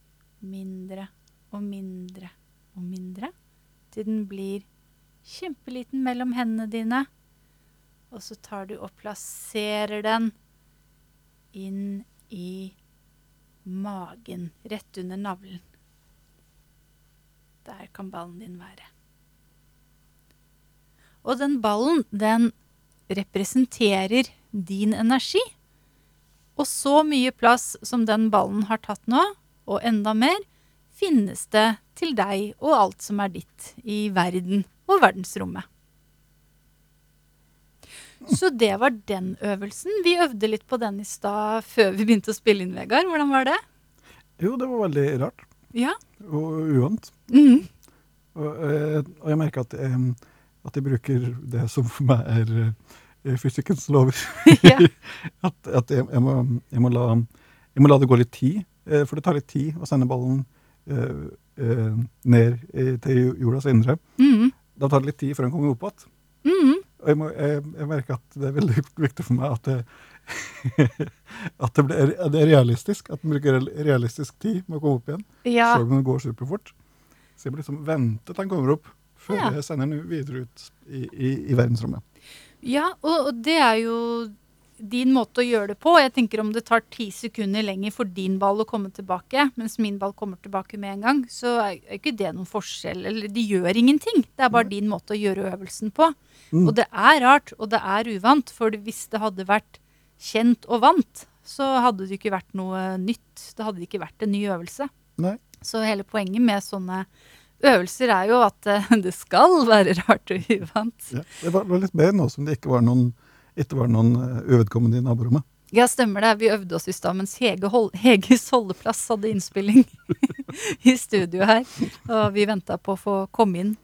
[0.41, 1.09] mindre
[1.53, 2.31] og mindre
[2.77, 3.31] og mindre
[3.93, 4.65] til den blir
[5.27, 7.05] kjempeliten mellom hendene dine.
[8.13, 10.31] Og så tar du og plasserer den
[11.51, 12.73] inn i
[13.67, 15.63] magen, rett under navlen.
[17.67, 18.87] Der kan ballen din være.
[21.27, 22.53] Og den ballen, den
[23.11, 25.43] representerer din energi.
[26.55, 29.19] Og så mye plass som den ballen har tatt nå,
[29.67, 30.39] og enda mer,
[30.97, 35.63] finnes det til deg og alt som er ditt i verden og verdensrommet.
[38.33, 39.91] Så det var den øvelsen.
[40.03, 43.07] Vi øvde litt på den i stad før vi begynte å spille inn, Vegard.
[43.07, 43.57] Hvordan var det?
[44.43, 45.45] Jo, det var veldig rart
[45.77, 45.93] Ja.
[46.25, 47.11] og uvant.
[47.31, 47.67] Mhm.
[48.37, 52.51] Og, eh, og jeg merker at, at jeg bruker det som for meg er
[53.25, 54.13] eh, fysikkens lover.
[54.63, 54.77] ja.
[55.47, 56.35] At, at jeg, jeg, må,
[56.71, 57.05] jeg, må la,
[57.73, 60.05] jeg må la det gå litt tid, eh, for det tar litt tid å sende
[60.09, 60.43] ballen
[62.23, 62.59] ned
[63.03, 63.97] til jordas indre.
[64.21, 64.51] Mhm.
[64.77, 66.11] Da tar det litt tid før den kommer opp igjen.
[66.47, 66.75] Mhm.
[66.97, 69.77] Og jeg, må, jeg, jeg merker at det er veldig viktig for meg at det,
[71.65, 73.09] at det, blir, det er realistisk.
[73.13, 75.25] At den bruker realistisk tid med å komme opp igjen.
[75.49, 75.73] ja.
[75.75, 76.73] Selv om den går superfort.
[77.37, 78.89] Så jeg må liksom vente til den kommer opp,
[79.21, 79.51] før Ja.
[79.59, 82.01] jeg sender den videre ut i, i, i verdensrommet.
[82.65, 83.97] Ja, og, og det er jo
[84.77, 85.93] din måte å gjøre det på.
[85.99, 89.77] Jeg tenker Om det tar ti sekunder lenger for din ball å komme tilbake, mens
[89.81, 93.05] min ball kommer tilbake med en gang, så er ikke det noen forskjell.
[93.09, 94.25] Eller de gjør ingenting.
[94.35, 96.11] Det er bare din måte å gjøre øvelsen på.
[96.51, 96.67] Mm.
[96.67, 98.53] Og det er rart, og det er uvant.
[98.53, 99.81] For hvis det hadde vært
[100.21, 103.51] kjent og vant, så hadde det ikke vært noe nytt.
[103.55, 104.89] Det hadde ikke vært en ny øvelse.
[105.23, 105.37] Nei.
[105.65, 107.05] Så hele poenget med sånne
[107.65, 111.13] øvelser er jo at eh, det skal være rart og uvant.
[111.13, 111.23] Ja.
[111.41, 113.09] Det var litt bedre nå som det ikke var noen,
[113.57, 115.45] ikke var noen eh, uvedkommende i naborommet.
[115.75, 116.35] Ja, stemmer det.
[116.39, 119.83] Vi øvde oss i stad mens Hege Hol Heges holdeplass hadde innspilling
[120.87, 121.67] i studio her.
[122.07, 123.75] Og vi venta på å få komme inn.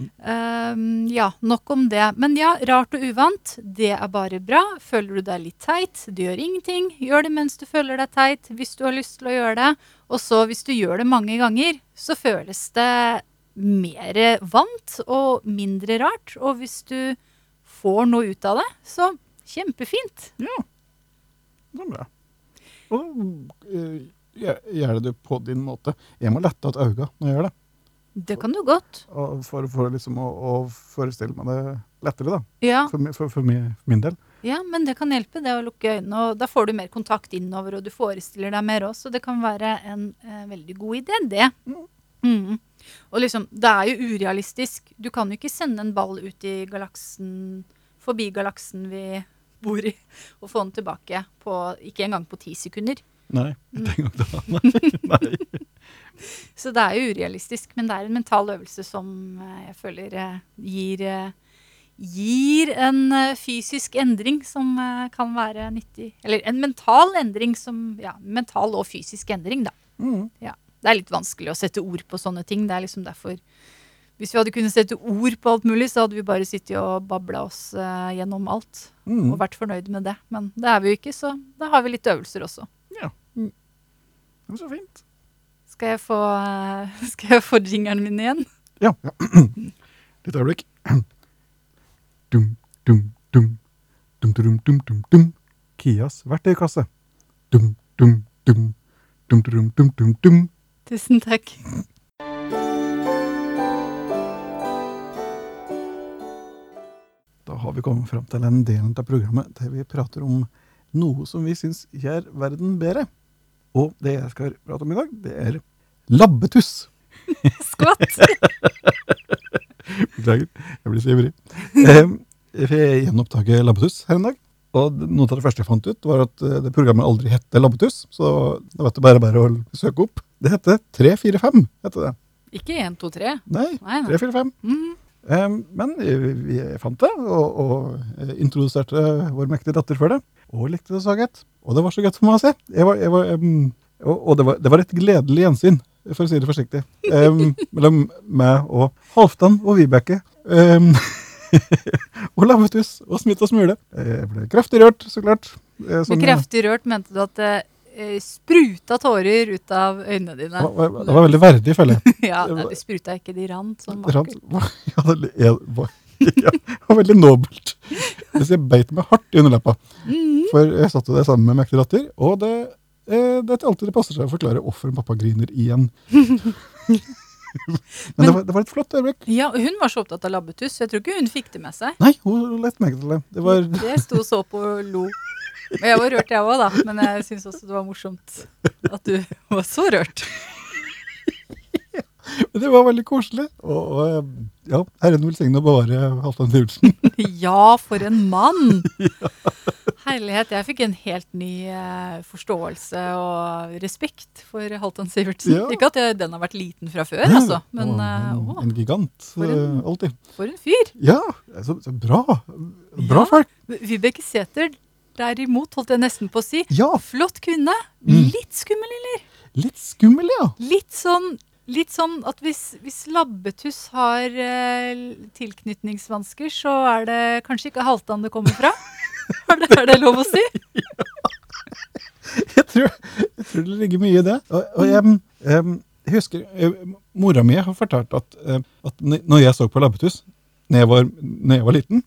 [0.00, 2.12] Um, ja, nok om det.
[2.16, 4.62] Men ja, rart og uvant, det er bare bra.
[4.80, 6.90] Føler du deg litt teit, Du gjør ingenting.
[6.98, 9.72] Gjør det mens du føler deg teit, hvis du har lyst til å gjøre det.
[10.08, 12.92] Og så hvis du gjør det mange ganger, så føles det
[13.60, 16.36] mer vant og mindre rart.
[16.40, 17.12] Og hvis du
[17.80, 19.10] får noe ut av det, så
[19.50, 20.30] kjempefint.
[20.42, 20.58] Ja,
[21.76, 22.06] det er bra.
[22.90, 23.20] Og
[23.70, 24.00] eh,
[24.40, 25.94] gjør det du på din måte.
[26.22, 27.54] Jeg må lette at øynene når jeg gjør det.
[28.30, 29.04] Det kan du godt.
[29.14, 31.58] Og for, for liksom å, å forestille meg det
[32.08, 32.40] lettere, da.
[32.66, 34.16] Ja, For, for, for min del.
[34.42, 36.24] ja, men det kan hjelpe, det å lukke øynene.
[36.32, 39.12] Og da får du mer kontakt innover, og du forestiller deg mer også.
[39.14, 41.46] Det kan være en eh, veldig god idé, det.
[42.26, 42.58] Mm.
[43.10, 44.92] Og liksom, det er jo urealistisk.
[44.96, 47.62] Du kan jo ikke sende en ball ut i galaksen,
[48.00, 49.04] forbi galaksen vi
[49.60, 49.92] bor i,
[50.40, 51.56] og få den tilbake på
[51.90, 53.02] ikke engang på ti sekunder.
[53.30, 54.40] Nei, ikke engang da.
[54.56, 54.94] Nei.
[55.12, 55.66] Nei.
[56.58, 59.06] Så det er jo urealistisk, men det er en mental øvelse som
[59.40, 61.60] eh, jeg føler eh, gir, eh,
[62.00, 63.00] gir en
[63.38, 64.72] fysisk endring som
[65.14, 66.12] kan være nyttig.
[66.24, 69.74] Eller en mental endring som Ja, mental og fysisk endring, da.
[70.00, 70.30] Mm.
[70.40, 70.56] Ja.
[70.80, 72.66] Det er litt vanskelig å sette ord på sånne ting.
[72.68, 73.36] Det er liksom derfor
[74.20, 77.06] Hvis vi hadde kunnet sette ord på alt mulig, så hadde vi bare sittet og
[77.08, 78.90] babla oss eh, gjennom alt.
[79.08, 79.30] Mm.
[79.32, 80.16] Og vært fornøyd med det.
[80.28, 82.66] Men det er vi jo ikke, så da har vi litt øvelser også.
[83.00, 83.08] Ja,
[84.50, 85.04] det var Så fint.
[85.70, 88.44] Skal jeg få, eh, skal jeg få jingeren min igjen?
[88.82, 88.92] Ja.
[89.04, 89.12] ja.
[90.26, 90.66] Litt øyeblikk.
[92.32, 93.58] Dum, dum, dum.
[94.20, 95.32] Dum, dum, dum, dum, dum.
[95.78, 96.84] Kias verktøykasse.
[97.50, 98.74] Dum, dum, dum.
[99.30, 100.48] Dum, dum, dum, dum, dum.
[100.88, 101.52] Tusen takk.
[107.46, 110.44] Da har vi kommet fram til den delen av programmet der vi prater om
[110.96, 113.06] noe som vi syns gjør verden bedre.
[113.78, 115.60] Og det jeg skal prate om i dag, det er
[116.10, 116.88] labbetuss.
[117.70, 118.18] Skvatt.
[120.16, 121.32] Beklager, jeg blir så ivrig.
[121.76, 124.40] Jeg gjenoppdaget labbetuss her en dag.
[124.78, 127.62] Og noe av det første jeg fant ut, var at eh, det programmet aldri hette
[127.62, 128.04] labbetuss.
[128.14, 128.32] Så
[128.76, 130.22] da vet du bare bare å søke opp.
[130.40, 132.12] Det heter 345, heter det.
[132.60, 133.36] Ikke én, to, tre.
[133.50, 134.10] Nei, Nei, nei.
[134.10, 134.52] 345.
[134.66, 134.90] Mm.
[135.30, 135.48] Eh,
[135.82, 136.14] men vi,
[136.46, 140.20] vi fant det, og, og eh, introduserte vår mektige datter for det.
[140.54, 141.44] Og likte det så godt.
[141.66, 142.54] Og det var så godt for meg å se.
[142.74, 143.70] Jeg var, jeg var, um,
[144.06, 145.80] og og det, var, det var et gledelig gjensyn,
[146.14, 146.80] for å si det forsiktig,
[147.12, 150.22] um, mellom meg og Halvdan og Vibeke.
[150.46, 150.94] Um,
[152.36, 153.76] og Lammetuss og Smitt og Smule.
[153.96, 155.50] Jeg ble kraftig rørt, så klart.
[155.50, 157.52] Som, Med sånn, kraftig rørt mente du at det
[157.96, 160.60] eh, spruta tårer ut av øynene dine?
[160.60, 162.14] Det var- det var veldig verdig, føler jeg.
[162.32, 164.92] ja, det nei, det spruta ikke, de rant sånn Rant- vakkert.
[164.96, 165.90] ja, det- var,
[166.20, 166.52] ja,
[166.88, 167.74] var veldig nobelt.
[168.36, 169.74] Hvis jeg beit meg hardt i underleppa.
[170.52, 172.52] For jeg satt jo der sammen med mektig datter, og det,
[173.08, 175.88] eh, det er til alltid det passer seg å forklare hvorfor pappa griner igjen.
[177.66, 177.78] Men,
[178.26, 179.26] det, var, det var et flott øyeblikk.
[179.30, 181.76] Ja, Hun var så opptatt av labbetuss, så jeg tror ikke hun fikk det med
[181.76, 181.96] seg.
[182.02, 183.20] Nei, hun lette meg til det.
[183.34, 185.04] Det var Jeg sto og så på og lo.
[185.78, 186.70] Jeg var rørt, jeg òg, da.
[186.86, 188.40] Men jeg syns også det var morsomt
[188.90, 189.16] at du
[189.54, 190.24] var så rørt.
[192.52, 193.46] Men det var veldig koselig.
[193.62, 194.30] Og, og eh,
[194.70, 196.96] ja, Herren velsigne og bevare Halvdan Sivertsen.
[197.40, 198.80] Ja, for en mann!
[200.06, 200.52] Herlighet.
[200.54, 205.56] Jeg fikk en helt ny eh, forståelse og respekt for Halvdan Sivertsen.
[205.58, 205.66] Ja.
[205.74, 207.60] Ikke at jeg, den har vært liten fra før, altså.
[207.76, 209.26] Men Og eh, en, å, en gigant.
[209.34, 210.14] For en- alltid.
[210.36, 210.92] for en fyr.
[211.10, 211.18] Ja,
[211.66, 212.22] så, så bra.
[212.96, 213.28] Bra Ja.
[213.34, 213.52] folk.
[213.80, 214.72] Vibeke Sæther
[215.20, 216.64] derimot, holdt jeg nesten på å si.
[216.72, 217.74] Ja, Flott kvinne.
[218.06, 218.30] Mm.
[218.32, 219.26] Litt skummel, eller?
[219.60, 220.44] litt skummel, ja.
[220.62, 221.32] Litt sånn,
[221.70, 225.04] litt sånn at hvis, hvis labbetuss har eh,
[225.38, 228.74] tilknytningsvansker, så er det kanskje ikke Halvdan det kommer fra?
[229.46, 230.40] Er det, er det lov å si?
[232.56, 234.34] Jeg tror, jeg tror det ligger mye i det.
[234.50, 235.12] Og, og jeg,
[235.46, 238.58] jeg husker jeg, Mora mi har fortalt at, eh,
[238.90, 240.24] at når jeg så på Labbetuss
[240.70, 242.02] når jeg var, når jeg var liten,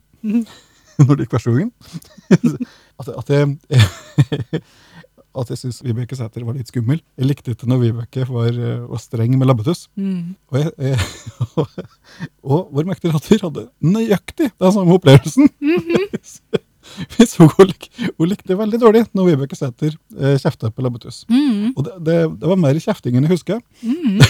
[1.03, 1.72] når det gikk første gangen,
[2.99, 3.57] at, at jeg
[5.41, 6.99] at jeg syntes Vibeke Sæther var litt skummel.
[7.18, 9.88] Jeg likte ikke når Vibeke var, eh, var streng med Labbetuss.
[9.95, 10.35] Mm.
[10.51, 10.97] Og, jeg, jeg,
[12.53, 15.45] og vår mektige datter hadde nøyaktig den samme opplevelsen.
[17.15, 17.72] Vi så hun,
[18.19, 21.18] hun likte veldig dårlig når Vibeke Sæther eh, kjefta på Labbetuss.
[21.31, 21.73] Mm.
[21.73, 23.60] Og det, det, det var mer kjefting enn jeg husker.
[23.81, 24.22] Mm.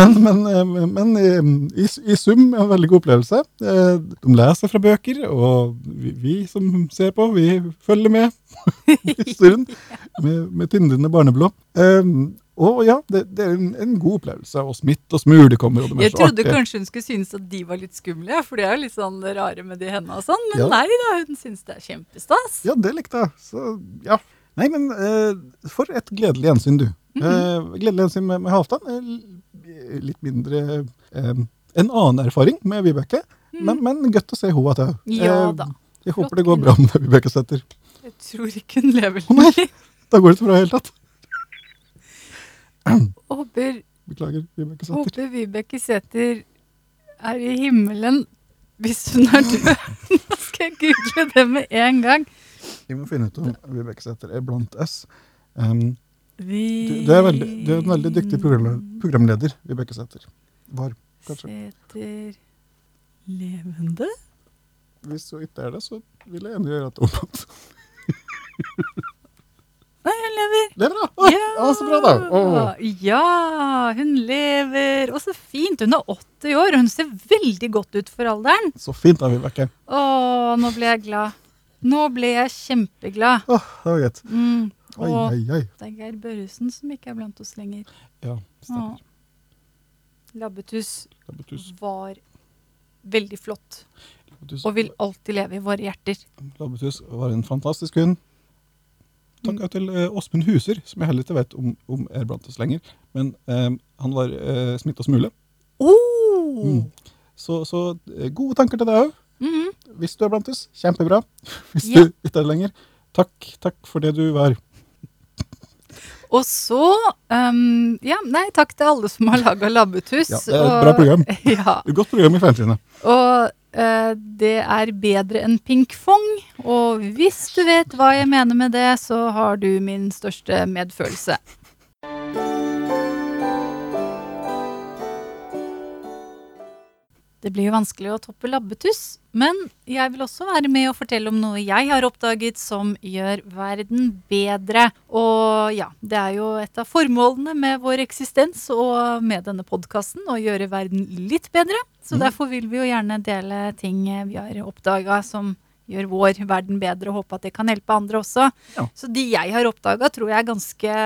[0.00, 3.40] Men, men, eh, men i, i, i sum en veldig god opplevelse.
[3.62, 7.48] Eh, De leser fra bøker, og vi, vi som ser på, vi
[7.84, 8.30] følger med
[9.04, 9.66] i historien
[10.24, 11.52] med, med tindrende barneblå.
[11.76, 12.14] Eh,
[12.60, 14.60] Og ja, det, det er en, en god opplevelse.
[14.68, 15.86] Og smitt og smule kommer.
[15.86, 16.52] Og det Jeg trodde artig.
[16.52, 19.16] kanskje hun skulle synes at de var litt skumle, for de er jo litt sånn
[19.24, 20.42] rare med de hendene og sånn.
[20.52, 20.68] Men Ja.
[20.74, 22.58] nei da, hun synes det er kjempestas.
[22.68, 23.32] Ja, det likte jeg.
[23.40, 23.64] Så
[24.04, 24.18] ja.
[24.60, 25.38] Nei, men eh,
[25.72, 26.88] for et gledelig gjensyn, du.
[27.16, 27.24] Mhm.
[27.24, 29.00] eh, gledelig gjensyn med, med Halvdan.
[30.00, 30.62] Litt mindre
[31.12, 31.34] eh,
[31.80, 33.20] En annen erfaring med Vibeke,
[33.54, 34.74] men, men godt å se henne
[35.06, 35.22] igjen.
[35.24, 35.66] Ja Eh, da.
[36.06, 37.60] Jeg Flott håper det går bra med Vibeke Sæther.
[38.02, 39.66] Jeg tror ikke hun lever Å, nei.
[40.10, 40.92] Da går det ikke bra i det hele tatt.
[43.30, 44.98] Håper, Beklager, Vibeke Sæther.
[45.02, 46.40] håper Vibeke Sæther
[47.20, 48.22] er i himmelen
[48.80, 49.68] hvis hun er død.
[50.30, 52.24] Nå skal jeg google det med en gang.
[52.88, 55.02] Vi må finne ut om Vibeke Sæther er blant S.
[55.54, 55.96] Um,
[56.40, 56.64] Vi...
[56.88, 60.22] du, du, er veldig, du er en veldig dyktig program, programleder, Vibeke Sæther.
[60.78, 60.94] Var,
[61.28, 61.50] kanskje.
[61.50, 62.38] Sæther
[63.30, 64.08] levende?
[65.08, 65.94] Hvis du ikke er det, så
[66.26, 67.10] vil jeg gjerne gjøre at hun
[70.00, 70.68] Nei, hun lever.
[70.80, 71.06] Lever, da!
[71.12, 72.24] Å, ja, så bra, da!
[72.32, 72.72] Å.
[73.04, 75.12] Ja, hun lever.
[75.12, 75.84] Og så fint.
[75.84, 78.72] Hun er 80 år, og hun ser veldig godt ut for alderen.
[78.80, 79.68] Så fint, da, Vibeke.
[79.92, 80.00] Å,
[80.60, 81.36] nå ble jeg glad.
[81.84, 83.44] Nå ble jeg kjempeglad.
[83.52, 84.24] Åh, det var greit.
[84.32, 84.72] Mm.
[84.96, 85.60] Og oi, oi.
[85.78, 87.84] det er Geir Børresen som ikke er blant oss lenger.
[88.24, 88.98] Ja, stemmer.
[90.38, 91.72] Labbetuss Labbetuss.
[91.80, 92.18] var
[93.02, 93.84] veldig flott,
[94.30, 94.64] Labbetuss.
[94.64, 96.20] og vil alltid leve i våre hjerter.
[96.58, 98.18] Labbetuss var en fantastisk hund.
[99.40, 99.68] Takk mm.
[99.72, 102.82] til eh, Åsmund Huser, som jeg heller ikke vet om, om er blant oss lenger.
[103.16, 103.70] Men eh,
[104.04, 105.30] han var uh, smitta smule.
[105.80, 106.60] Oh!
[106.60, 106.82] Mm.
[107.40, 109.14] Så, så eh, gode tanker til deg òg.
[109.40, 109.68] Mhm.
[110.00, 111.22] Hvis du er blant oss, kjempebra.
[111.72, 112.10] Hvis yeah.
[112.10, 112.74] du ikke er lenger,
[113.16, 113.32] takk,
[113.64, 114.58] takk for det du var.
[116.30, 116.82] Og så
[117.32, 120.30] um, Ja, nei, takk til alle som har laga Labbetuss.
[120.30, 121.24] Ja, det er et bra program.
[121.56, 122.78] Ja, Et godt program i fjernsynet.
[123.02, 126.28] og uh, det er bedre enn pingfong.
[126.64, 131.38] Og hvis du vet hva jeg mener med det, så har du min største medfølelse.
[137.40, 139.56] Det blir jo vanskelig å toppe labbetuss, men
[139.88, 144.10] jeg vil også være med og fortelle om noe jeg har oppdaget som gjør verden
[144.28, 144.88] bedre.
[145.08, 150.28] Og ja, det er jo et av formålene med vår eksistens og med denne podkasten
[150.28, 151.80] å gjøre verden litt bedre.
[152.04, 155.54] Så derfor vil vi jo gjerne dele ting vi har oppdaga som
[155.90, 158.48] gjør vår verden bedre, og håpe at det kan hjelpe andre også.
[158.76, 158.86] Ja.
[158.96, 160.98] Så de jeg har oppdaga, tror jeg er ganske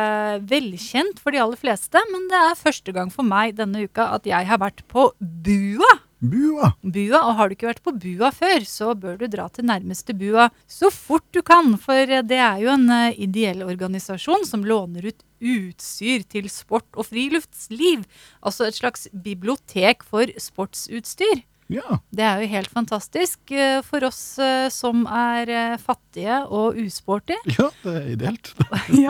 [0.51, 2.03] velkjent for de aller fleste.
[2.13, 5.93] Men det er første gang for meg denne uka at jeg har vært på Bua.
[6.19, 6.73] Bua!
[6.81, 10.15] Bua, og har du ikke vært på Bua før, så bør du dra til nærmeste
[10.17, 11.75] Bua så fort du kan.
[11.81, 17.11] For det er jo en eh, ideell organisasjon som låner ut utstyr til sport og
[17.11, 18.07] friluftsliv.
[18.41, 21.43] Altså et slags bibliotek for sportsutstyr.
[21.73, 21.99] Ja.
[22.13, 27.37] Det er jo helt fantastisk eh, for oss eh, som er fattige og usporty.
[27.59, 28.55] ja, det er ideelt.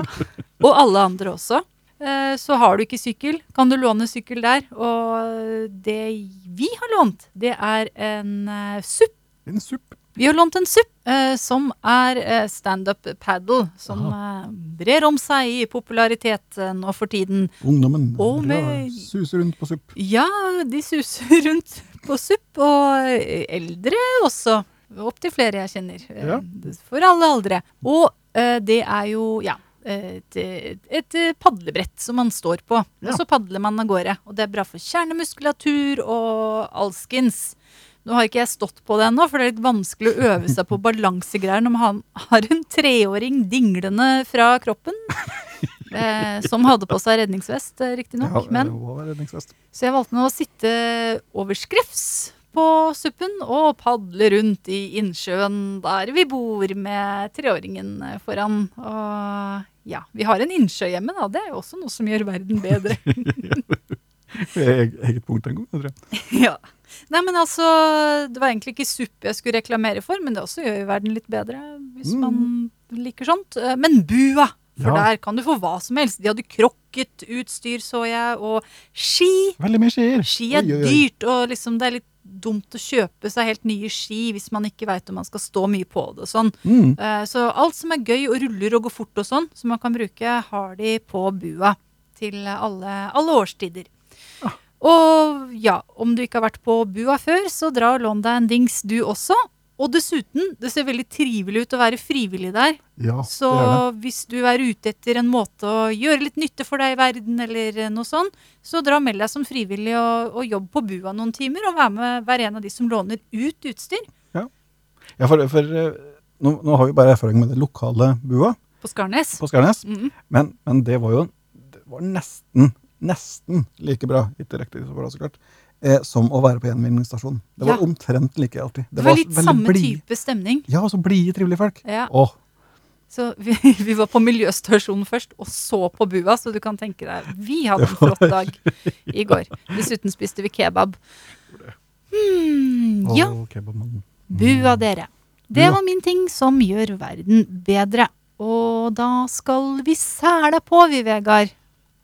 [0.65, 1.63] Og alle andre også.
[2.01, 4.65] Eh, Så har du ikke sykkel, kan du låne sykkel der.
[4.75, 9.15] Og det vi har lånt, det er en eh, supp.
[9.47, 9.83] En SUP.
[10.17, 14.45] Vi har lånt en supp eh, som er standup paddle, som eh,
[14.79, 17.49] brer om seg i popularitet eh, nå for tiden.
[17.67, 19.97] Ungdommen Og med- suser rundt på supp.
[19.99, 20.27] Ja,
[20.65, 23.11] de suser rundt på supp, og
[23.49, 24.61] eldre også.
[25.03, 26.03] Opptil flere jeg kjenner.
[26.15, 26.39] Ja.
[26.87, 27.63] For alle aldre.
[27.83, 30.37] Og det er jo, ja et,
[30.89, 33.11] et padlebrett som man står på, Ja.
[33.13, 34.17] og så padler man av gårde.
[34.27, 37.55] Og det er bra for kjernemuskulatur og alskens.
[38.05, 40.49] Nå har ikke jeg stått på det ennå, for det er litt vanskelig å øve
[40.53, 44.95] seg på balansegreier når man har- en treåring dinglende fra kroppen.
[45.95, 48.33] Eh, som hadde på seg redningsvest, eh, riktignok.
[48.35, 48.67] Ja, men
[49.07, 49.53] redningsvest.
[49.71, 50.73] så jeg valgte nå å sitte
[51.39, 52.65] over skrevs på
[52.99, 57.93] suppen og padle rundt i innsjøen der vi bor med treåringen
[58.27, 58.57] foran.
[58.75, 61.29] Og ja, vi har en innsjø hjemme, da.
[61.29, 62.97] Det er jo også noe som gjør verden bedre.
[64.59, 66.21] Eg- Eget punkt en gang, tror jeg.
[66.47, 66.57] ja.
[67.13, 67.65] Nei, men altså,
[68.31, 71.15] det var egentlig ikke suppe jeg skulle reklamere for, men det også gjør jo verden
[71.17, 71.61] litt bedre,
[71.99, 72.21] hvis Mm.
[72.23, 73.57] man liker sånt.
[73.59, 74.49] Eh, Men bua!
[74.75, 75.05] For Ja.
[75.13, 76.19] der kan du få hva som helst.
[76.21, 79.55] De hadde krokket utstyr, så jeg, og ski.
[79.63, 80.25] Veldig mye skier.
[80.27, 80.89] Ski er Oi, oi, oi.
[80.91, 84.65] dyrt, og liksom det er litt dumt å kjøpe seg helt nye ski hvis man
[84.65, 86.51] ikke veit om man skal stå mye på det og sånn.
[86.65, 86.95] Mm.
[86.99, 89.79] Eh, Så alt som er gøy og ruller og går fort og sånn, som man
[89.83, 91.75] kan bruke, har de på bua
[92.19, 93.85] til alle, alle årstider.
[94.85, 98.37] Og ja, om du ikke har vært på bua før, så dra og lån deg
[98.43, 99.37] en dings du også.
[99.83, 102.77] Og dessuten, det ser veldig trivelig ut å være frivillig der.
[103.03, 104.01] Ja, Så det det.
[104.05, 107.41] hvis du er ute etter en måte å gjøre litt nytte for deg i verden,
[107.43, 111.13] eller noe sånt, så dra og meld deg som frivillig og, og jobb på bua
[111.13, 114.05] noen timer, og vær med hver en av de som låner ut utstyr
[115.19, 115.91] Ja, for, for eh,
[116.43, 119.35] nå, nå har vi bare erfaring med det lokale bua på Skarnes.
[119.41, 120.11] på Skarnes, Mm.
[120.31, 122.71] men, men det var jo det var nesten,
[123.05, 125.37] nesten like bra, ikke riktig så bra så klart,
[125.85, 127.37] eh, som å være på gjenvinningsstasjon.
[127.59, 127.85] Det var Ja.
[127.85, 128.87] omtrent like alltid.
[128.91, 129.83] Det var litt samme bli.
[130.01, 130.63] type stemning.
[130.67, 131.83] Ja, og så blide, trivelige folk.
[131.85, 132.09] Ja.
[132.11, 132.33] Åh,
[133.15, 133.53] Så vi,
[133.87, 137.61] vi var på miljøstasjonen først, og så på bua, så du kan tenke deg Vi
[137.69, 138.49] hadde en flott dag
[139.07, 139.45] i går.
[139.77, 140.97] Dessuten spiste vi kebab.
[142.11, 143.29] Hmm, ja,
[144.29, 145.07] bua dere.
[145.49, 148.09] Det var min ting som gjør verden bedre.
[148.41, 151.53] Og da skal vi sæle på, vi, Vegard.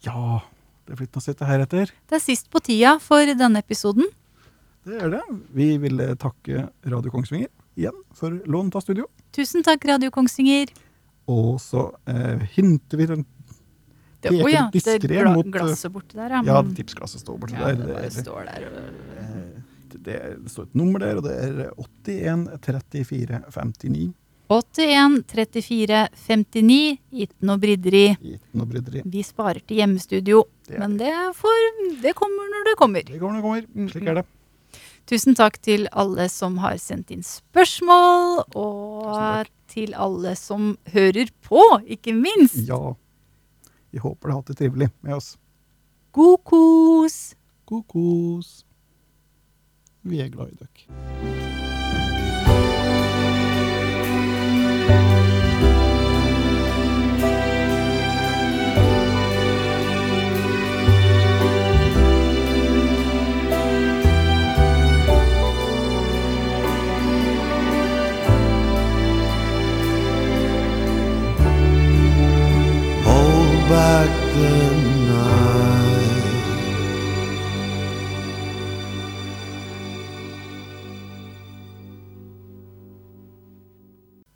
[0.06, 0.40] Ja,
[0.90, 1.90] det er blitt noe å sitte her etter.
[2.10, 4.08] Det er sist på tida for denne episoden.
[4.82, 5.20] Det er det.
[5.54, 7.46] Vi vil takke Radio Kongsvinger
[7.78, 9.06] igjen for lån av studio.
[9.36, 10.72] Tusen takk, Radio Kongsvinger.
[11.30, 13.22] Og så eh, hinter vi den
[14.20, 16.40] Det, oh ja, det gla, mot, eh, glasset borti der, ja.
[16.44, 16.74] Ja, Mm.
[16.76, 17.86] tipsglasset står borti Ja, der.
[17.86, 18.66] det Det står der.
[18.66, 19.62] eh,
[19.94, 20.00] det,
[20.42, 24.12] det står et nummer der, og det er 81 34 59.
[24.50, 26.98] 81 34 59.
[27.22, 28.04] Ikke noe bryderi.
[28.18, 29.04] Ikke noe bryderi.
[29.06, 30.42] Vi sparer til hjemmestudio.
[30.66, 31.60] Det Men det, får,
[32.02, 33.06] det kommer når det kommer.
[33.06, 33.92] Det kommer når det kommer.
[33.94, 34.26] Slik er det.
[35.10, 41.62] Tusen takk til alle som har sendt inn spørsmål, og til alle som hører på,
[41.86, 42.62] ikke minst.
[42.68, 42.94] Ja.
[43.90, 45.32] Vi håper dere har hatt det trivelig med oss.
[46.14, 47.20] God kos!
[47.70, 48.52] God kos.
[50.02, 51.59] Vi er glad i dere.